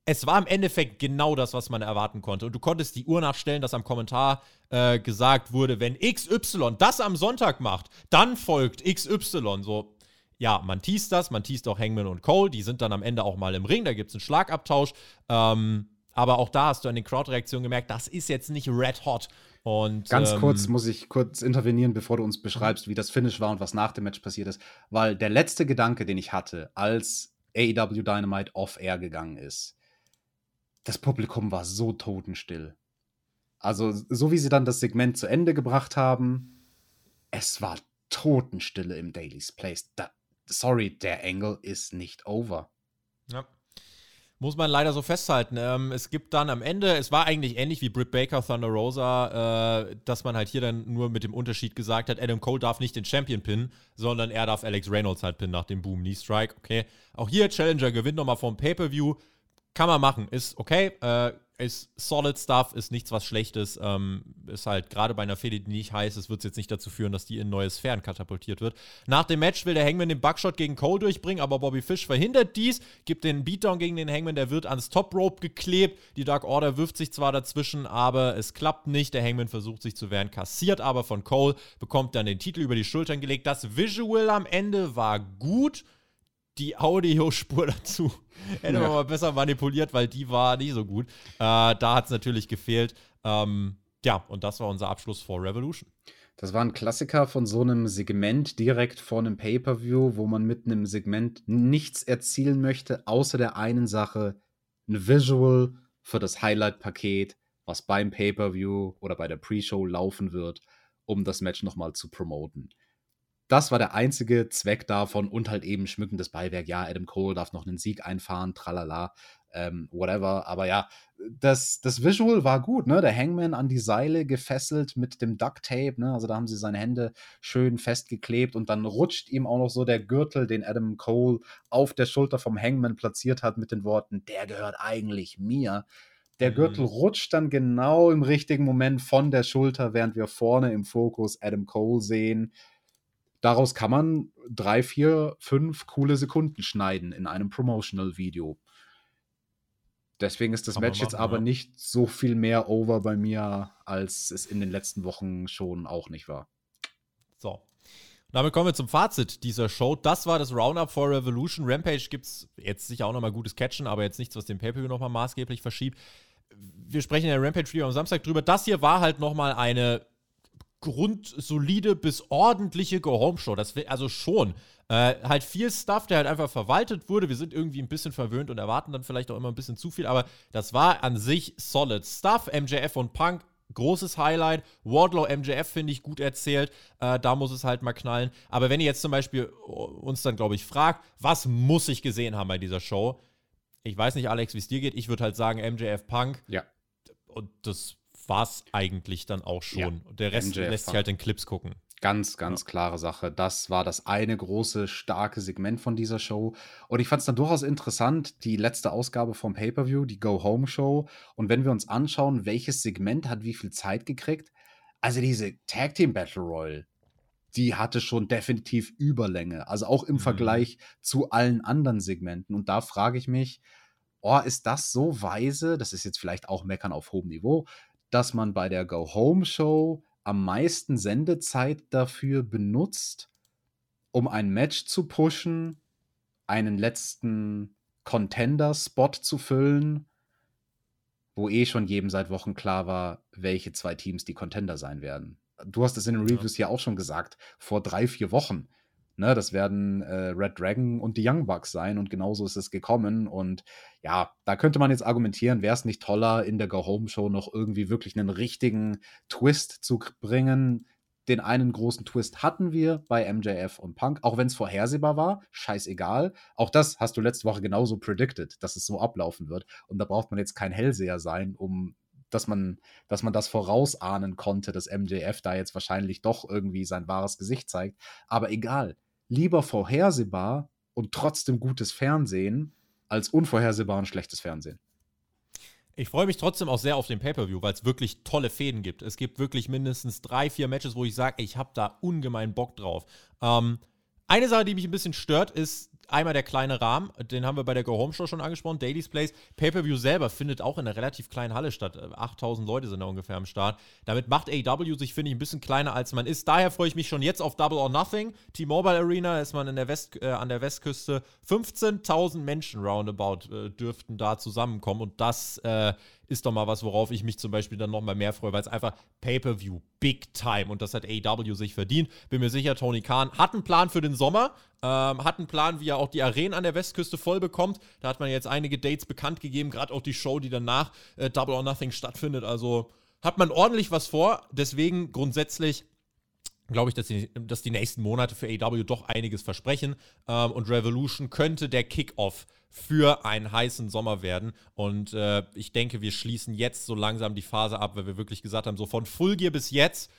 es 0.09 0.25
war 0.25 0.39
im 0.39 0.47
Endeffekt 0.47 0.97
genau 0.97 1.35
das, 1.35 1.53
was 1.53 1.69
man 1.69 1.83
erwarten 1.83 2.23
konnte. 2.23 2.47
Und 2.47 2.53
du 2.53 2.59
konntest 2.59 2.95
die 2.95 3.05
Uhr 3.05 3.21
nachstellen, 3.21 3.61
dass 3.61 3.75
am 3.75 3.83
Kommentar 3.83 4.41
äh, 4.71 4.97
gesagt 4.97 5.53
wurde, 5.53 5.79
wenn 5.79 5.99
XY 5.99 6.77
das 6.79 6.99
am 6.99 7.15
Sonntag 7.15 7.59
macht, 7.59 7.91
dann 8.09 8.35
folgt 8.35 8.83
XY. 8.83 9.59
So, 9.61 9.95
ja, 10.39 10.63
man 10.65 10.81
teast 10.81 11.11
das, 11.11 11.29
man 11.29 11.43
teast 11.43 11.67
auch 11.67 11.77
Hangman 11.77 12.07
und 12.07 12.23
Cole, 12.23 12.49
die 12.49 12.63
sind 12.63 12.81
dann 12.81 12.91
am 12.91 13.03
Ende 13.03 13.23
auch 13.23 13.37
mal 13.37 13.53
im 13.53 13.65
Ring, 13.65 13.85
da 13.85 13.93
gibt 13.93 14.09
es 14.09 14.15
einen 14.15 14.21
Schlagabtausch. 14.21 14.93
Ähm, 15.29 15.89
aber 16.13 16.39
auch 16.39 16.49
da 16.49 16.69
hast 16.69 16.85
du 16.85 16.89
an 16.89 16.95
den 16.95 17.03
Crowdreaktionen 17.03 17.61
gemerkt, 17.61 17.91
das 17.91 18.07
ist 18.07 18.29
jetzt 18.29 18.49
nicht 18.49 18.67
red 18.67 19.05
hot. 19.05 19.27
Und, 19.61 20.09
Ganz 20.09 20.31
ähm, 20.31 20.39
kurz 20.39 20.67
muss 20.67 20.87
ich 20.87 21.07
kurz 21.07 21.43
intervenieren, 21.43 21.93
bevor 21.93 22.17
du 22.17 22.23
uns 22.23 22.41
beschreibst, 22.41 22.87
wie 22.87 22.95
das 22.95 23.11
Finish 23.11 23.39
war 23.39 23.51
und 23.51 23.59
was 23.59 23.75
nach 23.75 23.91
dem 23.91 24.05
Match 24.05 24.19
passiert 24.19 24.47
ist. 24.47 24.59
Weil 24.89 25.15
der 25.15 25.29
letzte 25.29 25.67
Gedanke, 25.67 26.07
den 26.07 26.17
ich 26.17 26.33
hatte, 26.33 26.71
als 26.73 27.35
AEW 27.55 28.01
Dynamite 28.01 28.55
off-air 28.55 28.97
gegangen 28.97 29.37
ist, 29.37 29.75
das 30.89 30.97
Publikum 30.97 31.51
war 31.51 31.65
so 31.65 31.93
totenstill. 31.93 32.75
Also, 33.59 33.91
so 33.91 34.31
wie 34.31 34.39
sie 34.39 34.49
dann 34.49 34.65
das 34.65 34.79
Segment 34.79 35.19
zu 35.19 35.27
Ende 35.27 35.53
gebracht 35.53 35.95
haben, 35.95 36.65
es 37.29 37.61
war 37.61 37.77
Totenstille 38.09 38.97
im 38.97 39.13
Daily's 39.13 39.51
Place. 39.51 39.93
Da, 39.95 40.09
sorry, 40.47 40.97
der 40.97 41.23
Angle 41.23 41.59
ist 41.61 41.93
nicht 41.93 42.25
over. 42.25 42.71
Ja. 43.31 43.47
Muss 44.39 44.57
man 44.57 44.71
leider 44.71 44.91
so 44.91 45.03
festhalten. 45.03 45.57
Ähm, 45.59 45.91
es 45.91 46.09
gibt 46.09 46.33
dann 46.33 46.49
am 46.49 46.63
Ende, 46.63 46.97
es 46.97 47.11
war 47.11 47.27
eigentlich 47.27 47.57
ähnlich 47.57 47.81
wie 47.81 47.89
Britt 47.89 48.09
Baker, 48.09 48.43
Thunder 48.43 48.69
Rosa, 48.69 49.81
äh, 49.89 49.95
dass 50.05 50.23
man 50.23 50.35
halt 50.35 50.49
hier 50.49 50.61
dann 50.61 50.91
nur 50.91 51.11
mit 51.11 51.23
dem 51.23 51.35
Unterschied 51.35 51.75
gesagt 51.75 52.09
hat, 52.09 52.19
Adam 52.19 52.39
Cole 52.39 52.59
darf 52.59 52.79
nicht 52.79 52.95
den 52.95 53.05
Champion 53.05 53.43
pinnen, 53.43 53.71
sondern 53.93 54.31
er 54.31 54.47
darf 54.47 54.63
Alex 54.63 54.89
Reynolds 54.89 55.21
halt 55.21 55.37
pinnen 55.37 55.51
nach 55.51 55.65
dem 55.65 55.83
Boom 55.83 55.99
Knee 55.99 56.15
Strike. 56.15 56.55
Okay. 56.57 56.85
Auch 57.13 57.29
hier 57.29 57.47
Challenger 57.49 57.91
gewinnt 57.91 58.15
nochmal 58.15 58.37
vom 58.37 58.57
Pay-Per-View. 58.57 59.13
Kann 59.73 59.87
man 59.87 60.01
machen. 60.01 60.27
Ist 60.29 60.57
okay. 60.57 60.91
Äh, 61.01 61.33
ist 61.59 61.89
solid 61.97 62.39
Stuff, 62.39 62.73
ist 62.73 62.91
nichts 62.91 63.11
was 63.11 63.25
Schlechtes. 63.25 63.77
Ähm, 63.81 64.23
ist 64.47 64.65
halt 64.65 64.89
gerade 64.89 65.13
bei 65.13 65.23
einer 65.23 65.35
Fehde, 65.35 65.59
die 65.59 65.69
nicht 65.69 65.91
heiß 65.91 66.15
ist, 66.15 66.29
wird 66.29 66.39
es 66.39 66.45
jetzt 66.45 66.55
nicht 66.55 66.71
dazu 66.71 66.89
führen, 66.89 67.11
dass 67.11 67.25
die 67.25 67.37
in 67.37 67.49
neue 67.49 67.69
Sphären 67.69 68.01
katapultiert 68.01 68.61
wird. 68.61 68.75
Nach 69.07 69.25
dem 69.25 69.39
Match 69.39 69.65
will 69.65 69.73
der 69.73 69.85
Hangman 69.85 70.09
den 70.09 70.21
Buckshot 70.21 70.55
gegen 70.55 70.77
Cole 70.77 70.99
durchbringen, 70.99 71.41
aber 71.41 71.59
Bobby 71.59 71.81
Fish 71.81 72.05
verhindert 72.05 72.55
dies, 72.55 72.79
gibt 73.03 73.25
den 73.25 73.43
Beatdown 73.43 73.77
gegen 73.77 73.97
den 73.97 74.09
Hangman, 74.09 74.35
der 74.35 74.49
wird 74.49 74.65
ans 74.65 74.89
Top 74.89 75.13
Rope 75.13 75.41
geklebt. 75.41 75.99
Die 76.15 76.23
Dark 76.23 76.45
Order 76.45 76.77
wirft 76.77 76.95
sich 76.95 77.11
zwar 77.11 77.33
dazwischen, 77.33 77.85
aber 77.85 78.37
es 78.37 78.53
klappt 78.53 78.87
nicht. 78.87 79.13
Der 79.13 79.23
Hangman 79.23 79.49
versucht 79.49 79.81
sich 79.81 79.97
zu 79.97 80.09
wehren, 80.09 80.31
kassiert 80.31 80.79
aber 80.79 81.03
von 81.03 81.25
Cole, 81.25 81.55
bekommt 81.79 82.15
dann 82.15 82.25
den 82.25 82.39
Titel 82.39 82.61
über 82.61 82.75
die 82.75 82.85
Schultern 82.85 83.19
gelegt. 83.19 83.45
Das 83.45 83.75
Visual 83.75 84.29
am 84.29 84.45
Ende 84.45 84.95
war 84.95 85.19
gut 85.19 85.83
die 86.59 86.77
Audiospur 86.77 87.67
dazu 87.67 88.11
hätte 88.61 88.73
man 88.73 88.83
Ja. 88.83 88.89
mal 88.89 89.05
besser 89.05 89.31
manipuliert, 89.31 89.93
weil 89.93 90.07
die 90.07 90.29
war 90.29 90.57
nicht 90.57 90.73
so 90.73 90.85
gut. 90.85 91.07
Äh, 91.07 91.09
da 91.39 91.95
hat 91.95 92.05
es 92.05 92.11
natürlich 92.11 92.47
gefehlt. 92.47 92.93
Ähm, 93.23 93.77
ja, 94.05 94.23
und 94.27 94.43
das 94.43 94.59
war 94.59 94.67
unser 94.69 94.89
Abschluss 94.89 95.21
vor 95.21 95.41
Revolution. 95.43 95.89
Das 96.37 96.53
war 96.53 96.61
ein 96.61 96.71
Klassiker 96.71 97.27
von 97.27 97.45
so 97.45 97.61
einem 97.61 97.87
Segment 97.89 98.59
direkt 98.59 98.99
vor 99.01 99.19
einem 99.19 99.35
Pay-Per-View, 99.35 100.15
wo 100.15 100.25
man 100.25 100.45
mit 100.45 100.65
einem 100.65 100.85
Segment 100.85 101.43
nichts 101.47 102.01
erzielen 102.03 102.61
möchte, 102.61 103.05
außer 103.07 103.37
der 103.37 103.57
einen 103.57 103.87
Sache, 103.87 104.39
ein 104.87 105.05
Visual 105.07 105.73
für 106.01 106.19
das 106.19 106.41
Highlight-Paket, 106.41 107.35
was 107.65 107.81
beim 107.81 108.09
Pay-Per-View 108.11 108.93
oder 109.01 109.15
bei 109.17 109.27
der 109.27 109.35
Pre-Show 109.35 109.85
laufen 109.85 110.31
wird, 110.31 110.61
um 111.05 111.25
das 111.25 111.41
Match 111.41 111.61
nochmal 111.61 111.91
zu 111.91 112.09
promoten. 112.09 112.69
Das 113.49 113.71
war 113.71 113.79
der 113.79 113.93
einzige 113.95 114.47
Zweck 114.49 114.87
davon 114.87 115.27
und 115.27 115.49
halt 115.49 115.65
eben 115.65 115.87
schmückendes 115.87 116.29
Beiwerk. 116.29 116.67
Ja, 116.69 116.83
Adam 116.83 117.05
Cole 117.05 117.35
darf 117.35 117.51
noch 117.51 117.67
einen 117.67 117.77
Sieg 117.79 118.05
einfahren, 118.05 118.53
tralala, 118.53 119.13
ähm, 119.53 119.89
whatever. 119.91 120.47
Aber 120.47 120.67
ja, 120.67 120.87
das, 121.29 121.81
das 121.81 122.03
Visual 122.03 122.43
war 122.45 122.61
gut, 122.61 122.87
ne? 122.87 123.01
Der 123.01 123.15
Hangman 123.15 123.53
an 123.55 123.67
die 123.67 123.79
Seile 123.79 124.25
gefesselt 124.25 124.95
mit 124.95 125.21
dem 125.21 125.37
Duct 125.37 125.63
Tape, 125.65 125.95
ne? 125.97 126.13
Also 126.13 126.27
da 126.27 126.35
haben 126.35 126.47
sie 126.47 126.57
seine 126.57 126.77
Hände 126.77 127.11
schön 127.41 127.77
festgeklebt 127.79 128.55
und 128.55 128.69
dann 128.69 128.85
rutscht 128.85 129.29
ihm 129.29 129.47
auch 129.47 129.57
noch 129.57 129.69
so 129.69 129.83
der 129.83 129.99
Gürtel, 129.99 130.47
den 130.47 130.63
Adam 130.63 130.97
Cole 130.97 131.39
auf 131.69 131.93
der 131.93 132.05
Schulter 132.05 132.39
vom 132.39 132.57
Hangman 132.61 132.95
platziert 132.95 133.43
hat, 133.43 133.57
mit 133.57 133.71
den 133.71 133.83
Worten: 133.83 134.23
Der 134.25 134.47
gehört 134.47 134.75
eigentlich 134.79 135.39
mir. 135.39 135.85
Der 136.39 136.51
Mhm. 136.51 136.53
Gürtel 136.53 136.85
rutscht 136.85 137.33
dann 137.33 137.49
genau 137.49 138.11
im 138.11 138.23
richtigen 138.23 138.63
Moment 138.63 139.01
von 139.01 139.29
der 139.31 139.43
Schulter, 139.43 139.93
während 139.93 140.15
wir 140.15 140.27
vorne 140.27 140.71
im 140.71 140.85
Fokus 140.85 141.41
Adam 141.41 141.65
Cole 141.65 142.01
sehen. 142.01 142.53
Daraus 143.41 143.73
kann 143.73 143.91
man 143.91 144.31
drei, 144.49 144.83
vier, 144.83 145.35
fünf 145.39 145.85
coole 145.85 146.17
Sekunden 146.17 146.61
schneiden 146.61 147.11
in 147.11 147.27
einem 147.27 147.49
Promotional-Video. 147.49 148.59
Deswegen 150.19 150.53
ist 150.53 150.67
das 150.67 150.75
Kann 150.75 150.81
Match 150.81 150.99
jetzt 150.99 151.13
machen, 151.13 151.23
aber 151.23 151.37
ja. 151.37 151.41
nicht 151.41 151.79
so 151.79 152.05
viel 152.05 152.35
mehr 152.35 152.67
over 152.67 153.01
bei 153.01 153.15
mir, 153.15 153.71
als 153.85 154.31
es 154.31 154.45
in 154.45 154.59
den 154.59 154.69
letzten 154.69 155.03
Wochen 155.05 155.47
schon 155.47 155.87
auch 155.87 156.09
nicht 156.09 156.27
war. 156.27 156.49
So. 157.37 157.61
Damit 158.31 158.53
kommen 158.53 158.67
wir 158.67 158.73
zum 158.73 158.89
Fazit 158.89 159.43
dieser 159.43 159.69
Show. 159.69 159.95
Das 159.95 160.27
war 160.27 160.37
das 160.37 160.53
Roundup 160.53 160.91
for 160.91 161.09
Revolution. 161.09 161.65
Rampage 161.67 162.09
gibt 162.09 162.25
es 162.25 162.47
jetzt 162.57 162.87
sicher 162.87 163.07
auch 163.07 163.13
nochmal 163.13 163.31
gutes 163.31 163.55
Catchen, 163.55 163.87
aber 163.87 164.03
jetzt 164.03 164.19
nichts, 164.19 164.35
was 164.35 164.45
den 164.45 164.59
Pay-Per-View 164.59 164.87
nochmal 164.87 165.09
maßgeblich 165.09 165.61
verschiebt. 165.61 165.97
Wir 166.51 167.01
sprechen 167.01 167.25
in 167.25 167.31
der 167.31 167.41
Rampage 167.41 167.69
Review 167.69 167.85
am 167.85 167.91
Samstag 167.91 168.21
drüber. 168.23 168.41
Das 168.41 168.65
hier 168.65 168.81
war 168.81 168.99
halt 168.99 169.19
nochmal 169.19 169.53
eine 169.53 170.05
grundsolide 170.81 171.95
bis 171.95 172.23
ordentliche 172.29 173.01
Go-Home-Show. 173.01 173.55
Das 173.55 173.75
also 173.87 174.09
schon. 174.09 174.53
Äh, 174.87 175.15
halt 175.23 175.43
viel 175.43 175.69
Stuff, 175.69 176.07
der 176.07 176.17
halt 176.17 176.27
einfach 176.27 176.49
verwaltet 176.49 177.09
wurde. 177.09 177.29
Wir 177.29 177.35
sind 177.35 177.53
irgendwie 177.53 177.81
ein 177.81 177.87
bisschen 177.87 178.11
verwöhnt 178.11 178.49
und 178.49 178.57
erwarten 178.57 178.91
dann 178.91 179.03
vielleicht 179.03 179.29
auch 179.29 179.37
immer 179.37 179.49
ein 179.49 179.55
bisschen 179.55 179.77
zu 179.77 179.91
viel, 179.91 180.07
aber 180.07 180.25
das 180.51 180.73
war 180.73 181.03
an 181.03 181.17
sich 181.17 181.53
solid 181.57 182.05
Stuff. 182.05 182.49
MJF 182.51 182.95
und 182.95 183.13
Punk 183.13 183.43
großes 183.73 184.17
Highlight. 184.17 184.63
Wardlow 184.83 185.27
MJF 185.27 185.67
finde 185.67 185.93
ich 185.93 186.03
gut 186.03 186.19
erzählt. 186.19 186.71
Äh, 186.99 187.19
da 187.19 187.35
muss 187.35 187.51
es 187.51 187.63
halt 187.63 187.81
mal 187.81 187.93
knallen. 187.93 188.31
Aber 188.49 188.69
wenn 188.69 188.79
ihr 188.79 188.85
jetzt 188.85 189.01
zum 189.01 189.11
Beispiel 189.11 189.45
uns 189.45 190.21
dann, 190.21 190.35
glaube 190.35 190.55
ich, 190.55 190.65
fragt, 190.65 191.05
was 191.19 191.45
muss 191.45 191.87
ich 191.87 192.01
gesehen 192.01 192.35
haben 192.35 192.47
bei 192.47 192.57
dieser 192.57 192.79
Show? 192.79 193.19
Ich 193.83 193.97
weiß 193.97 194.15
nicht, 194.15 194.29
Alex, 194.29 194.53
wie 194.53 194.59
es 194.59 194.67
dir 194.67 194.81
geht. 194.81 194.95
Ich 194.95 195.07
würde 195.07 195.23
halt 195.23 195.35
sagen, 195.35 195.59
MJF 195.59 196.05
Punk. 196.07 196.43
Ja. 196.47 196.63
Und 197.27 197.49
das 197.61 197.95
war's 198.29 198.63
eigentlich 198.71 199.25
dann 199.25 199.41
auch 199.41 199.63
schon. 199.63 200.01
Ja. 200.05 200.13
Der 200.13 200.31
Rest 200.31 200.55
MJF 200.55 200.69
lässt 200.69 200.85
sich 200.85 200.95
halt 200.95 201.07
in 201.07 201.17
Clips 201.17 201.45
gucken. 201.45 201.75
Ganz, 202.01 202.37
ganz 202.37 202.61
ja. 202.61 202.65
klare 202.65 202.97
Sache. 202.97 203.29
Das 203.31 203.69
war 203.69 203.83
das 203.83 204.05
eine 204.05 204.35
große, 204.35 204.87
starke 204.87 205.41
Segment 205.41 205.81
von 205.81 205.97
dieser 205.97 206.19
Show. 206.19 206.55
Und 206.87 207.01
ich 207.01 207.09
fand 207.09 207.19
es 207.19 207.25
dann 207.25 207.35
durchaus 207.35 207.61
interessant, 207.61 208.45
die 208.45 208.55
letzte 208.55 208.91
Ausgabe 208.91 209.33
vom 209.33 209.53
Pay-Per-View, 209.53 210.05
die 210.05 210.19
Go-Home-Show. 210.19 211.09
Und 211.35 211.49
wenn 211.49 211.65
wir 211.65 211.71
uns 211.71 211.89
anschauen, 211.89 212.45
welches 212.45 212.81
Segment 212.81 213.27
hat 213.27 213.43
wie 213.43 213.53
viel 213.53 213.71
Zeit 213.71 214.05
gekriegt, 214.05 214.49
also 215.01 215.19
diese 215.19 215.57
Tag 215.65 215.95
Team 215.95 216.13
Battle 216.13 216.41
Royal, 216.41 216.87
die 217.55 217.75
hatte 217.75 217.99
schon 217.99 218.27
definitiv 218.27 218.93
Überlänge. 218.97 219.67
Also 219.67 219.85
auch 219.85 220.03
im 220.03 220.15
mhm. 220.15 220.19
Vergleich 220.19 220.77
zu 221.01 221.31
allen 221.31 221.61
anderen 221.61 221.99
Segmenten. 221.99 222.55
Und 222.55 222.69
da 222.69 222.79
frage 222.79 223.17
ich 223.17 223.27
mich, 223.27 223.59
oh, 224.21 224.39
ist 224.39 224.65
das 224.65 224.91
so 224.91 225.21
weise? 225.21 225.77
Das 225.77 225.93
ist 225.93 226.03
jetzt 226.03 226.19
vielleicht 226.19 226.49
auch 226.49 226.63
Meckern 226.63 226.91
auf 226.91 227.11
hohem 227.11 227.27
Niveau, 227.27 227.65
dass 228.09 228.33
man 228.33 228.53
bei 228.53 228.69
der 228.69 228.85
Go-Home-Show 228.85 230.03
am 230.23 230.45
meisten 230.45 230.97
Sendezeit 230.97 231.83
dafür 231.89 232.43
benutzt, 232.43 233.29
um 234.11 234.27
ein 234.27 234.49
Match 234.49 234.85
zu 234.85 235.07
pushen, 235.07 235.79
einen 236.47 236.77
letzten 236.77 237.75
Contender-Spot 238.03 239.11
zu 239.11 239.37
füllen, 239.37 240.05
wo 241.35 241.47
eh 241.49 241.65
schon 241.65 241.85
jedem 241.85 242.09
seit 242.09 242.29
Wochen 242.29 242.53
klar 242.53 242.87
war, 242.87 243.23
welche 243.31 243.71
zwei 243.71 243.95
Teams 243.95 244.25
die 244.25 244.33
Contender 244.33 244.77
sein 244.77 245.01
werden. 245.01 245.37
Du 245.65 245.83
hast 245.83 245.97
es 245.97 246.07
in 246.07 246.15
den 246.15 246.23
Reviews 246.23 246.57
ja 246.57 246.67
auch 246.67 246.79
schon 246.79 246.95
gesagt, 246.95 247.37
vor 247.57 247.81
drei, 247.81 248.07
vier 248.07 248.31
Wochen. 248.31 248.67
Ne, 249.19 249.35
das 249.35 249.51
werden 249.51 250.01
äh, 250.01 250.29
Red 250.29 250.57
Dragon 250.57 251.01
und 251.01 251.17
die 251.17 251.27
Young 251.27 251.45
Bucks 251.45 251.73
sein 251.73 251.97
und 251.97 252.09
genauso 252.09 252.45
ist 252.45 252.55
es 252.55 252.71
gekommen. 252.71 253.27
Und 253.27 253.65
ja, 254.01 254.31
da 254.45 254.55
könnte 254.55 254.79
man 254.79 254.91
jetzt 254.91 255.05
argumentieren, 255.05 255.61
wäre 255.61 255.73
es 255.73 255.83
nicht 255.83 256.01
toller, 256.01 256.45
in 256.45 256.57
der 256.57 256.69
Go-Home-Show 256.69 257.27
noch 257.27 257.53
irgendwie 257.53 257.89
wirklich 257.89 258.17
einen 258.17 258.29
richtigen 258.29 259.01
Twist 259.27 259.83
zu 259.83 259.99
bringen. 260.21 260.87
Den 261.27 261.41
einen 261.41 261.73
großen 261.73 262.05
Twist 262.05 262.43
hatten 262.43 262.71
wir 262.71 263.03
bei 263.09 263.31
MJF 263.31 263.77
und 263.79 263.95
Punk, 263.95 264.19
auch 264.21 264.37
wenn 264.37 264.47
es 264.47 264.55
vorhersehbar 264.55 265.17
war, 265.17 265.41
scheißegal. 265.51 266.31
Auch 266.55 266.69
das 266.69 266.97
hast 267.01 267.17
du 267.17 267.21
letzte 267.21 267.43
Woche 267.43 267.59
genauso 267.59 267.97
predicted, 267.97 268.55
dass 268.63 268.77
es 268.77 268.85
so 268.85 269.01
ablaufen 269.01 269.49
wird. 269.49 269.65
Und 269.87 269.97
da 269.97 270.05
braucht 270.05 270.31
man 270.31 270.37
jetzt 270.37 270.53
kein 270.53 270.71
Hellseher 270.71 271.19
sein, 271.19 271.55
um 271.57 271.93
dass 272.29 272.47
man, 272.47 272.79
dass 273.07 273.23
man 273.23 273.33
das 273.33 273.47
vorausahnen 273.49 274.35
konnte, 274.37 274.71
dass 274.71 274.89
MJF 274.89 275.41
da 275.41 275.55
jetzt 275.55 275.73
wahrscheinlich 275.73 276.21
doch 276.21 276.47
irgendwie 276.47 276.85
sein 276.85 277.07
wahres 277.07 277.37
Gesicht 277.37 277.69
zeigt. 277.69 277.99
Aber 278.27 278.51
egal, 278.51 278.95
lieber 279.29 279.63
vorhersehbar 279.63 280.69
und 280.93 281.11
trotzdem 281.11 281.59
gutes 281.59 281.91
Fernsehen 281.91 282.73
als 283.07 283.29
unvorhersehbar 283.29 283.97
und 283.97 284.07
schlechtes 284.07 284.39
Fernsehen. 284.39 284.79
Ich 285.95 286.09
freue 286.09 286.27
mich 286.27 286.37
trotzdem 286.37 286.69
auch 286.69 286.79
sehr 286.79 286.95
auf 286.95 287.07
den 287.07 287.19
Pay-Per-View, 287.19 287.61
weil 287.61 287.73
es 287.73 287.83
wirklich 287.83 288.23
tolle 288.23 288.49
Fäden 288.49 288.83
gibt. 288.83 289.01
Es 289.01 289.17
gibt 289.17 289.37
wirklich 289.37 289.67
mindestens 289.67 290.21
drei, 290.21 290.49
vier 290.49 290.67
Matches, 290.69 290.95
wo 290.95 291.03
ich 291.03 291.13
sage, 291.13 291.43
ich 291.43 291.57
habe 291.57 291.71
da 291.73 291.97
ungemein 292.01 292.53
Bock 292.53 292.77
drauf. 292.77 293.05
Ähm, 293.41 293.79
eine 294.27 294.47
Sache, 294.47 294.63
die 294.63 294.75
mich 294.75 294.85
ein 294.85 294.91
bisschen 294.91 295.13
stört, 295.13 295.51
ist 295.51 295.91
einmal 296.11 296.33
der 296.33 296.43
kleine 296.43 296.81
Rahmen, 296.81 297.11
den 297.31 297.45
haben 297.45 297.57
wir 297.57 297.63
bei 297.63 297.73
der 297.73 297.83
Go 297.83 297.97
Home 297.97 298.13
Show 298.13 298.27
schon 298.27 298.41
angesprochen, 298.41 298.79
Daily's 298.79 299.09
Place. 299.09 299.33
Pay-Per-View 299.57 299.97
selber 299.97 300.29
findet 300.29 300.61
auch 300.61 300.77
in 300.77 300.87
einer 300.87 300.95
relativ 300.95 301.29
kleinen 301.29 301.53
Halle 301.53 301.71
statt. 301.71 301.97
8000 301.97 302.67
Leute 302.67 302.87
sind 302.87 302.99
da 302.99 303.05
ungefähr 303.05 303.37
am 303.37 303.45
Start. 303.45 303.79
Damit 304.05 304.27
macht 304.27 304.49
AW 304.49 304.95
sich, 304.97 305.13
finde 305.13 305.29
ich, 305.29 305.35
ein 305.35 305.39
bisschen 305.39 305.61
kleiner 305.61 305.93
als 305.93 306.13
man 306.13 306.25
ist. 306.25 306.47
Daher 306.47 306.71
freue 306.71 306.87
ich 306.87 306.95
mich 306.95 307.07
schon 307.07 307.21
jetzt 307.21 307.41
auf 307.41 307.55
Double 307.55 307.77
or 307.77 307.89
Nothing. 307.89 308.33
T-Mobile 308.53 308.97
Arena 308.97 309.39
ist 309.39 309.53
man 309.53 309.67
in 309.67 309.75
der 309.75 309.87
West, 309.87 310.21
äh, 310.21 310.27
an 310.27 310.49
der 310.49 310.61
Westküste. 310.61 311.23
15.000 311.47 312.39
Menschen 312.39 312.83
roundabout 312.83 313.53
äh, 313.53 313.69
dürften 313.69 314.17
da 314.17 314.37
zusammenkommen 314.37 315.01
und 315.01 315.21
das 315.21 315.57
äh, 315.59 315.93
ist 316.29 316.45
doch 316.45 316.51
mal 316.51 316.67
was, 316.67 316.83
worauf 316.83 317.11
ich 317.11 317.23
mich 317.23 317.39
zum 317.39 317.51
Beispiel 317.51 317.77
dann 317.77 317.91
noch 317.91 318.01
mal 318.01 318.15
mehr 318.15 318.33
freue, 318.33 318.53
weil 318.53 318.61
es 318.61 318.67
einfach 318.67 318.93
Pay-Per-View, 319.21 319.81
Big 319.99 320.33
Time 320.33 320.67
und 320.67 320.81
das 320.81 320.93
hat 320.93 321.05
AW 321.05 321.53
sich 321.53 321.73
verdient. 321.73 322.09
Bin 322.29 322.39
mir 322.41 322.49
sicher, 322.49 322.75
Tony 322.75 323.01
Khan 323.01 323.31
hat 323.31 323.53
einen 323.53 323.63
Plan 323.63 323.89
für 323.89 324.01
den 324.01 324.15
Sommer, 324.15 324.53
ähm, 324.81 325.23
hat 325.23 325.39
einen 325.39 325.47
Plan, 325.47 325.79
wie 325.79 325.89
er 325.89 325.97
auch 325.97 326.09
die 326.09 326.23
Arenen 326.23 326.53
an 326.53 326.63
der 326.63 326.75
Westküste 326.75 327.17
voll 327.17 327.39
bekommt. 327.39 327.79
Da 327.99 328.09
hat 328.09 328.19
man 328.19 328.29
jetzt 328.29 328.47
einige 328.47 328.77
Dates 328.77 329.05
bekannt 329.05 329.39
gegeben, 329.39 329.71
gerade 329.71 329.93
auch 329.93 330.01
die 330.01 330.13
Show, 330.13 330.39
die 330.39 330.49
danach 330.49 330.91
äh, 331.17 331.29
Double 331.29 331.55
or 331.55 331.63
Nothing 331.63 331.91
stattfindet. 331.91 332.43
Also 332.43 332.91
hat 333.21 333.37
man 333.37 333.51
ordentlich 333.51 333.91
was 333.91 334.07
vor. 334.07 334.47
Deswegen 334.51 335.11
grundsätzlich 335.11 335.85
glaube 336.71 336.89
ich, 336.89 336.95
dass 336.95 337.07
die, 337.07 337.29
dass 337.33 337.61
die 337.61 337.71
nächsten 337.71 338.01
Monate 338.01 338.35
für 338.35 338.47
AW 338.47 338.83
doch 338.83 339.03
einiges 339.07 339.41
versprechen. 339.41 339.95
Ähm, 340.27 340.51
und 340.51 340.69
Revolution 340.69 341.29
könnte 341.29 341.69
der 341.69 341.83
Kickoff 341.83 342.45
für 342.69 343.25
einen 343.25 343.51
heißen 343.51 343.89
Sommer 343.89 344.21
werden. 344.21 344.53
Und 344.75 345.13
äh, 345.13 345.43
ich 345.53 345.71
denke, 345.71 346.01
wir 346.01 346.11
schließen 346.11 346.53
jetzt 346.53 346.85
so 346.85 346.95
langsam 346.95 347.35
die 347.35 347.41
Phase 347.41 347.79
ab, 347.79 347.95
weil 347.95 348.05
wir 348.05 348.17
wirklich 348.17 348.41
gesagt 348.41 348.67
haben, 348.67 348.77
so 348.77 348.85
von 348.85 349.05
Full 349.05 349.35
Gear 349.35 349.51
bis 349.51 349.71
jetzt 349.71 350.11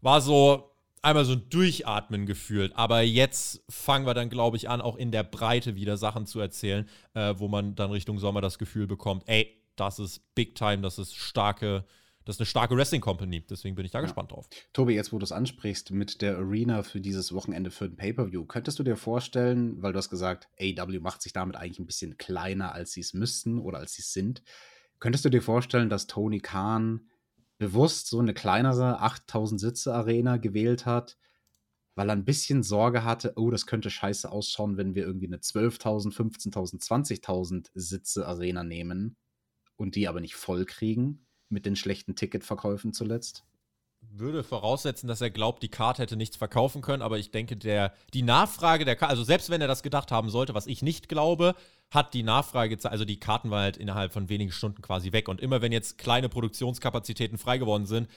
war 0.00 0.20
so 0.20 0.70
einmal 1.02 1.24
so 1.24 1.32
ein 1.32 1.48
Durchatmen 1.48 2.26
gefühlt. 2.26 2.76
Aber 2.76 3.02
jetzt 3.02 3.64
fangen 3.68 4.06
wir 4.06 4.14
dann, 4.14 4.30
glaube 4.30 4.56
ich, 4.56 4.68
an, 4.68 4.80
auch 4.80 4.96
in 4.96 5.10
der 5.10 5.22
Breite 5.22 5.74
wieder 5.76 5.96
Sachen 5.96 6.26
zu 6.26 6.40
erzählen, 6.40 6.88
äh, 7.14 7.34
wo 7.36 7.48
man 7.48 7.74
dann 7.74 7.90
Richtung 7.90 8.18
Sommer 8.18 8.40
das 8.40 8.58
Gefühl 8.58 8.86
bekommt, 8.86 9.24
ey, 9.26 9.54
das 9.76 9.98
ist 9.98 10.34
Big 10.34 10.54
Time, 10.54 10.78
das 10.78 10.98
ist 10.98 11.14
starke, 11.14 11.84
das 12.28 12.36
ist 12.36 12.40
eine 12.40 12.46
starke 12.46 12.76
Wrestling 12.76 13.00
Company. 13.00 13.42
Deswegen 13.48 13.74
bin 13.74 13.86
ich 13.86 13.90
da 13.90 14.00
ja. 14.00 14.02
gespannt 14.02 14.32
drauf. 14.32 14.50
Tobi, 14.74 14.92
jetzt 14.92 15.14
wo 15.14 15.18
du 15.18 15.24
es 15.24 15.32
ansprichst 15.32 15.92
mit 15.92 16.20
der 16.20 16.36
Arena 16.36 16.82
für 16.82 17.00
dieses 17.00 17.32
Wochenende 17.32 17.70
für 17.70 17.88
den 17.88 17.96
Pay-Per-View, 17.96 18.44
könntest 18.44 18.78
du 18.78 18.82
dir 18.82 18.96
vorstellen, 18.96 19.80
weil 19.80 19.94
du 19.94 19.98
hast 19.98 20.10
gesagt, 20.10 20.46
AW 20.60 21.00
macht 21.00 21.22
sich 21.22 21.32
damit 21.32 21.56
eigentlich 21.56 21.78
ein 21.78 21.86
bisschen 21.86 22.18
kleiner, 22.18 22.74
als 22.74 22.92
sie 22.92 23.00
es 23.00 23.14
müssten 23.14 23.58
oder 23.58 23.78
als 23.78 23.94
sie 23.94 24.02
es 24.02 24.12
sind. 24.12 24.42
Könntest 24.98 25.24
du 25.24 25.30
dir 25.30 25.40
vorstellen, 25.40 25.88
dass 25.88 26.06
Tony 26.06 26.40
Khan 26.40 27.08
bewusst 27.56 28.08
so 28.08 28.18
eine 28.18 28.34
kleinere 28.34 29.00
8000 29.00 29.58
Sitze 29.58 29.94
Arena 29.94 30.36
gewählt 30.36 30.84
hat, 30.84 31.16
weil 31.94 32.10
er 32.10 32.14
ein 32.14 32.26
bisschen 32.26 32.62
Sorge 32.62 33.04
hatte, 33.04 33.32
oh, 33.36 33.50
das 33.50 33.64
könnte 33.64 33.88
scheiße 33.88 34.30
ausschauen, 34.30 34.76
wenn 34.76 34.94
wir 34.94 35.04
irgendwie 35.04 35.28
eine 35.28 35.38
12.000, 35.38 36.14
15.000, 36.14 36.86
20.000 36.86 37.70
Sitze 37.72 38.26
Arena 38.26 38.64
nehmen 38.64 39.16
und 39.76 39.94
die 39.94 40.08
aber 40.08 40.20
nicht 40.20 40.34
voll 40.34 40.66
kriegen 40.66 41.24
mit 41.50 41.66
den 41.66 41.76
schlechten 41.76 42.14
Ticketverkäufen 42.14 42.92
zuletzt? 42.92 43.44
Würde 44.00 44.44
voraussetzen, 44.44 45.08
dass 45.08 45.20
er 45.20 45.30
glaubt, 45.30 45.62
die 45.62 45.68
Karte 45.68 46.02
hätte 46.02 46.16
nichts 46.16 46.36
verkaufen 46.36 46.82
können, 46.82 47.02
aber 47.02 47.18
ich 47.18 47.30
denke, 47.30 47.56
der, 47.56 47.92
die 48.14 48.22
Nachfrage 48.22 48.84
der 48.84 48.96
Karte, 48.96 49.10
also 49.10 49.24
selbst 49.24 49.50
wenn 49.50 49.60
er 49.60 49.66
das 49.66 49.82
gedacht 49.82 50.12
haben 50.12 50.30
sollte, 50.30 50.54
was 50.54 50.66
ich 50.66 50.82
nicht 50.82 51.08
glaube, 51.08 51.54
hat 51.90 52.14
die 52.14 52.22
Nachfrage, 52.22 52.78
also 52.84 53.04
die 53.04 53.18
Karten 53.18 53.50
waren 53.50 53.62
halt 53.62 53.76
innerhalb 53.76 54.12
von 54.12 54.28
wenigen 54.28 54.52
Stunden 54.52 54.82
quasi 54.82 55.12
weg. 55.12 55.28
Und 55.28 55.40
immer 55.40 55.62
wenn 55.62 55.72
jetzt 55.72 55.98
kleine 55.98 56.28
Produktionskapazitäten 56.28 57.38
frei 57.38 57.58
geworden 57.58 57.86
sind, 57.86 58.08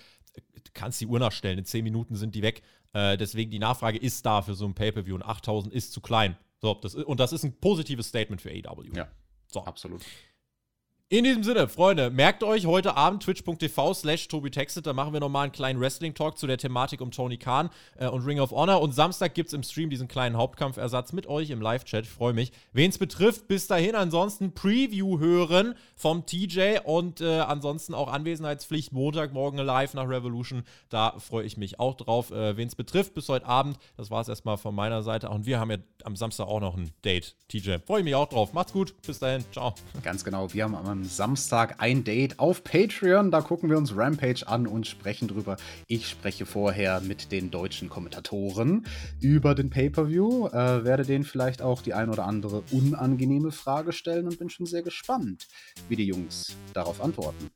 kannst 0.74 1.02
du 1.02 1.06
die 1.06 1.12
Uhr 1.12 1.20
nachstellen, 1.20 1.60
in 1.60 1.66
10 1.66 1.84
Minuten 1.84 2.16
sind 2.16 2.36
die 2.36 2.42
weg. 2.42 2.62
Äh, 2.94 3.18
deswegen 3.18 3.52
die 3.52 3.60
Nachfrage 3.60 3.98
ist 3.98 4.26
da 4.26 4.42
für 4.42 4.54
so 4.54 4.66
ein 4.66 4.76
Pay-Per-View 4.76 5.16
und 5.16 5.24
8000 5.24 5.74
ist 5.74 5.94
zu 5.94 6.02
klein. 6.02 6.38
So, 6.62 6.76
das, 6.76 6.96
und 6.96 7.20
das 7.20 7.34
ist 7.34 7.44
ein 7.44 7.60
positives 7.60 8.08
Statement 8.08 8.42
für 8.42 8.50
AEW. 8.50 8.96
Ja, 8.96 9.08
so. 9.48 9.64
absolut. 9.64 10.04
In 11.12 11.26
diesem 11.26 11.44
Sinne, 11.44 11.68
Freunde, 11.68 12.10
merkt 12.10 12.42
euch 12.42 12.66
heute 12.66 12.96
Abend 12.96 13.22
twitch.tv 13.24 13.94
slash 13.94 14.30
TobiTextet, 14.30 14.88
da 14.88 14.94
machen 14.94 15.12
wir 15.12 15.20
nochmal 15.20 15.44
einen 15.44 15.52
kleinen 15.52 15.82
Wrestling-Talk 15.82 16.38
zu 16.38 16.48
der 16.48 16.58
Thematik 16.58 17.02
um 17.02 17.12
Tony 17.12 17.36
Khan 17.36 17.70
äh, 17.98 18.08
und 18.08 18.26
Ring 18.26 18.40
of 18.40 18.52
Honor. 18.52 18.80
Und 18.80 18.94
Samstag 18.94 19.34
gibt 19.34 19.50
es 19.50 19.54
im 19.54 19.62
Stream 19.62 19.90
diesen 19.90 20.08
kleinen 20.08 20.38
Hauptkampfersatz 20.38 21.12
mit 21.12 21.28
euch 21.28 21.50
im 21.50 21.60
Live-Chat. 21.60 22.06
Ich 22.06 22.10
freue 22.10 22.32
mich. 22.32 22.54
Wen 22.72 22.92
es 22.92 22.98
betrifft, 22.98 23.50
bis 23.50 23.68
dahin 23.68 23.96
ansonsten 23.96 24.54
Preview 24.54 25.20
hören 25.20 25.76
vom 25.98 26.26
TJ 26.26 26.78
und 26.86 27.20
äh, 27.20 27.40
ansonsten 27.40 27.94
auch 27.94 28.08
Anwesenheitspflicht 28.10 28.94
Montag, 28.94 29.34
morgen 29.34 29.58
live 29.58 29.94
nach 29.94 30.08
Revolution. 30.08 30.64
Da 30.88 31.20
freue 31.20 31.44
ich 31.44 31.58
mich 31.58 31.78
auch 31.78 31.96
drauf. 31.96 32.32
Äh, 32.32 32.56
Wen 32.56 32.70
es 32.70 32.76
betrifft, 32.76 33.16
bis 33.16 33.28
heute 33.28 33.48
Abend. 33.48 33.78
Das 33.98 34.12
war 34.12 34.22
es 34.22 34.30
erstmal 34.30 34.56
von 34.56 34.74
meiner 34.74 35.04
Seite. 35.04 35.28
Und 35.28 35.46
wir 35.46 35.60
haben 35.60 35.72
ja 35.72 35.78
am 36.06 36.16
Samstag 36.16 36.48
auch 36.48 36.62
noch 36.62 36.78
ein 36.78 36.90
Date, 37.04 37.36
TJ. 37.50 37.80
Freue 37.86 38.00
ich 38.00 38.06
mich 38.06 38.16
auch 38.16 38.30
drauf. 38.30 38.54
Macht's 38.54 38.72
gut. 38.72 38.96
Bis 39.06 39.20
dahin. 39.20 39.44
Ciao. 39.52 39.74
Ganz 40.04 40.24
genau. 40.24 40.54
Wir 40.54 40.64
haben 40.64 40.76
am 40.76 41.01
am 41.02 41.06
Samstag 41.06 41.78
ein 41.80 42.04
Date 42.04 42.38
auf 42.38 42.64
Patreon. 42.64 43.32
Da 43.32 43.42
gucken 43.42 43.72
wir 43.72 43.78
uns 43.78 43.96
Rampage 43.96 44.48
an 44.48 44.68
und 44.68 44.86
sprechen 44.86 45.28
drüber. 45.28 45.58
Ich 45.88 46.08
spreche 46.08 46.46
vorher 46.46 47.02
mit 47.02 47.32
den 47.32 47.50
deutschen 47.50 47.90
Kommentatoren 47.90 48.86
über 49.20 49.56
den 49.56 49.72
Pay-Per-View, 49.72 50.50
äh, 50.50 50.84
werde 50.84 51.04
denen 51.04 51.24
vielleicht 51.24 51.64
auch 51.64 51.82
die 51.82 51.96
ein 51.96 52.10
oder 52.10 52.26
andere 52.28 52.62
unangenehme 52.70 53.52
Frage 53.52 53.94
stellen 53.94 54.28
und 54.28 54.38
bin 54.38 54.52
schon 54.52 54.68
sehr 54.68 54.84
gespannt, 54.84 55.48
wie 55.90 55.96
die 55.96 56.06
Jungs 56.06 56.56
darauf 56.74 57.02
antworten. 57.02 57.50